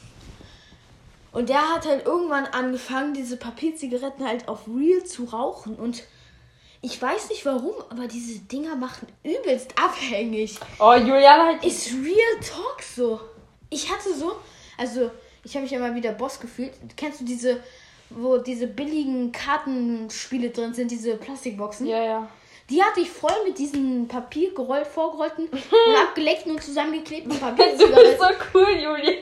und 1.32 1.48
der 1.48 1.60
hat 1.74 1.86
halt 1.86 2.06
irgendwann 2.06 2.46
angefangen, 2.46 3.14
diese 3.14 3.36
Papierzigaretten 3.36 4.26
halt 4.26 4.46
auf 4.48 4.60
Real 4.68 5.02
zu 5.04 5.24
rauchen 5.24 5.74
und 5.76 6.02
ich 6.80 7.00
weiß 7.00 7.30
nicht 7.30 7.44
warum, 7.44 7.74
aber 7.90 8.06
diese 8.06 8.38
Dinger 8.40 8.76
machen 8.76 9.08
übelst 9.24 9.72
abhängig. 9.76 10.58
Oh, 10.78 10.94
Julian 10.94 11.46
halt. 11.46 11.64
Ist 11.64 11.88
Real 11.92 12.40
Talk 12.40 12.82
so. 12.82 13.20
Ich 13.68 13.90
hatte 13.90 14.14
so, 14.14 14.32
also 14.76 15.10
ich 15.42 15.54
habe 15.54 15.64
mich 15.64 15.72
immer 15.72 15.92
wieder 15.94 16.12
Boss 16.12 16.38
gefühlt. 16.38 16.72
Kennst 16.96 17.20
du 17.20 17.24
diese, 17.24 17.60
wo 18.10 18.38
diese 18.38 18.66
billigen 18.66 19.32
Kartenspiele 19.32 20.50
drin 20.50 20.74
sind, 20.74 20.90
diese 20.90 21.16
Plastikboxen? 21.16 21.86
Ja, 21.86 22.02
ja. 22.02 22.28
Die 22.70 22.82
hatte 22.82 23.00
ich 23.00 23.10
voll 23.10 23.32
mit 23.46 23.58
diesen 23.58 24.06
Papier 24.08 24.52
gerollt, 24.52 24.86
vorgerollten 24.86 25.48
und 25.48 25.96
abgeleckten 26.08 26.52
und 26.52 26.62
zusammengeklebten 26.62 27.30
Du 27.40 27.56
bist 27.56 27.80
so 28.18 28.26
cool, 28.54 28.68
Julian. 28.70 29.18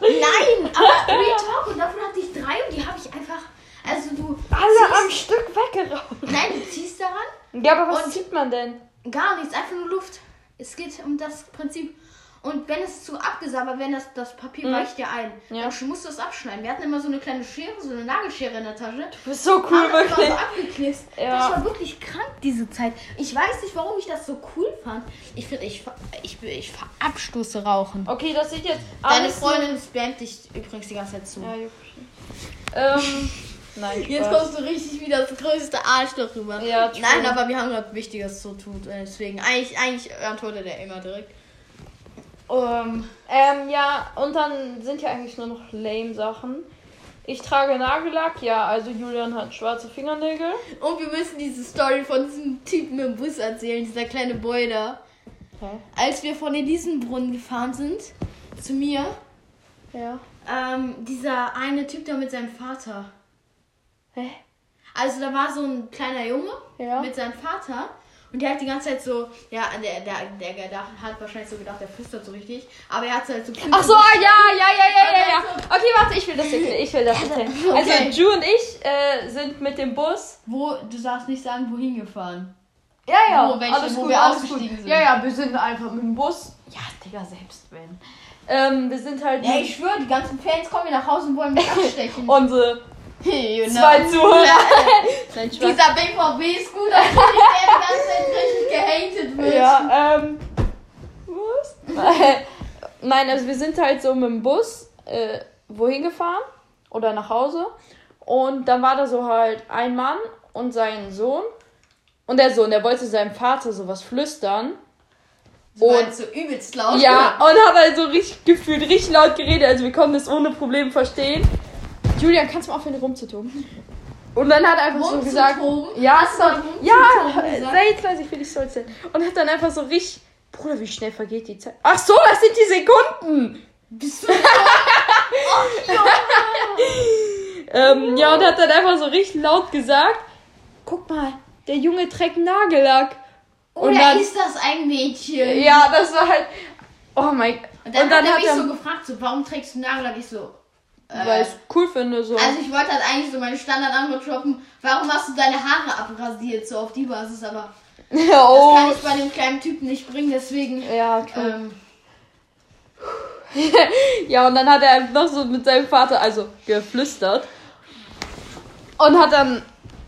Nein, 0.00 0.70
aber 0.74 1.12
Real 1.12 1.36
Talk 1.36 1.66
und 1.68 1.78
davon 1.78 2.00
hatte 2.00 2.18
ich 2.18 2.32
drei 2.32 2.64
und 2.68 2.76
die 2.76 2.84
habe 2.84 2.98
ich 2.98 3.12
einfach, 3.12 3.42
also 3.88 4.10
du 4.16 4.36
Alle 4.50 5.04
am 5.04 5.10
Stück 5.10 5.48
weggeraucht. 5.54 6.22
nein, 6.22 6.52
du 6.54 6.68
ziehst 6.70 7.00
daran, 7.00 7.64
Ja, 7.64 7.72
aber 7.80 7.92
was 7.92 8.12
sieht 8.12 8.32
man 8.32 8.50
denn? 8.50 8.80
gar 9.10 9.36
nichts, 9.38 9.54
einfach 9.54 9.74
nur 9.76 9.88
Luft. 9.88 10.18
Es 10.58 10.74
geht 10.74 10.92
um 11.04 11.16
das 11.16 11.44
Prinzip. 11.44 11.96
Und 12.40 12.68
wenn 12.68 12.82
es 12.82 13.04
zu 13.04 13.16
abgesabbert, 13.18 13.78
wenn 13.80 13.92
das, 13.92 14.04
das 14.14 14.36
Papier 14.36 14.68
Mhm. 14.68 14.72
weicht 14.74 14.96
ja 14.98 15.08
ein, 15.14 15.32
Ja. 15.50 15.68
dann 15.68 15.88
musst 15.88 16.04
du 16.04 16.08
es 16.08 16.18
abschneiden. 16.20 16.62
Wir 16.62 16.70
hatten 16.70 16.84
immer 16.84 17.00
so 17.00 17.08
eine 17.08 17.18
kleine 17.18 17.42
Schere, 17.44 17.72
so 17.82 17.90
eine 17.90 18.04
Nagelschere 18.04 18.56
in 18.58 18.64
der 18.64 18.76
Tasche. 18.76 18.96
Du 19.24 19.30
bist 19.30 19.42
so 19.44 19.56
cool, 19.68 19.92
haben 19.92 19.92
wirklich. 20.56 20.96
so. 20.96 21.20
Ja. 21.20 21.36
Das 21.38 21.50
war 21.56 21.64
wirklich 21.64 21.98
krank, 22.00 22.30
diese 22.42 22.70
Zeit. 22.70 22.92
Ich 23.16 23.34
weiß 23.34 23.62
nicht, 23.62 23.74
warum 23.74 23.98
ich 23.98 24.06
das 24.06 24.24
so 24.24 24.40
cool 24.56 24.66
fand. 24.84 25.02
Ich 25.34 25.46
finde, 25.48 25.64
ich, 25.64 25.82
ver- 25.82 25.96
ich, 26.22 26.40
ich 26.42 26.70
verabstoße 26.72 27.64
Rauchen. 27.64 28.06
Okay, 28.08 28.32
das 28.32 28.50
sieht 28.50 28.64
jetzt 28.64 28.80
Deine 29.02 29.30
Freundin 29.30 29.76
spammt 29.78 30.20
dich 30.20 30.38
übrigens 30.54 30.86
die 30.88 30.94
ganze 30.94 31.12
Zeit 31.12 31.26
zu. 31.26 31.40
Ja. 31.40 31.54
Ähm, 32.96 33.30
nein, 33.76 34.02
Jetzt 34.08 34.30
kommst 34.30 34.58
du 34.58 34.62
richtig 34.62 35.00
wie 35.00 35.10
das 35.10 35.28
größte 35.36 35.78
Arschloch 35.84 36.34
rüber. 36.36 36.62
Ja, 36.62 36.88
true. 36.88 37.00
Nein, 37.02 37.26
aber 37.26 37.48
wir 37.48 37.56
haben 37.60 37.70
gerade 37.70 37.92
Wichtiges 37.94 38.42
zu 38.42 38.52
tun. 38.52 38.80
Deswegen, 38.86 39.40
eigentlich, 39.40 39.76
eigentlich 39.78 40.14
antwortet 40.24 40.66
er 40.66 40.82
immer 40.84 41.00
direkt. 41.00 41.32
Ähm, 42.50 43.08
Ähm, 43.28 43.68
ja, 43.68 44.10
und 44.16 44.34
dann 44.34 44.80
sind 44.80 45.02
ja 45.02 45.10
eigentlich 45.10 45.36
nur 45.36 45.48
noch 45.48 45.60
lame 45.72 46.14
Sachen. 46.14 46.56
Ich 47.26 47.42
trage 47.42 47.78
Nagellack, 47.78 48.40
ja, 48.42 48.64
also 48.64 48.90
Julian 48.90 49.34
hat 49.34 49.52
schwarze 49.52 49.88
Fingernägel. 49.88 50.52
und 50.80 50.98
wir 50.98 51.08
müssen 51.08 51.36
diese 51.38 51.62
Story 51.62 52.02
von 52.04 52.24
diesem 52.26 52.64
Typen 52.64 52.98
im 52.98 53.16
Bus 53.16 53.36
erzählen, 53.36 53.84
dieser 53.84 54.06
kleine 54.06 54.34
Boy 54.34 54.68
da. 54.70 54.98
Hä? 55.60 55.66
Als 55.96 56.22
wir 56.22 56.34
von 56.34 56.54
Elisenbrunnen 56.54 57.32
gefahren 57.32 57.74
sind, 57.74 58.00
zu 58.62 58.72
mir, 58.72 59.04
Ja. 59.92 60.18
ähm, 60.50 60.94
dieser 61.04 61.54
eine 61.54 61.86
Typ 61.86 62.06
da 62.06 62.14
mit 62.14 62.30
seinem 62.30 62.48
Vater. 62.48 63.04
Hä? 64.14 64.30
Also 64.94 65.20
da 65.20 65.34
war 65.34 65.52
so 65.52 65.62
ein 65.62 65.90
kleiner 65.90 66.24
Junge 66.24 66.50
Ja. 66.78 67.02
mit 67.02 67.14
seinem 67.14 67.34
Vater 67.34 67.90
und 68.32 68.42
der 68.42 68.50
hat 68.50 68.60
die 68.60 68.66
ganze 68.66 68.90
Zeit 68.90 69.02
so, 69.02 69.28
ja, 69.50 69.62
der, 69.82 70.00
der, 70.00 70.14
der 70.40 70.64
gedacht, 70.64 70.88
hat 71.02 71.20
wahrscheinlich 71.20 71.48
so 71.50 71.56
gedacht, 71.56 71.80
der 71.80 71.88
flüstert 71.88 72.24
so 72.24 72.32
richtig, 72.32 72.66
aber 72.90 73.06
er 73.06 73.14
hat 73.14 73.28
halt 73.28 73.46
so 73.46 73.52
Ach 73.70 73.82
so, 73.82 73.94
ja, 73.94 74.20
ja, 74.20 74.68
ja, 74.76 74.84
ja, 74.96 75.12
ja, 75.12 75.28
ja. 75.28 75.38
Okay, 75.68 75.90
warte, 75.98 76.18
ich 76.18 76.26
will 76.28 76.36
das 76.36 76.46
erzählen. 76.46 76.82
Ich 76.82 76.92
will 76.92 77.04
das 77.04 77.22
erzählen. 77.22 77.52
Okay. 77.70 78.06
Also, 78.06 78.20
Ju 78.22 78.32
und 78.32 78.42
ich 78.44 78.84
äh, 78.84 79.28
sind 79.28 79.60
mit 79.60 79.78
dem 79.78 79.94
Bus. 79.94 80.38
Wo, 80.46 80.76
du 80.90 81.02
darfst 81.02 81.28
nicht 81.28 81.42
sagen, 81.42 81.66
wohin 81.70 81.96
gefahren. 82.00 82.54
Ja, 83.08 83.48
Wo, 83.48 83.58
welche- 83.58 83.96
wo 83.96 84.06
wir 84.08 84.20
alles 84.20 84.36
ausgestiegen 84.36 84.68
gut. 84.68 84.78
sind. 84.80 84.88
Ja, 84.88 85.00
ja, 85.00 85.22
wir 85.22 85.30
sind 85.30 85.56
einfach 85.56 85.90
mit 85.92 86.02
dem 86.02 86.14
Bus. 86.14 86.52
Ja, 86.70 86.80
Digga, 87.02 87.24
selbst 87.24 87.62
wenn. 87.70 87.98
Ähm, 88.46 88.90
wir 88.90 88.98
sind 88.98 89.24
halt. 89.24 89.42
Ja, 89.44 89.56
ich 89.56 89.74
schwöre, 89.76 89.98
die 90.00 90.06
ganzen 90.06 90.38
Fans 90.38 90.68
kommen 90.68 90.88
hier 90.88 90.98
nach 90.98 91.06
Hause 91.06 91.28
und 91.28 91.36
wollen 91.38 91.54
mich 91.54 91.70
abstechen. 91.70 92.28
unsere 92.28 92.82
you 93.24 93.64
know. 93.64 93.72
zwei 93.72 94.04
Zuhörer. 94.04 94.44
Nein. 95.34 95.50
Dieser 95.50 95.70
BVB-Scooter, 95.70 96.90
der 96.90 97.12
die 97.12 97.68
ganze 97.84 98.06
Zeit 98.06 98.26
richtig 98.34 98.68
gehatet 98.70 99.38
wird. 99.38 99.54
Ja, 99.54 100.16
ähm. 100.16 100.38
Was? 101.26 101.76
Nein, 103.02 103.30
also 103.30 103.46
wir 103.46 103.54
sind 103.54 103.78
halt 103.80 104.02
so 104.02 104.14
mit 104.14 104.28
dem 104.28 104.42
Bus 104.42 104.88
äh, 105.04 105.38
wohin 105.68 106.02
gefahren 106.02 106.42
oder 106.90 107.12
nach 107.12 107.28
Hause. 107.28 107.66
Und 108.20 108.66
dann 108.66 108.82
war 108.82 108.96
da 108.96 109.06
so 109.06 109.24
halt 109.24 109.62
ein 109.68 109.94
Mann 109.96 110.18
und 110.52 110.72
sein 110.72 111.10
Sohn. 111.12 111.42
Und 112.26 112.38
er 112.40 112.50
so, 112.50 112.64
und 112.64 112.72
er 112.72 112.82
wollte 112.84 113.06
seinem 113.06 113.32
Vater 113.32 113.72
sowas 113.72 114.02
flüstern. 114.02 114.72
So 115.74 115.86
Und- 115.86 115.94
halt 115.96 116.14
so 116.14 116.24
übelst 116.24 116.74
laut. 116.74 117.00
Ja, 117.00 117.36
und 117.38 117.68
hat 117.68 117.74
halt 117.74 117.96
so 117.96 118.04
richtig 118.04 118.44
gefühlt, 118.44 118.82
richtig 118.82 119.10
laut 119.10 119.36
geredet. 119.36 119.66
Also 119.68 119.84
wir 119.84 119.92
konnten 119.92 120.14
das 120.14 120.28
ohne 120.28 120.50
Probleme 120.50 120.90
verstehen. 120.90 121.46
Julian, 122.20 122.48
kannst 122.48 122.68
du 122.68 122.72
mal 122.72 122.78
aufhören 122.78 122.96
rumzutoben? 122.96 123.64
Und 124.34 124.48
dann 124.48 124.64
hat 124.66 124.78
er 124.78 124.84
einfach 124.84 125.10
so 125.10 125.18
gesagt. 125.20 125.58
Ja, 125.96 126.20
rumzutoben 126.20 126.84
Ja, 126.84 126.94
sei 127.70 127.96
leise, 128.02 128.22
ich 128.22 128.30
will 128.30 128.38
nicht 128.38 128.50
stolz 128.50 128.74
sein. 128.74 128.84
Und 129.12 129.24
hat 129.26 129.36
dann 129.36 129.48
einfach 129.48 129.70
so 129.70 129.82
richtig. 129.82 130.22
Bruder, 130.50 130.80
wie 130.80 130.86
schnell 130.86 131.12
vergeht 131.12 131.46
die 131.48 131.58
Zeit? 131.58 131.74
Ach 131.82 131.98
so, 131.98 132.14
das 132.28 132.40
sind 132.40 132.56
die 132.56 132.68
Sekunden! 132.74 133.66
Bist 133.90 134.22
du 134.22 134.28
Ähm, 137.70 138.16
ja, 138.16 138.34
und 138.34 138.42
hat 138.42 138.58
dann 138.58 138.70
einfach 138.70 138.96
so 138.98 139.04
richtig 139.06 139.42
laut 139.42 139.70
gesagt: 139.70 140.18
Guck 140.84 141.08
mal, 141.10 141.34
der 141.66 141.76
Junge 141.76 142.08
trägt 142.08 142.38
Nagellack. 142.38 143.16
Oder 143.74 143.92
dann- 143.92 144.18
ist 144.18 144.34
das 144.34 144.56
ein 144.62 144.88
Mädchen? 144.88 145.62
Ja, 145.62 145.88
das 145.92 146.12
war 146.14 146.26
halt. 146.26 146.46
Oh 147.14 147.30
mein 147.32 147.54
Und 147.84 147.94
dann, 147.94 148.04
Und 148.04 148.10
dann 148.10 148.26
hat 148.26 148.42
er 148.44 148.54
mich 148.54 148.62
so 148.64 148.68
gefragt, 148.72 149.06
so, 149.06 149.20
warum 149.20 149.44
trägst 149.44 149.74
du 149.74 149.80
Nagellack? 149.80 150.16
Ich 150.18 150.26
so, 150.26 150.54
Weil 151.10 151.42
ich 151.42 151.48
cool 151.74 151.88
finde, 151.88 152.22
so. 152.22 152.36
also 152.36 152.60
ich 152.60 152.70
wollte 152.70 152.92
halt 152.92 153.02
eigentlich 153.10 153.32
so 153.32 153.38
meine 153.38 153.56
Standardantwort 153.56 154.26
droppen, 154.26 154.62
warum 154.82 155.10
hast 155.10 155.30
du 155.30 155.34
deine 155.34 155.56
Haare 155.56 155.98
abrasiert, 155.98 156.68
so 156.68 156.78
auf 156.78 156.92
die 156.92 157.06
Basis, 157.06 157.42
aber 157.44 157.72
das 158.10 158.20
oh. 158.20 158.74
kann 158.74 158.92
ich 158.92 158.98
bei 158.98 159.16
dem 159.16 159.32
kleinen 159.32 159.60
Typen 159.60 159.88
nicht 159.88 160.10
bringen, 160.10 160.30
deswegen, 160.30 160.82
Ja, 160.94 161.22
true. 161.22 161.42
ähm, 161.42 161.70
Ja, 164.28 164.46
und 164.46 164.54
dann 164.54 164.68
hat 164.68 164.82
er 164.82 164.90
einfach 164.90 165.14
noch 165.14 165.28
so 165.28 165.44
mit 165.44 165.64
seinem 165.64 165.86
Vater, 165.88 166.20
also 166.20 166.48
geflüstert. 166.66 167.46
Und 168.98 169.18
hat 169.18 169.32
dann 169.32 169.62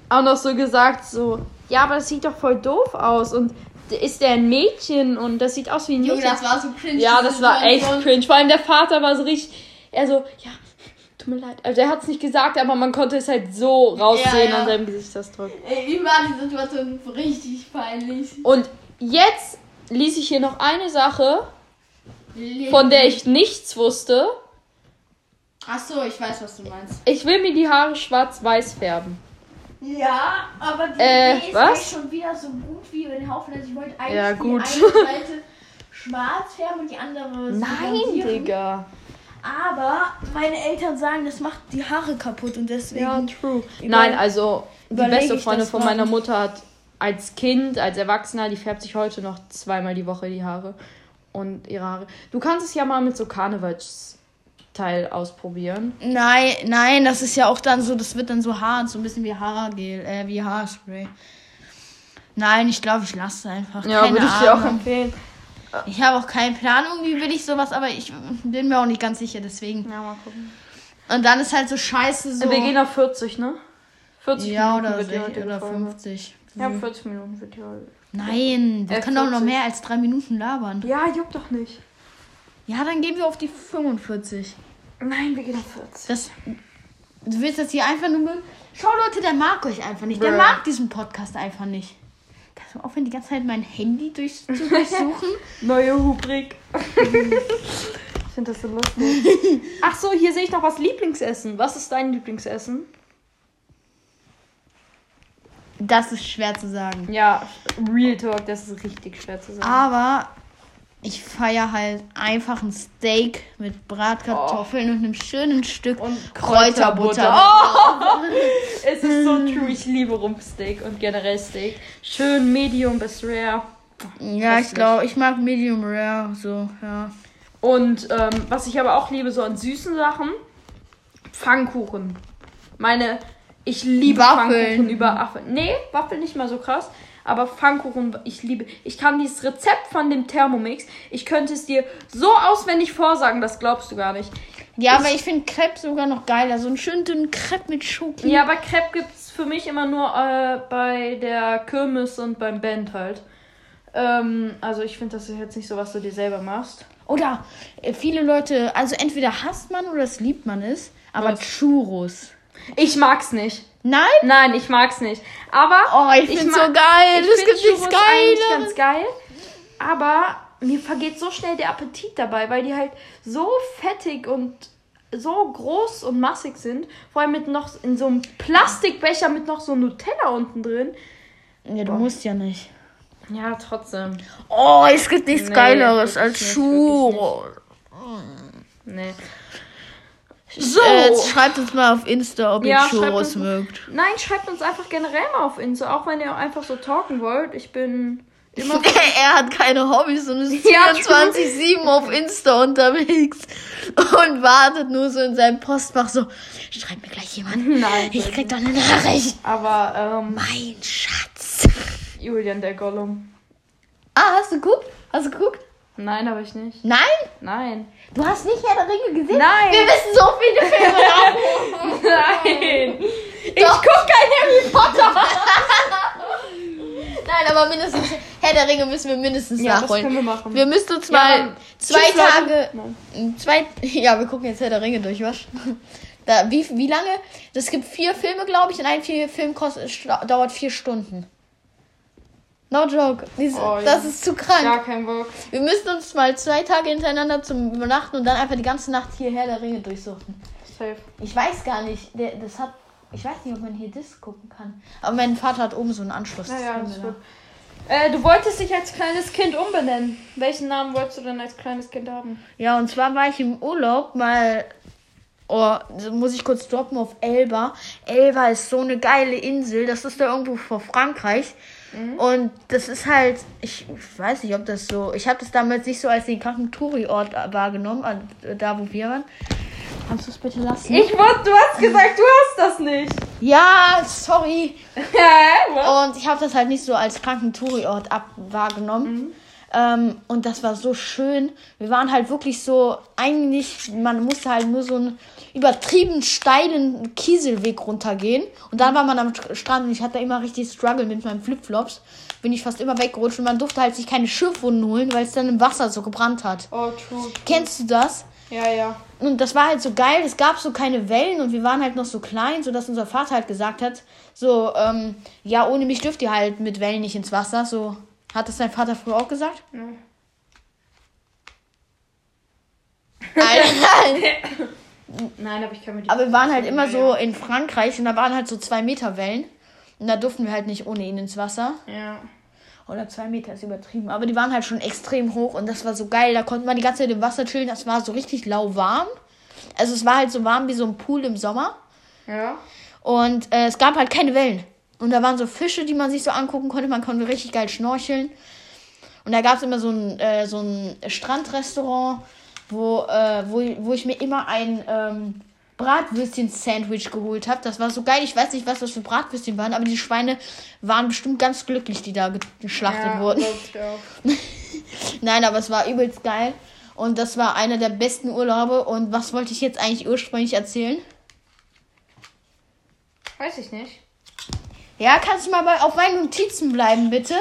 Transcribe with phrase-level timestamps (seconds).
[0.08, 1.38] auch noch so gesagt, so,
[1.68, 3.32] ja, aber das sieht doch voll doof aus.
[3.32, 3.54] Und
[3.90, 7.00] ist der ein Mädchen und das sieht aus wie ein Junge, das war so cringe.
[7.00, 8.22] Ja, das war echt cringe.
[8.22, 9.52] Vor allem der Vater war so richtig,
[9.90, 10.50] er so, ja,
[11.30, 11.56] mir leid.
[11.62, 14.58] Also er hat es nicht gesagt, aber man konnte es halt so raussehen Ja, ja.
[14.58, 15.50] an seinem Gesichtsausdruck.
[15.68, 18.28] Ey, Ihm war die Situation richtig peinlich.
[18.44, 18.68] Und
[18.98, 19.58] jetzt
[19.88, 21.46] ließ ich hier noch eine Sache,
[22.70, 24.26] von der ich nichts wusste.
[25.66, 27.00] Achso, ich weiß, was du meinst.
[27.04, 29.18] Ich will mir die Haare schwarz-weiß färben.
[29.82, 31.68] Ja, aber die Äh, Idee ist was?
[31.68, 33.54] eigentlich schon wieder so gut wie über den Haufen.
[33.54, 35.42] Also ich wollte eigentlich Ja, die eine Seite
[35.90, 38.26] schwarz färben und die andere so Nein.
[38.28, 38.84] Digga.
[39.42, 40.02] Aber
[40.34, 43.04] meine Eltern sagen, das macht die Haare kaputt und deswegen.
[43.04, 43.62] Ja, true.
[43.82, 46.62] Nein, also die beste ich Freundin von meiner Mutter hat
[46.98, 50.74] als Kind, als Erwachsener, die färbt sich heute noch zweimal die Woche die Haare.
[51.32, 52.06] Und ihre Haare.
[52.30, 55.92] Du kannst es ja mal mit so Karnevalsteil ausprobieren.
[56.00, 59.02] Nein, nein, das ist ja auch dann so, das wird dann so hart, so ein
[59.02, 61.08] bisschen wie Haargel, äh, wie Haarspray.
[62.34, 63.82] Nein, ich glaube, ich lasse es einfach.
[63.82, 64.66] Keine Ahnung.
[64.66, 65.12] empfehlen.
[65.86, 68.12] Ich habe auch keinen Plan, irgendwie will ich sowas, aber ich
[68.42, 69.88] bin mir auch nicht ganz sicher, deswegen.
[69.90, 70.50] Ja, mal gucken.
[71.08, 72.50] Und dann ist halt so scheiße so.
[72.50, 73.54] Wir gehen auf 40, ne?
[74.24, 75.76] 40 ja, Minuten oder, wird die 60 heutige oder Folge.
[75.76, 76.34] 50.
[76.56, 77.86] Ja, 40 Minuten wird die heute.
[78.12, 79.46] Nein, wir Äh, können doch noch 40.
[79.48, 80.82] mehr als drei Minuten labern.
[80.86, 81.80] Ja, juckt doch nicht.
[82.66, 84.54] Ja, dann gehen wir auf die 45.
[85.00, 86.06] Nein, wir gehen auf 40.
[86.08, 86.30] Das,
[87.24, 88.30] du willst das hier einfach nur?
[88.74, 90.22] Schau, Leute, der mag euch einfach nicht.
[90.22, 91.96] Der mag diesen Podcast einfach nicht.
[92.72, 95.28] Du aufhören, die ganze Zeit mein Handy durch, zu durchsuchen?
[95.60, 96.54] Neue Rubrik.
[96.74, 99.60] ich finde das so lustig.
[99.82, 101.58] Ach so, hier sehe ich noch was Lieblingsessen.
[101.58, 102.84] Was ist dein Lieblingsessen?
[105.80, 107.10] Das ist schwer zu sagen.
[107.10, 107.48] Ja,
[107.92, 109.66] Real Talk, das ist richtig schwer zu sagen.
[109.66, 110.28] Aber
[111.02, 117.34] ich feiere halt einfach ein Steak mit Bratkartoffeln und einem schönen Stück Und Kräuterbutter.
[117.34, 118.04] Oh,
[118.86, 119.68] es ist so true.
[119.68, 121.80] Ich liebe Rumpsteak und generell Steak.
[122.02, 123.62] Schön Medium bis Rare.
[124.18, 127.10] Ja, ich glaube, ich mag Medium Rare, so, ja.
[127.60, 130.30] Und ähm, was ich aber auch liebe, so an süßen Sachen,
[131.32, 132.16] Pfannkuchen.
[132.78, 133.18] Meine,
[133.64, 134.50] ich liebe Waffeln.
[134.50, 135.52] Pfannkuchen über Waffeln.
[135.52, 136.90] Nee, Waffeln nicht mal so krass.
[137.24, 138.66] Aber Pfannkuchen, ich liebe.
[138.84, 143.58] Ich kann dieses Rezept von dem Thermomix, ich könnte es dir so auswendig vorsagen, das
[143.58, 144.30] glaubst du gar nicht.
[144.76, 146.58] Ja, aber ich finde Crepe sogar noch geiler.
[146.58, 148.28] So einen schönen dünnen Crepe mit Schoki.
[148.28, 152.60] Ja, aber Crepe gibt es für mich immer nur äh, bei der Kirmes und beim
[152.60, 153.22] Band halt.
[153.92, 156.86] Ähm, also ich finde, das ist jetzt nicht so, was du dir selber machst.
[157.06, 157.44] Oder
[157.82, 161.40] äh, viele Leute, also entweder hasst man oder es liebt man es, aber Was?
[161.40, 162.30] Churros.
[162.76, 163.64] Ich mag's nicht.
[163.82, 164.02] Nein?
[164.22, 165.22] Nein, ich mag's nicht.
[165.50, 167.22] Aber Oh, ich Ich find's so geil.
[167.22, 168.48] ich Das gibt nichts Geileres.
[168.50, 169.04] ganz geil.
[169.78, 172.90] Aber mir vergeht so schnell der Appetit dabei, weil die halt
[173.24, 174.54] so fettig und
[175.12, 176.86] so groß und massig sind.
[177.12, 180.94] Vor allem mit noch in so einem Plastikbecher mit noch so Nutella unten drin.
[181.64, 182.68] Ja, du musst ja nicht.
[183.30, 184.18] Ja, trotzdem.
[184.48, 187.46] Oh, es gibt nichts Nee, Geileres als Churros.
[188.84, 189.14] Nee.
[190.58, 190.80] So.
[190.80, 193.80] Äh, jetzt schreibt uns mal auf Insta, ob Ja, ihr Churros mögt.
[193.88, 197.54] Nein, schreibt uns einfach generell mal auf Insta, auch wenn ihr einfach so talken wollt.
[197.54, 198.24] Ich bin
[198.54, 198.80] immer.
[199.16, 203.38] er hat keine Hobbys und ist Ja, 24-7 auf Insta unterwegs
[203.96, 206.26] und wartet nur so in seinem Postfach so,
[206.70, 207.68] schreibt mir gleich jemand.
[207.80, 208.10] Nein.
[208.12, 209.36] Ich krieg doch eine Nachricht.
[209.44, 211.68] Aber, ähm, Mein Schatz.
[212.18, 213.28] Julian der Gollum.
[214.14, 214.86] Ah, hast du geguckt?
[215.12, 215.60] Hast du geguckt?
[216.04, 216.84] Nein, habe ich nicht.
[216.84, 216.98] Nein?
[217.40, 217.88] Nein.
[218.14, 219.38] Du hast nicht Herr der Ringe gesehen?
[219.38, 219.72] Nein.
[219.72, 220.98] Wir wissen so viele Filme.
[222.02, 222.98] Nein.
[223.44, 225.14] ich guck kein Harry Potter.
[227.26, 228.08] Nein, aber mindestens
[228.40, 230.02] Herr der Ringe müssen wir mindestens Ja, das nachholen.
[230.04, 230.54] können wir machen.
[230.54, 232.00] Wir müssen uns Ja, mal dann- zwei.
[232.16, 232.70] Tage,
[233.38, 235.36] zwei, ja, wir gucken jetzt Herr der Ringe durch, was?
[236.26, 237.08] Da, wie, wie lange?
[237.54, 239.90] Das gibt vier Filme, glaube ich, und ein vier Film kostet,
[240.26, 241.26] dauert vier Stunden.
[242.72, 243.24] No joke.
[243.36, 243.82] Dies, Oh, ja.
[243.82, 244.62] Das ist zu krank.
[244.62, 245.26] Gar kein Bock.
[245.50, 249.08] Wir müssen uns mal zwei Tage hintereinander zum Übernachten und dann einfach die ganze Nacht
[249.18, 250.40] hierher der Ringe durchsuchen.
[250.78, 250.96] Safe.
[251.20, 252.72] Ich weiß gar nicht, der, das hat.
[253.12, 254.80] Ich weiß nicht, ob man hier Disc gucken kann.
[255.02, 256.46] Aber mein Vater hat oben so einen Anschluss.
[256.46, 257.16] Naja, Das wir wird.
[257.88, 260.16] Äh, du wolltest dich als kleines Kind umbenennen.
[260.36, 262.38] Welchen Namen wolltest du denn als kleines Kind haben?
[262.56, 264.64] ja, und zwar war ich im Urlaub mal.
[265.48, 265.74] Oh,
[266.12, 267.74] muss ich kurz droppen auf Elba.
[268.06, 269.86] Elba ist so eine geile Insel.
[269.86, 271.52] Das ist da irgendwo vor Frankreich.
[272.18, 273.86] Und das ist halt, ich
[274.16, 275.12] weiß nicht, ob das so.
[275.12, 278.04] Ich habe das damals nicht so als den kranken Touri-Ort wahrgenommen,
[278.58, 279.24] da wo wir waren.
[280.08, 280.92] Kannst du es bitte lassen?
[280.92, 283.12] Ich wollte, du hast gesagt, du hast das nicht.
[283.40, 284.74] Ja, sorry.
[284.96, 289.32] Und ich habe das halt nicht so als kranken Touri-Ort ab wahrgenommen.
[289.72, 291.52] Ähm, und das war so schön.
[291.78, 295.18] Wir waren halt wirklich so, eigentlich, man musste halt nur so einen
[295.54, 298.44] übertrieben steilen Kieselweg runtergehen.
[298.70, 302.00] Und dann war man am Strand und ich hatte immer richtig Struggle mit meinen Flipflops.
[302.42, 305.32] Bin ich fast immer weggerutscht und man durfte halt sich keine Schiffwunden holen, weil es
[305.32, 306.68] dann im Wasser so gebrannt hat.
[306.70, 307.30] Oh, true.
[307.44, 308.24] Kennst du das?
[308.50, 308.96] Ja, ja.
[309.20, 311.94] Und das war halt so geil, es gab so keine Wellen und wir waren halt
[311.94, 314.02] noch so klein, sodass unser Vater halt gesagt hat,
[314.34, 317.64] so, ähm, ja, ohne mich dürft ihr halt mit Wellen nicht ins Wasser.
[317.64, 317.96] So,
[318.34, 319.62] hat das dein Vater früher auch gesagt?
[319.72, 319.80] Ja.
[323.36, 324.66] Alter,
[325.38, 326.12] Nein, aber ich kann mit dir.
[326.12, 328.82] Aber wir waren halt immer Ja, so in Frankreich und da waren halt so zwei
[328.82, 329.44] Meter Wellen.
[329.98, 331.74] Und da durften wir halt nicht ohne ihn ins Wasser.
[331.86, 332.18] Ja.
[332.88, 334.08] Oder zwei Meter ist übertrieben.
[334.08, 336.34] Aber die waren halt schon extrem hoch und das war so geil.
[336.34, 337.68] Da konnte man die ganze Zeit im Wasser chillen.
[337.68, 339.06] Das war so richtig lauwarm.
[339.78, 341.76] Also es war halt so warm wie so ein Pool im Sommer.
[342.26, 342.56] Ja.
[343.02, 344.64] Und äh, es gab halt keine Wellen.
[344.98, 346.88] Und da waren so Fische, die man sich so angucken konnte.
[346.88, 348.30] Man konnte richtig geil schnorcheln.
[349.24, 352.22] Und da gab es immer so ein, äh, so ein Strandrestaurant,
[352.72, 355.40] wo, äh, wo, wo ich mir immer ein ähm,
[355.76, 357.60] Bratwürstchen-Sandwich geholt habe.
[357.64, 358.20] Das war so geil.
[358.22, 360.38] Ich weiß nicht, was das für Bratwürstchen waren, aber die Schweine
[360.82, 363.44] waren bestimmt ganz glücklich, die da ge- geschlachtet ja, wurden.
[365.22, 366.52] Nein, aber es war übelst geil.
[366.94, 368.84] Und das war einer der besten Urlaube.
[368.84, 370.98] Und was wollte ich jetzt eigentlich ursprünglich erzählen?
[373.38, 373.92] Weiß ich nicht.
[374.98, 377.34] Ja, kannst du mal bei, auf meinen Notizen bleiben, bitte?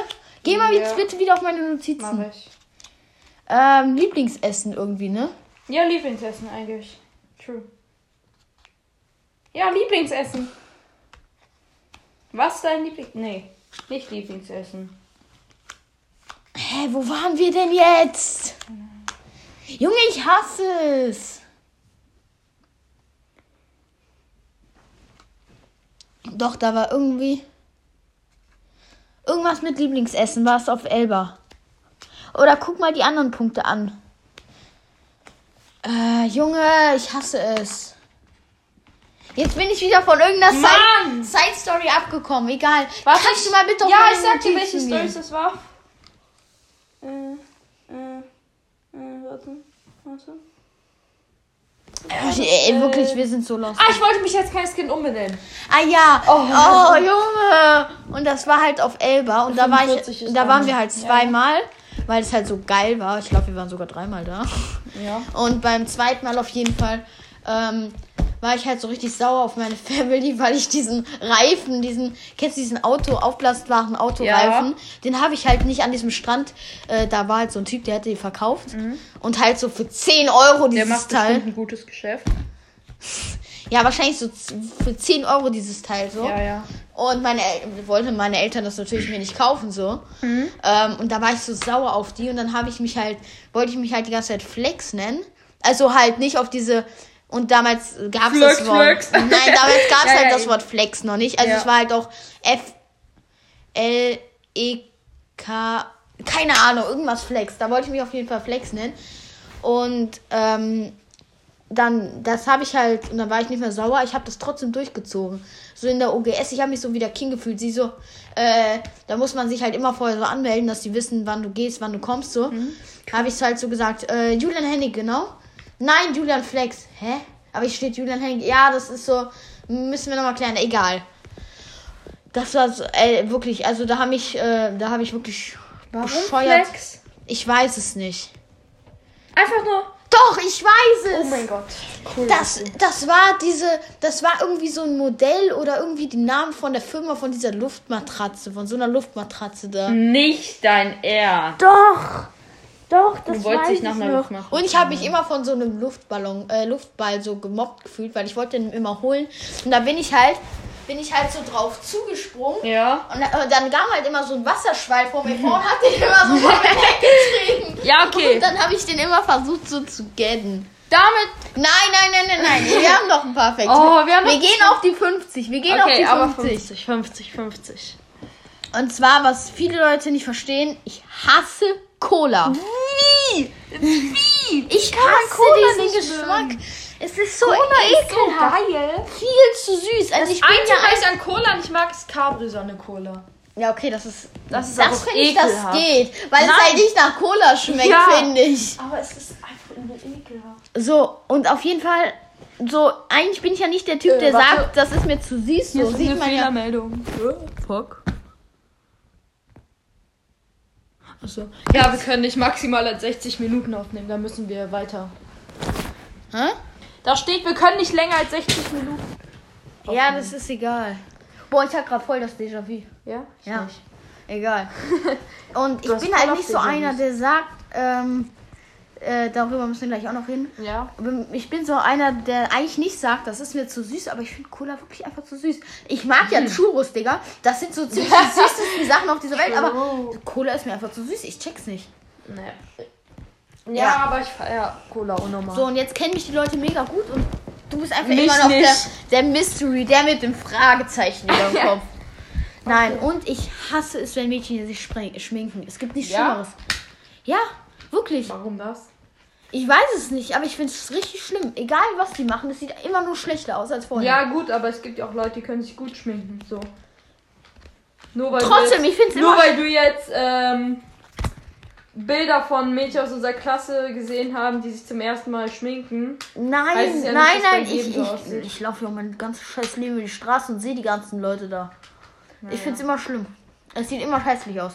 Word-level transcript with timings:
Geh 0.44 0.56
mal 0.56 0.74
Ja. 0.74 0.80
jetzt 0.80 0.96
bitte 0.96 1.20
wieder 1.20 1.34
auf 1.34 1.42
meine 1.42 1.62
Mach 1.62 1.70
Notizen. 1.72 2.26
ich. 2.32 2.50
Ähm, 3.50 3.96
Lieblingsessen 3.96 4.74
irgendwie, 4.74 5.10
ne? 5.10 5.30
Ja, 5.68 5.84
Lieblingsessen 5.84 6.48
eigentlich. 6.50 7.00
True. 7.44 7.64
Ja, 9.54 9.70
Lieblingsessen. 9.70 10.48
Was 12.32 12.62
dein 12.62 12.84
Lieblings... 12.86 13.10
Nee, 13.14 13.50
nicht 13.90 14.12
Lieblingsessen. 14.12 14.90
Hä, 16.56 16.88
wo 16.92 17.08
waren 17.08 17.38
wir 17.38 17.52
denn 17.52 17.72
jetzt? 17.72 18.56
Junge, 19.66 19.96
ich 20.10 20.24
hasse 20.24 20.64
es. 21.08 21.42
Doch, 26.34 26.56
da 26.56 26.76
war 26.76 26.92
irgendwie. 26.92 27.44
Irgendwas 29.26 29.62
mit 29.62 29.80
Lieblingsessen 29.80 30.46
war 30.46 30.58
es 30.58 30.70
auf 30.70 30.86
Elba. 30.86 31.40
Oder 32.40 32.56
guck 32.56 32.80
mal 32.80 32.94
die 32.94 33.04
anderen 33.04 33.32
Punkte 33.32 33.66
an. 33.66 34.00
Äh, 35.86 36.26
Junge, 36.28 36.96
ich 36.96 37.14
hasse 37.14 37.40
es. 37.40 37.96
Jetzt 39.36 39.56
bin 39.56 39.70
ich 39.70 39.80
wieder 39.82 40.02
von 40.02 40.20
irgendeiner! 40.20 40.52
Side, 40.52 41.24
Side 41.24 41.56
Story 41.56 41.88
abgekommen. 41.90 42.50
Egal. 42.50 42.88
Was 43.04 43.24
Kannst 43.24 43.46
du 43.46 43.52
mal 43.52 43.66
bitte 43.66 43.86
auf 43.86 43.92
Ja, 43.92 43.98
ich 44.12 44.20
sag 44.20 44.42
dir, 44.42 44.56
welche? 44.56 44.80
Storys 44.80 45.14
das 45.14 45.32
war. 45.32 45.54
Äh, 47.02 47.08
äh, 47.08 48.18
äh, 48.94 49.30
warte. 49.30 49.50
Warte. 50.04 50.32
Ey, 52.10 52.80
wirklich, 52.80 53.16
wir 53.16 53.28
sind 53.28 53.46
so 53.46 53.58
lost. 53.58 53.80
Ah, 53.80 53.92
ich 53.92 54.00
wollte 54.00 54.22
mich 54.22 54.38
als 54.38 54.50
kleines 54.50 54.74
Kind 54.74 54.90
umbenennen. 54.90 55.38
Ah 55.70 55.82
ja, 55.82 56.24
Oh. 56.28 56.32
oh, 56.32 56.96
Junge. 56.96 57.90
Und 58.18 58.26
das 58.26 58.48
war 58.48 58.62
halt 58.62 58.80
auf 58.82 58.94
Elba 59.00 59.44
und 59.46 59.58
da 59.58 59.70
war 59.70 59.80
45 59.80 60.24
ich, 60.28 60.34
da 60.34 60.48
waren 60.48 60.66
wir 60.66 60.78
halt 60.78 60.92
Ja, 60.96 61.02
zweimal, 61.08 61.58
weil 62.08 62.22
es 62.22 62.34
halt 62.34 62.48
so 62.48 62.60
geil 62.66 63.00
war. 63.00 63.20
Ich 63.20 63.30
glaube, 63.30 63.48
wir 63.48 63.56
waren 63.56 63.70
sogar 63.70 63.88
dreimal 63.88 64.24
da. 64.24 64.44
Ja. 65.04 65.22
Und 65.40 65.62
beim 65.62 65.88
zweiten 65.88 66.26
Mal 66.26 66.38
auf 66.38 66.50
jeden 66.50 66.76
Fall 66.76 67.04
ähm, 67.48 67.92
war 68.42 68.56
ich 68.56 68.66
halt 68.66 68.80
so 68.80 68.88
richtig 68.88 69.14
sauer 69.14 69.44
auf 69.44 69.58
meine 69.58 69.76
Family, 69.76 70.40
weil 70.40 70.56
ich 70.56 70.70
diesen 70.70 71.06
Reifen, 71.22 71.82
diesen, 71.82 72.16
kennst 72.38 72.58
du 72.58 72.62
diesen 72.62 72.84
Auto, 72.84 73.16
aufblasbaren 73.16 73.96
Autoreifen, 73.96 74.76
den 75.04 75.22
habe 75.22 75.34
ich 75.34 75.48
halt 75.48 75.66
nicht 75.66 75.82
an 75.84 75.92
diesem 75.92 76.12
Strand, 76.12 76.54
äh, 76.88 77.08
da 77.08 77.28
war 77.28 77.40
halt 77.40 77.52
so 77.52 77.60
ein 77.60 77.66
Typ, 77.66 77.84
der 77.84 77.96
hätte 77.96 78.10
die 78.10 78.16
verkauft 78.16 78.70
und 79.20 79.40
halt 79.44 79.60
so 79.60 79.70
für 79.70 79.88
10 79.88 80.30
Euro 80.30 80.68
Der 80.68 80.86
dieses 80.86 80.90
macht 80.90 81.10
Teil. 81.12 81.36
ein 81.36 81.54
gutes 81.56 81.86
Geschäft. 81.86 82.26
Ja, 83.72 83.84
wahrscheinlich 83.84 84.18
so 84.18 84.30
für 84.84 84.98
10 84.98 85.26
Euro 85.26 85.50
dieses 85.52 85.84
Teil 85.84 86.10
so. 86.10 86.24
Ja, 86.28 86.42
ja. 86.42 86.64
Und 87.00 87.22
meine 87.24 87.40
El 87.42 87.88
wollten 87.88 88.16
meine 88.18 88.38
Eltern 88.38 88.66
das 88.66 88.78
natürlich 88.78 89.10
mir 89.10 89.20
nicht 89.20 89.38
kaufen 89.38 89.72
so. 89.72 90.02
Mhm. 90.22 90.50
Ähm, 90.64 90.96
und 91.00 91.12
da 91.12 91.22
war 91.22 91.32
ich 91.34 91.40
so 91.40 91.54
sauer 91.54 91.94
auf 91.94 92.14
die 92.14 92.30
und 92.30 92.36
dann 92.36 92.52
habe 92.54 92.70
ich 92.70 92.80
mich 92.80 92.98
halt, 92.98 93.18
wollte 93.54 93.72
ich 93.72 93.78
mich 93.78 93.94
halt 93.94 94.08
die 94.08 94.12
ganze 94.12 94.30
Zeit 94.30 94.44
Flex 94.44 94.94
nennen. 94.94 95.20
Also 95.62 95.94
halt 95.94 96.20
nicht 96.20 96.38
auf 96.38 96.50
diese. 96.50 96.86
Und 97.30 97.52
damals 97.52 97.96
gab 98.12 98.34
es 98.34 98.40
das 98.40 98.68
Wort. 98.68 98.84
Flex. 98.84 99.12
Nein, 99.12 99.30
damals 99.30 99.88
gab 99.90 100.06
es 100.06 100.06
Ja, 100.14 100.18
halt 100.20 100.32
ja, 100.32 100.38
das. 100.38 100.48
Wort 100.48 100.64
Flex 100.64 101.04
noch 101.04 101.18
nicht. 101.18 101.40
Also 101.40 101.52
Ja. 101.52 101.58
es 101.58 101.66
war 101.66 101.78
halt 101.78 101.94
auch 101.94 102.10
F 102.44 102.74
L 103.74 104.18
E 104.56 104.80
K. 105.38 105.86
Keine 106.26 106.60
Ahnung, 106.60 106.84
irgendwas 106.86 107.24
Flex. 107.24 107.54
Da 107.58 107.70
wollte 107.70 107.86
ich 107.86 107.92
mich 107.92 108.02
auf 108.02 108.14
jeden 108.14 108.28
Fall 108.28 108.42
Flex 108.42 108.74
nennen. 108.74 108.94
Und 109.62 110.20
ähm, 110.32 110.92
dann, 111.70 112.24
das 112.24 112.48
habe 112.48 112.64
ich 112.64 112.76
halt, 112.76 113.12
und 113.12 113.18
dann 113.20 113.30
war 113.30 113.42
ich 113.42 113.50
nicht 113.50 113.60
mehr 113.60 113.72
sauer, 113.72 114.02
ich 114.04 114.14
habe 114.14 114.26
das 114.26 114.38
trotzdem 114.40 114.72
durchgezogen. 114.72 115.44
So 115.80 115.88
in 115.88 116.00
der 116.00 116.14
OGS, 116.14 116.52
ich 116.52 116.60
habe 116.60 116.72
mich 116.72 116.82
so 116.82 116.94
wie 116.94 117.00
der 117.00 117.10
King 117.10 117.30
gefühlt. 117.32 117.58
Sie 117.58 117.72
so, 117.72 117.94
äh, 118.36 118.80
da 119.08 119.16
muss 119.16 119.34
man 119.34 119.48
sich 119.48 119.64
halt 119.64 119.74
immer 119.76 119.94
vorher 119.94 120.18
so 120.18 120.26
anmelden, 120.26 120.68
dass 120.68 120.82
die 120.82 120.94
wissen, 120.94 121.26
wann 121.26 121.42
du 121.42 121.52
gehst, 121.52 121.80
wann 121.80 121.94
du 121.94 122.00
kommst, 122.00 122.34
so. 122.34 122.52
Habe 123.14 123.30
ich 123.30 123.42
halt 123.42 123.58
so 123.60 123.70
gesagt, 123.70 124.12
äh, 124.12 124.34
Julian 124.34 124.66
Hennig, 124.66 124.94
genau. 124.94 125.30
Nein, 125.80 126.14
Julian 126.14 126.44
Flex. 126.44 126.86
Hä? 127.00 127.22
Aber 127.54 127.66
ich 127.66 127.78
steht 127.78 127.96
Julian 127.96 128.20
Hennig. 128.20 128.46
Ja, 128.46 128.72
das 128.74 128.90
ist 128.90 129.06
so, 129.06 129.28
müssen 129.70 130.10
wir 130.10 130.18
nochmal 130.18 130.36
klären, 130.36 130.58
egal. 130.58 131.02
Das 132.34 132.54
war 132.56 132.70
so, 132.70 132.84
ey, 132.84 133.30
wirklich, 133.30 133.66
also 133.66 133.86
da 133.86 134.00
habe 134.00 134.16
ich, 134.16 134.38
äh, 134.38 134.76
da 134.78 134.90
habe 134.90 135.02
ich 135.04 135.14
wirklich 135.14 135.56
bescheuert. 135.94 136.68
Flex? 136.68 137.02
Ich 137.26 137.48
weiß 137.48 137.78
es 137.78 137.96
nicht. 137.96 138.32
Einfach 139.34 139.64
nur. 139.64 139.84
Doch, 140.10 140.38
ich 140.38 140.64
weiß 140.64 141.06
es. 141.06 141.20
Oh 141.20 141.24
mein 141.26 141.48
Gott. 141.48 141.66
Cool. 142.16 142.28
Das, 142.28 142.64
das 142.78 143.08
war 143.08 143.38
diese, 143.42 143.68
das 144.00 144.24
war 144.24 144.42
irgendwie 144.42 144.70
so 144.70 144.82
ein 144.82 144.98
Modell 144.98 145.54
oder 145.54 145.80
irgendwie 145.80 146.08
die 146.08 146.18
Namen 146.18 146.52
von 146.54 146.74
der 146.74 146.82
Firma 146.82 147.16
von 147.16 147.32
dieser 147.32 147.52
Luftmatratze, 147.52 148.52
von 148.52 148.66
so 148.66 148.76
einer 148.76 148.88
Luftmatratze 148.88 149.70
da. 149.70 149.90
Nicht 149.90 150.64
dein 150.64 151.04
Ernst. 151.04 151.62
Doch, 151.62 152.28
doch, 152.90 153.20
das 153.20 153.38
Du 153.38 153.44
wolltest 153.44 153.70
weiß 153.70 153.70
dich 153.70 153.82
nach 153.84 153.96
einer 153.96 154.08
noch. 154.08 154.18
Luftmatratze 154.18 154.56
Und 154.56 154.66
ich 154.66 154.76
habe 154.76 154.90
mich 154.90 155.06
immer 155.06 155.24
von 155.24 155.46
so 155.46 155.52
einem 155.52 155.80
Luftballon, 155.80 156.50
äh, 156.50 156.66
Luftball 156.66 157.22
so 157.22 157.36
gemobbt 157.36 157.84
gefühlt, 157.84 158.16
weil 158.16 158.26
ich 158.26 158.36
wollte 158.36 158.60
den 158.60 158.72
immer 158.72 159.02
holen. 159.04 159.28
Und 159.64 159.72
da 159.72 159.80
bin 159.82 159.98
ich 159.98 160.14
halt 160.14 160.38
bin 160.90 161.00
ich 161.00 161.14
halt 161.14 161.32
so 161.32 161.40
drauf 161.50 161.80
zugesprungen. 161.84 162.66
Ja. 162.66 163.06
Und 163.14 163.22
dann 163.22 163.70
kam 163.70 163.90
halt 163.94 164.06
immer 164.08 164.24
so 164.26 164.34
ein 164.34 164.44
Wasserschwall 164.44 165.06
vor 165.12 165.24
mir 165.24 165.38
vor 165.38 165.54
und 165.54 165.64
hat 165.64 165.78
den 165.84 166.02
immer 166.02 166.28
so 166.28 166.36
vor 166.38 166.52
mir 166.52 166.70
weggetrieben. 166.72 167.80
Ja, 167.86 168.08
okay. 168.08 168.34
Und 168.36 168.42
dann 168.42 168.58
habe 168.58 168.74
ich 168.74 168.84
den 168.86 168.98
immer 168.98 169.22
versucht 169.24 169.70
so 169.70 169.82
zu 169.82 170.04
gadden. 170.18 170.68
Damit. 170.90 171.30
Nein, 171.56 171.66
nein, 171.92 172.10
nein, 172.12 172.26
nein, 172.28 172.42
nein. 172.42 172.66
Wir 172.82 172.90
haben 172.98 173.08
noch 173.08 173.24
ein 173.24 173.36
paar 173.36 173.56
Facts. 173.56 173.70
Oh, 173.70 174.04
wir 174.08 174.16
haben 174.18 174.26
noch- 174.26 174.32
gehen 174.40 174.64
auf 174.68 174.82
die 174.82 174.92
50. 174.96 175.52
Wir 175.52 175.62
gehen 175.62 175.80
auf 175.80 175.86
Okay, 175.86 175.98
die 176.00 176.06
aber 176.06 176.30
50. 176.30 176.84
50, 176.86 176.86
50, 176.86 177.32
50. 177.34 177.96
Und 178.76 178.92
zwar, 178.92 179.24
was 179.24 179.52
viele 179.52 179.78
Leute 179.80 180.10
nicht 180.10 180.24
verstehen, 180.26 180.76
ich 180.86 181.04
hasse 181.28 181.66
Cola. 182.00 182.52
Wie? 183.36 183.52
Wie? 183.80 184.16
Ich 184.72 184.92
kann 184.92 185.04
hasse 185.04 185.36
Cola 185.38 185.68
diesen 185.78 185.84
nicht 185.86 185.96
Geschmack. 186.18 186.42
mögen. 186.48 186.64
Es 187.00 187.18
ist 187.18 187.40
so 187.40 187.46
ekelhaft. 187.48 188.68
geil. 188.72 189.06
Viel 189.18 189.28
zu 189.64 189.76
süß. 189.78 190.12
Also 190.12 190.32
ich 190.34 190.42
bin 190.42 190.50
ja 190.68 190.76
ich 191.00 191.08
an 191.08 191.20
Cola 191.20 191.56
nicht 191.56 191.72
mag, 191.72 191.92
ist 191.92 192.08
Capri-Sonne-Cola. 192.08 193.24
Ja, 193.56 193.72
okay, 193.72 193.90
das 193.90 194.06
ist. 194.06 194.30
Das 194.50 194.70
ist 194.70 194.78
das 194.80 195.04
finde 195.04 195.20
ich, 195.20 195.34
das 195.36 195.52
geht. 195.74 196.12
Weil 196.32 196.46
Nein. 196.46 196.50
es 196.58 196.64
halt 196.66 196.74
nicht 196.76 196.96
nach 196.96 197.18
Cola 197.18 197.56
schmeckt, 197.58 197.90
Ja. 197.90 198.08
finde 198.18 198.42
ich. 198.42 198.80
Aber 198.80 199.00
es 199.00 199.12
ist 199.14 199.32
einfach 199.42 199.76
nur 199.86 199.96
ekelhaft. 199.96 200.70
So, 200.76 201.18
und 201.28 201.50
auf 201.50 201.62
jeden 201.62 201.82
Fall, 201.82 202.14
so, 202.70 202.92
eigentlich 203.10 203.42
bin 203.42 203.54
ich 203.54 203.60
ja 203.60 203.68
nicht 203.68 203.88
der 203.88 204.00
Typ, 204.00 204.14
Äh, 204.14 204.20
der 204.20 204.34
warte. 204.34 204.56
sagt, 204.56 204.78
das 204.78 204.92
ist 204.92 205.06
mir 205.06 205.22
zu 205.22 205.40
süß. 205.42 205.74
So 205.74 205.92
sieht 205.92 206.10
man 206.10 206.20
ja. 206.20 206.26
Fehlermeldung. 206.26 207.06
Fuck. 207.68 208.04
Achso. 211.22 211.50
Ja, 211.74 211.92
wir 211.92 212.00
können 212.00 212.22
nicht 212.22 212.38
maximal 212.38 212.86
als 212.88 213.02
60 213.02 213.40
Minuten 213.42 213.74
aufnehmen, 213.74 214.08
da 214.08 214.18
müssen 214.18 214.48
wir 214.48 214.72
weiter. 214.72 215.10
Hä? 216.32 216.50
Da 217.10 217.16
steht, 217.16 217.44
wir 217.44 217.56
können 217.56 217.78
nicht 217.78 217.92
länger 217.92 218.18
als 218.18 218.30
60 218.30 218.72
Minuten. 218.72 219.02
Ja, 219.86 220.12
das 220.12 220.32
ist 220.32 220.48
egal. 220.48 220.96
Boah, 221.50 221.64
ich 221.64 221.76
hab 221.76 221.88
gerade 221.88 222.06
voll 222.06 222.20
das 222.20 222.38
Déjà-vu. 222.38 222.84
Ja? 223.04 223.24
Ich 223.40 223.48
Ja. 223.48 223.64
nicht. 223.64 223.82
Egal. 224.28 224.70
Und 225.56 225.84
ich 225.84 225.92
bin 225.92 226.14
halt 226.14 226.36
nicht 226.36 226.48
so 226.48 226.60
einer, 226.60 226.94
der 226.94 227.16
sagt, 227.16 227.48
ähm, 227.74 228.30
äh, 229.00 229.32
darüber 229.32 229.66
müssen 229.66 229.90
wir 229.90 229.98
gleich 229.98 230.08
auch 230.08 230.14
noch 230.14 230.28
hin. 230.28 230.52
Ja. 230.60 230.88
Ich 231.32 231.50
bin 231.50 231.66
so 231.66 231.74
einer, 231.74 232.12
der 232.12 232.54
eigentlich 232.54 232.78
nicht 232.78 233.00
sagt, 233.00 233.26
das 233.26 233.40
ist 233.40 233.56
mir 233.56 233.68
zu 233.68 233.84
süß, 233.84 234.10
aber 234.10 234.22
ich 234.22 234.30
finde 234.30 234.50
Cola 234.50 234.80
wirklich 234.80 235.04
einfach 235.04 235.24
zu 235.24 235.36
süß. 235.36 235.62
Ich 235.88 236.06
mag 236.06 236.32
ja 236.32 236.46
Churros, 236.46 236.94
Digga. 236.94 237.22
Das 237.42 237.60
sind 237.60 237.74
so 237.74 237.88
ziemlich 237.88 238.14
die 238.14 238.40
süßesten 238.40 238.88
Sachen 238.88 239.10
auf 239.10 239.20
dieser 239.20 239.40
Welt, 239.40 239.58
aber 239.58 240.12
Cola 240.26 240.54
ist 240.54 240.68
mir 240.68 240.74
einfach 240.74 240.92
zu 240.92 241.04
süß. 241.04 241.24
Ich 241.24 241.40
check's 241.40 241.66
nicht. 241.66 241.90
Nee. 242.28 242.86
Ja. 243.66 243.74
Ja, 243.74 243.96
aber 244.06 244.22
ich 244.22 244.28
feier 244.28 244.78
Cola 244.90 245.16
unnormal. 245.16 245.56
So, 245.56 245.66
und 245.66 245.76
jetzt 245.76 245.94
kennen 245.94 246.14
mich 246.14 246.26
die 246.26 246.32
Leute 246.32 246.58
mega 246.58 246.84
gut 246.84 247.10
und 247.14 247.26
du 247.70 247.78
bist 247.78 247.94
einfach 247.94 248.08
Mich 248.08 248.26
immer 248.26 248.38
noch 248.38 248.48
der, 248.48 248.76
der 249.12 249.24
Mystery, 249.24 249.86
der 249.86 250.04
mit 250.04 250.22
dem 250.22 250.34
Fragezeichen 250.34 251.26
über 251.30 251.50
dem. 251.54 251.68
Kopf. 251.68 251.82
Nein, 252.66 253.00
und 253.00 253.28
ich 253.28 253.50
hasse 253.72 254.02
es, 254.02 254.16
wenn 254.16 254.30
Mädchen 254.30 254.66
sich 254.68 254.82
schminken. 254.82 255.64
Es 255.68 255.80
gibt 255.80 255.96
nichts 255.96 256.12
Ja? 256.12 256.18
Schlimmeres. 256.18 256.48
Ja, 257.26 257.40
wirklich. 257.92 258.30
Warum 258.30 258.58
das? 258.58 258.88
Ich 259.52 259.68
weiß 259.68 259.96
es 259.98 260.12
nicht, 260.12 260.36
aber 260.36 260.46
ich 260.46 260.56
finde 260.56 260.72
es 260.72 260.92
richtig 260.92 261.24
schlimm. 261.24 261.54
Egal, 261.56 261.80
was 261.98 262.14
die 262.14 262.24
machen, 262.24 262.52
es 262.52 262.60
sieht 262.60 262.74
immer 262.86 263.02
nur 263.02 263.16
schlechter 263.16 263.58
aus 263.58 263.72
als 263.72 263.86
vorher. 263.86 264.08
Ja, 264.08 264.24
gut, 264.26 264.52
aber 264.52 264.70
es 264.70 264.82
gibt 264.82 265.00
ja 265.00 265.08
auch 265.08 265.14
Leute, 265.14 265.32
die 265.32 265.42
können 265.42 265.64
sich 265.64 265.76
gut 265.76 265.98
schminken. 265.98 266.40
So. 266.48 266.60
Nur 268.14 268.32
weil 268.32 268.42
Trotzdem, 268.42 268.84
du 268.84 268.90
ich 268.90 268.96
finde 268.96 269.10
jetzt, 269.10 269.16
es 269.16 269.22
nur 269.22 269.34
immer... 269.34 269.42
weil 269.42 269.56
du 269.56 269.66
jetzt 269.66 270.12
ähm, 270.14 270.84
Bilder 272.06 272.44
von 272.44 272.74
Mädchen 272.74 273.02
aus 273.02 273.12
unserer 273.12 273.34
Klasse 273.34 273.94
gesehen 273.94 274.38
haben, 274.38 274.62
die 274.62 274.72
sich 274.72 274.86
zum 274.86 275.02
ersten 275.02 275.32
Mal 275.32 275.50
schminken. 275.50 276.18
Nein, 276.36 276.68
es 276.78 277.04
ja 277.04 277.12
nicht, 277.12 277.14
nein, 277.14 277.42
bei 277.42 277.58
nein. 277.60 277.64
Ich, 277.64 277.84
so 277.94 278.02
ich, 278.02 278.10
aussieht. 278.10 278.46
ich 278.46 278.60
laufe 278.60 278.86
ja 278.86 278.92
mein 278.92 279.18
ganzes 279.18 279.44
scheiß 279.48 279.78
Leben 279.78 279.94
über 279.94 280.02
die 280.04 280.10
Straße 280.10 280.54
und 280.54 280.60
sehe 280.60 280.76
die 280.76 280.82
ganzen 280.82 281.20
Leute 281.22 281.48
da. 281.50 281.72
Ich 282.50 282.62
finde 282.62 282.76
es 282.78 282.82
immer 282.82 282.98
schlimm. 282.98 283.26
Es 283.76 283.90
sieht 283.90 284.02
immer 284.02 284.24
hässlich 284.24 284.60
aus. 284.62 284.74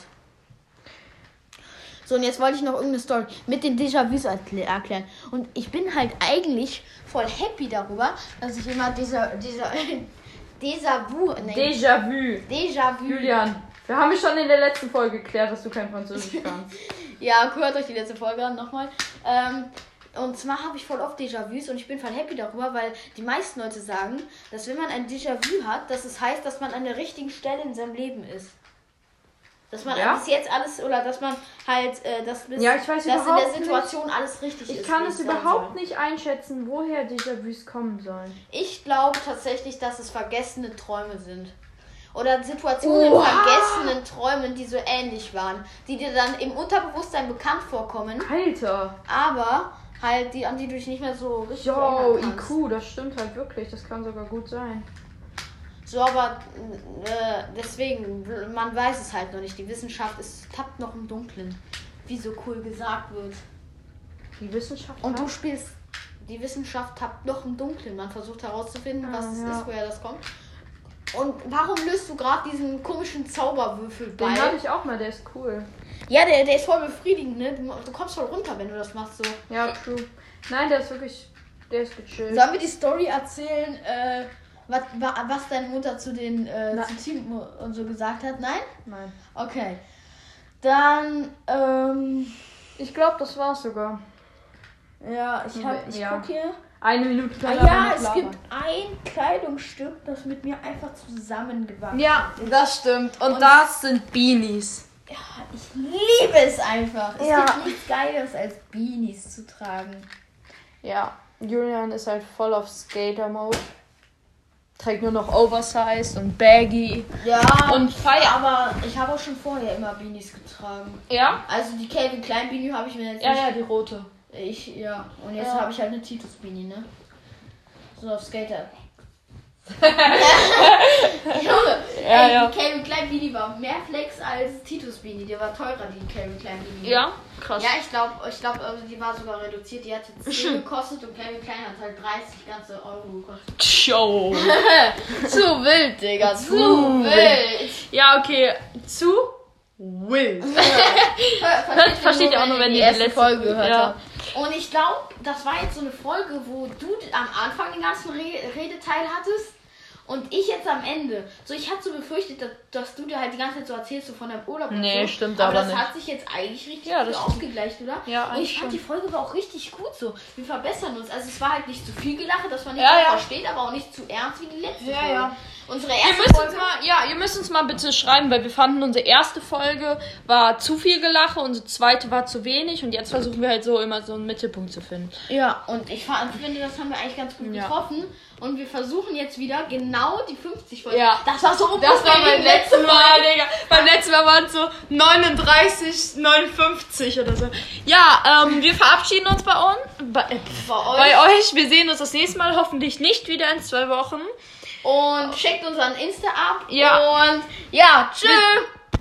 So, 2.07 2.17
und 2.17 2.23
jetzt 2.23 2.39
wollte 2.39 2.57
ich 2.57 2.63
noch 2.63 2.75
irgendeine 2.75 2.99
Story 2.99 3.25
mit 3.47 3.65
den 3.65 3.79
Déjà-vus 3.79 4.27
erkl- 4.27 4.61
erklären. 4.63 5.05
Und 5.31 5.49
ich 5.55 5.71
bin 5.71 5.95
halt 5.95 6.11
eigentlich 6.21 6.85
voll 7.07 7.25
happy 7.25 7.69
darüber, 7.69 8.11
dass 8.43 8.59
ich 8.59 8.67
immer 8.69 8.91
dieser, 8.91 9.29
dieser, 9.37 9.73
Déjà-vu, 10.63 11.35
nee, 11.47 11.55
Déjà-vu. 11.73 12.41
Déjà-vu. 12.55 13.05
Julian, 13.09 13.57
wir 13.87 13.97
haben 13.97 14.15
schon 14.17 14.37
in 14.37 14.49
der 14.49 14.61
letzten 14.61 14.91
Folge 14.91 15.19
geklärt, 15.23 15.53
dass 15.53 15.63
du 15.63 15.71
kein 15.71 15.91
Französisch 15.91 16.43
kannst. 16.43 16.77
Ja, 17.25 17.51
hört 17.55 17.75
euch 17.75 17.87
die 17.87 17.95
letzte 17.95 18.15
Folge 18.15 18.45
an 18.45 18.55
nochmal. 18.55 18.91
Ähm, 19.25 19.65
und 20.15 20.37
zwar 20.39 20.63
habe 20.63 20.77
ich 20.77 20.85
voll 20.85 21.01
oft 21.01 21.19
Déjà-vus 21.19 21.71
und 21.71 21.77
ich 21.77 21.89
bin 21.89 21.99
voll 21.99 22.11
happy 22.11 22.37
darüber, 22.37 22.75
weil 22.75 22.93
die 23.17 23.23
meisten 23.23 23.61
Leute 23.61 23.81
sagen, 23.81 24.23
dass 24.51 24.69
wenn 24.69 24.77
man 24.77 24.91
ein 24.91 25.09
Déjà-vu 25.09 25.65
hat, 25.67 25.89
dass 25.91 26.05
es 26.05 26.21
heißt, 26.21 26.45
dass 26.45 26.61
man 26.61 26.75
an 26.75 26.85
der 26.85 26.99
richtigen 26.99 27.31
Stelle 27.31 27.63
in 27.63 27.75
seinem 27.75 27.95
Leben 27.95 28.25
ist. 28.25 28.51
Dass 29.71 29.87
man 29.87 29.97
Ja? 29.97 30.15
bis 30.15 30.27
jetzt 30.29 30.53
alles, 30.53 30.81
oder 30.83 31.03
dass 31.03 31.23
man 31.23 31.35
halt, 31.67 32.05
äh, 32.05 32.23
dass, 32.25 32.41
bis, 32.43 32.63
Ja, 32.63 32.77
ich 32.77 32.87
weiß 32.87 33.07
dass 33.07 33.27
in 33.27 33.37
der 33.37 33.53
Situation 33.55 34.11
alles 34.11 34.43
richtig 34.43 34.69
ist. 34.69 34.81
Ich 34.83 34.87
kann 34.87 35.07
es 35.07 35.19
überhaupt 35.19 35.75
nicht 35.75 35.97
einschätzen, 35.97 36.67
woher 36.69 37.09
Déjà-vus 37.09 37.65
kommen 37.65 38.01
sollen. 38.01 38.31
Ich 38.53 38.85
glaube 38.85 39.19
tatsächlich, 39.25 39.79
dass 39.79 39.99
es 39.99 40.11
vergessene 40.11 40.77
Träume 40.77 41.19
sind. 41.19 41.53
Oder 42.15 42.43
Situationen 42.43 43.13
Oha! 43.13 43.25
in 43.25 43.37
vergessenen 43.37 44.05
Träumen, 44.05 44.55
die 44.55 44.65
so 44.65 44.77
ähnlich 44.87 45.35
waren. 45.35 45.65
Die 45.89 45.97
dir 45.97 46.15
dann 46.15 46.39
im 46.39 46.53
Unterbewusstsein 46.53 47.29
bekannt 47.29 47.63
vorkommen. 47.63 48.23
Alter! 48.31 48.95
aber 49.09 49.73
halt 50.01 50.33
die, 50.35 50.45
an 50.47 50.57
die 50.57 50.67
du 50.69 50.75
dich 50.75 50.87
nicht 50.87 51.01
mehr 51.01 51.15
so 51.17 51.41
richtig 51.43 51.67
Yo. 51.67 52.19
IQ, 52.19 52.69
das 52.71 52.87
stimmt 52.89 53.19
halt 53.21 53.35
wirklich. 53.35 53.69
Das 53.71 53.87
kann 53.89 54.05
sogar 54.05 54.25
gut 54.27 54.49
sein. 54.49 54.83
So, 55.87 56.01
aber 56.01 56.39
äh, 57.05 57.45
deswegen, 57.57 58.25
man 58.55 58.75
weiß 58.75 59.01
es 59.01 59.13
halt 59.13 59.33
noch 59.33 59.41
nicht. 59.41 59.57
Die 59.59 59.69
Wissenschaft 59.69 60.19
ist, 60.19 60.47
tappt 60.53 60.79
noch 60.81 60.95
im 60.95 61.07
Dunkeln, 61.09 61.55
wie 62.07 62.19
so 62.19 62.31
cool 62.47 62.63
gesagt 62.63 63.13
wird. 63.15 63.35
Die 64.41 64.53
Wissenschaft. 64.53 65.03
Und 65.03 65.19
du 65.19 65.29
spielst, 65.29 65.69
die 66.29 66.41
Wissenschaft 66.41 66.97
tappt 66.99 67.25
noch 67.27 67.45
im 67.45 67.57
Dunkeln. 67.57 67.97
Man 67.97 68.11
versucht 68.11 68.43
herauszufinden, 68.43 69.13
was 69.13 69.25
Ah, 69.27 69.33
es 69.33 69.43
ja. 69.43 69.59
ist, 69.59 69.67
woher 69.67 69.87
das 69.87 70.03
kommt. 70.03 70.19
Und 71.19 71.35
warum 71.47 71.77
löst 71.87 72.09
du 72.09 72.15
gerade 72.17 72.51
diesen 72.51 72.83
komischen 72.83 73.27
Zauberwürfel 73.29 74.09
bei? 74.17 74.27
Den 74.33 74.43
hatte 74.43 74.57
ich 74.57 74.69
auch 74.69 74.85
mal, 74.85 74.99
der 74.99 75.09
ist 75.09 75.23
cool. 75.35 75.65
Ja, 76.09 76.25
der, 76.27 76.45
der 76.45 76.57
ist 76.57 76.65
voll 76.67 76.81
befriedigend, 76.81 77.39
ne? 77.39 77.53
Du, 77.55 77.93
kommst 77.93 78.15
voll 78.17 78.25
runter, 78.27 78.59
wenn 78.59 78.69
du 78.69 78.75
das 78.77 78.93
machst 78.95 79.19
so. 79.19 79.25
Ja, 79.49 79.69
true. 79.73 79.97
Nein, 80.51 80.69
der 80.69 80.81
ist 80.81 80.91
wirklich. 80.91 81.29
Der 81.71 81.83
ist 81.83 81.97
gechillt. 81.97 82.35
Sollen 82.35 82.53
wir 82.53 82.61
die 82.61 82.67
Story 82.67 83.07
erzählen, 83.07 83.75
äh, 83.85 84.27
was, 84.69 84.83
wa- 84.99 85.25
was 85.29 85.49
deine 85.49 85.69
Mutter 85.69 85.97
zu 85.99 86.13
den 86.13 86.47
äh, 86.47 86.75
Na- 86.75 86.87
zu 86.87 86.95
Team 86.97 87.33
und 87.61 87.73
so 87.75 87.85
gesagt 87.85 88.23
hat? 88.23 88.39
Nein? 88.39 88.61
Nein. 88.87 89.11
Okay. 89.35 89.77
Dann, 90.61 91.31
ähm, 91.47 92.27
Ich 92.79 92.93
glaube, 92.93 93.17
das 93.19 93.37
war's 93.37 93.63
sogar. 93.63 94.01
ja, 95.01 95.45
ich 95.47 95.65
hab, 95.65 95.89
ich 95.89 95.97
Ja. 95.97 96.11
guck 96.17 96.27
hier. 96.27 96.55
Eine 96.85 97.07
Minute 97.07 97.35
Ah, 97.43 97.51
wir 97.51 97.57
ja, 97.67 97.93
es 97.97 98.03
labern. 98.03 98.21
gibt 98.31 98.39
ein 98.51 99.05
Kleidungsstück, 99.13 100.05
das 100.05 100.27
mit 100.27 100.45
mir 100.45 100.55
einfach 100.63 100.91
zusammengewachsen 100.95 101.99
Ja, 101.99 102.31
das 102.51 102.77
stimmt. 102.81 103.19
Und, 103.23 103.33
Und- 103.33 103.41
das 103.41 103.81
sind 103.81 104.13
Beanies. 104.13 104.87
Ja, 105.09 105.17
ich 105.55 105.75
liebe 105.75 106.37
es 106.39 106.59
einfach. 106.61 107.15
Es 107.19 107.27
Ja. 107.27 107.47
gibt 107.47 107.67
nichts 107.67 107.89
Geiles 107.89 108.35
als 108.35 108.55
Beanies 108.71 109.35
zu 109.35 109.47
tragen. 109.47 109.97
Ja, 110.83 111.13
Julian 111.41 111.91
ist 111.91 112.07
halt 112.07 112.23
voll 112.37 112.53
auf 112.53 112.69
Skater-Mode. 112.69 113.57
Trägt 114.77 115.03
nur 115.03 115.13
noch 115.13 115.33
Oversized 115.33 116.19
und 116.19 116.37
Baggy. 116.37 117.05
Ja, 117.25 117.41
Und 117.73 117.91
feier. 117.95 118.31
aber 118.37 118.75
ich 118.87 118.99
habe 118.99 119.15
auch 119.15 119.19
schon 119.19 119.37
vorher 119.37 119.77
immer 119.77 119.95
Beanies 119.95 120.35
getragen. 120.35 120.93
Ja? 121.09 121.45
Also 121.49 121.77
die 121.79 121.89
Calvin 121.89 122.21
Klein 122.21 122.49
Beanie 122.51 122.73
habe 122.73 122.89
ich 122.91 122.95
mir 122.97 123.13
jetzt 123.15 123.23
Ja, 123.25 123.31
nicht 123.33 123.43
ja, 123.43 123.51
die 123.53 123.61
rote. 123.63 124.05
Ich, 124.37 124.67
ja. 124.77 125.07
Und 125.27 125.35
jetzt 125.35 125.47
Ja. 125.49 125.61
habe 125.61 125.71
ich 125.73 125.79
halt 125.81 125.93
eine 125.93 126.03
Titus 126.03 126.31
Beanie, 126.33 126.65
ne? 126.65 126.85
So 128.01 128.09
auf 128.09 128.23
Skater. 128.23 128.69
Junge, 129.81 131.79
Ja, 132.05 132.27
ey, 132.27 132.35
ja. 132.35 132.47
die 132.49 132.59
Calvin 132.59 132.85
Klein 132.85 133.09
Beanie 133.09 133.33
war 133.33 133.57
mehr 133.59 133.77
Flex 133.89 134.21
als 134.21 134.63
Titus 134.63 134.99
Beanie. 134.99 135.25
Der 135.25 135.41
war 135.41 135.57
teurer, 135.57 135.89
die 135.89 136.13
Calvin 136.13 136.39
Klein 136.39 136.59
Beanie. 136.63 136.91
Ja? 136.91 137.13
Krass. 137.41 137.63
Ja, 137.63 137.71
ich 137.81 137.89
glaube, 137.89 138.13
ich 138.29 138.39
glaub, 138.41 138.61
also 138.61 138.83
die 138.87 139.01
war 139.01 139.17
sogar 139.17 139.41
reduziert. 139.41 139.85
Die 139.85 139.95
hat 139.95 140.03
jetzt 140.09 140.39
10 140.43 140.53
gekostet 140.65 141.03
und 141.05 141.17
Calvin 141.17 141.41
Klein 141.41 141.57
hat 141.67 141.81
halt 141.81 141.97
30 141.99 142.47
ganze 142.47 142.75
Euro 142.85 143.09
gekostet. 143.09 143.63
Show. 143.63 144.35
Zu 145.29 145.41
wild, 145.65 146.01
Digga. 146.01 146.35
Zu, 146.35 146.47
Zu 146.57 147.05
wild. 147.05 147.71
Ja, 147.91 148.19
okay. 148.19 148.53
Zu 148.87 149.15
wild. 149.79 150.45
Ver 150.45 151.91
versteht 152.03 152.33
ihr 152.33 152.43
auch 152.43 152.47
nur, 152.47 152.59
wenn 152.59 152.73
ihr 152.73 152.85
die 152.93 152.99
letzte 152.99 153.11
Folge 153.11 153.45
gehört 153.45 153.69
ja. 153.69 153.79
habt. 153.89 154.01
Und 154.35 154.55
ich 154.57 154.71
glaube, 154.71 155.09
das 155.23 155.45
war 155.45 155.63
jetzt 155.63 155.75
so 155.75 155.81
eine 155.81 155.91
Folge, 155.93 156.41
wo 156.47 156.67
du 156.79 156.87
am 157.13 157.29
Anfang 157.45 157.73
den 157.73 157.83
ganzen 157.83 158.11
Re 158.11 158.25
Redeteil 158.57 159.07
hattest 159.17 159.53
und 160.07 160.33
ich 160.35 160.49
jetzt 160.49 160.67
am 160.69 160.85
Ende. 160.85 161.27
So, 161.47 161.55
ich 161.55 161.71
hatte 161.71 161.85
so 161.85 161.93
befürchtet, 161.93 162.43
dass 162.43 162.51
dass 162.71 162.95
du 162.95 163.07
dir 163.07 163.19
halt 163.19 163.33
die 163.33 163.39
ganze 163.39 163.59
Zeit 163.59 163.67
so 163.69 163.75
erzählst, 163.75 164.09
so 164.09 164.13
von 164.13 164.29
deinem 164.29 164.43
Urlaub 164.47 164.71
Nee, 164.73 165.01
und 165.03 165.07
so. 165.09 165.13
stimmt 165.15 165.41
aber 165.41 165.51
aber 165.51 165.61
das 165.61 165.69
nicht. 165.69 165.79
hat 165.79 165.95
sich 165.95 166.07
jetzt 166.09 166.27
eigentlich 166.35 166.67
richtig 166.67 166.87
Ja, 166.87 167.05
gut 167.05 167.15
ausgegleicht, 167.15 167.81
oder? 167.81 168.03
Ja, 168.07 168.33
und 168.35 168.43
ich 168.43 168.53
fand, 168.59 168.71
schon. 168.71 168.71
die 168.71 168.85
Folge 168.85 169.13
war 169.13 169.21
auch 169.23 169.33
richtig 169.35 169.71
gut 169.73 169.95
so. 169.99 170.15
Wir 170.37 170.45
verbessern 170.45 170.97
uns. 170.97 171.09
Also 171.11 171.29
es 171.29 171.41
war 171.41 171.53
halt 171.55 171.69
nicht 171.69 171.87
zu 171.87 171.93
viel 171.93 172.17
gelacht, 172.19 172.51
dass 172.51 172.65
man 172.65 172.75
nicht 172.75 172.85
Ja, 172.85 172.99
ja. 172.99 173.11
versteht, 173.17 173.47
aber 173.49 173.63
auch 173.63 173.73
nicht 173.73 173.95
zu 173.95 174.03
ernst 174.09 174.43
wie 174.43 174.47
die 174.47 174.61
letzte 174.61 174.85
Ja, 174.91 174.97
Folge. 174.99 175.13
ja. 175.15 175.37
Unsere 175.67 175.93
Ihr 175.93 175.99
erste 175.99 176.23
uns 176.23 176.37
Folge... 176.37 176.57
mal, 176.57 176.85
ja, 176.87 177.05
ihr 177.09 177.15
müsst 177.15 177.39
uns 177.39 177.51
mal 177.51 177.63
bitte 177.65 177.93
schreiben, 177.93 178.31
weil 178.31 178.43
wir 178.43 178.51
fanden, 178.51 178.83
unsere 178.83 179.05
erste 179.07 179.41
Folge 179.41 179.99
war 180.27 180.59
zu 180.59 180.77
viel 180.77 181.01
Gelache, 181.01 181.41
unsere 181.41 181.65
zweite 181.67 182.11
war 182.11 182.27
zu 182.27 182.45
wenig 182.45 182.83
und 182.85 182.93
jetzt 182.93 183.11
versuchen 183.11 183.41
wir 183.41 183.49
halt 183.49 183.65
so 183.65 183.81
immer 183.81 184.03
so 184.03 184.15
einen 184.15 184.27
Mittelpunkt 184.27 184.73
zu 184.73 184.81
finden. 184.81 185.11
Ja, 185.29 185.63
und 185.67 185.89
ich 185.91 186.05
finde, 186.05 186.61
das 186.61 186.79
haben 186.79 186.91
wir 186.91 186.99
eigentlich 186.99 187.17
ganz 187.17 187.37
gut 187.37 187.53
Ja. 187.55 187.63
getroffen. 187.63 188.05
Und 188.41 188.59
wir 188.59 188.67
versuchen 188.67 189.15
jetzt 189.15 189.39
wieder 189.39 189.63
genau 189.71 190.21
die 190.29 190.35
50 190.37 190.83
Folgen. 190.83 190.99
Ja. 190.99 191.21
Das 191.25 191.43
war 191.43 191.57
so 191.57 191.79
Das 191.81 192.05
war 192.05 192.21
beim 192.21 192.43
letzten 192.43 192.83
Mal, 192.85 193.23
Digga. 193.23 193.45
Beim 193.69 193.87
letzten 193.87 194.11
Mal 194.11 194.27
waren 194.27 194.45
es 194.45 194.53
so 194.53 194.69
39, 194.91 196.17
59 196.17 197.21
oder 197.21 197.37
so. 197.37 197.49
Ja, 197.87 198.45
ähm, 198.47 198.61
wir 198.61 198.75
verabschieden 198.75 199.29
uns 199.29 199.43
bei 199.43 199.55
uns. 199.55 200.13
Bei, 200.13 200.23
äh, 200.23 200.39
bei 200.67 200.75
euch. 200.75 200.97
bei 200.99 201.19
euch. 201.21 201.55
Wir 201.55 201.69
sehen 201.69 201.89
uns 201.89 201.99
das 202.01 202.13
nächste 202.13 202.37
Mal 202.39 202.57
hoffentlich 202.57 203.01
nicht 203.01 203.29
wieder 203.29 203.51
in 203.53 203.63
zwei 203.63 203.89
Wochen. 203.89 204.21
Und 204.85 205.35
checkt 205.35 205.67
unseren 205.67 205.95
Insta 205.97 206.29
ab. 206.29 206.67
Ja. 206.69 207.33
Und 207.33 207.43
ja, 207.73 208.11
tschüss. 208.15 208.31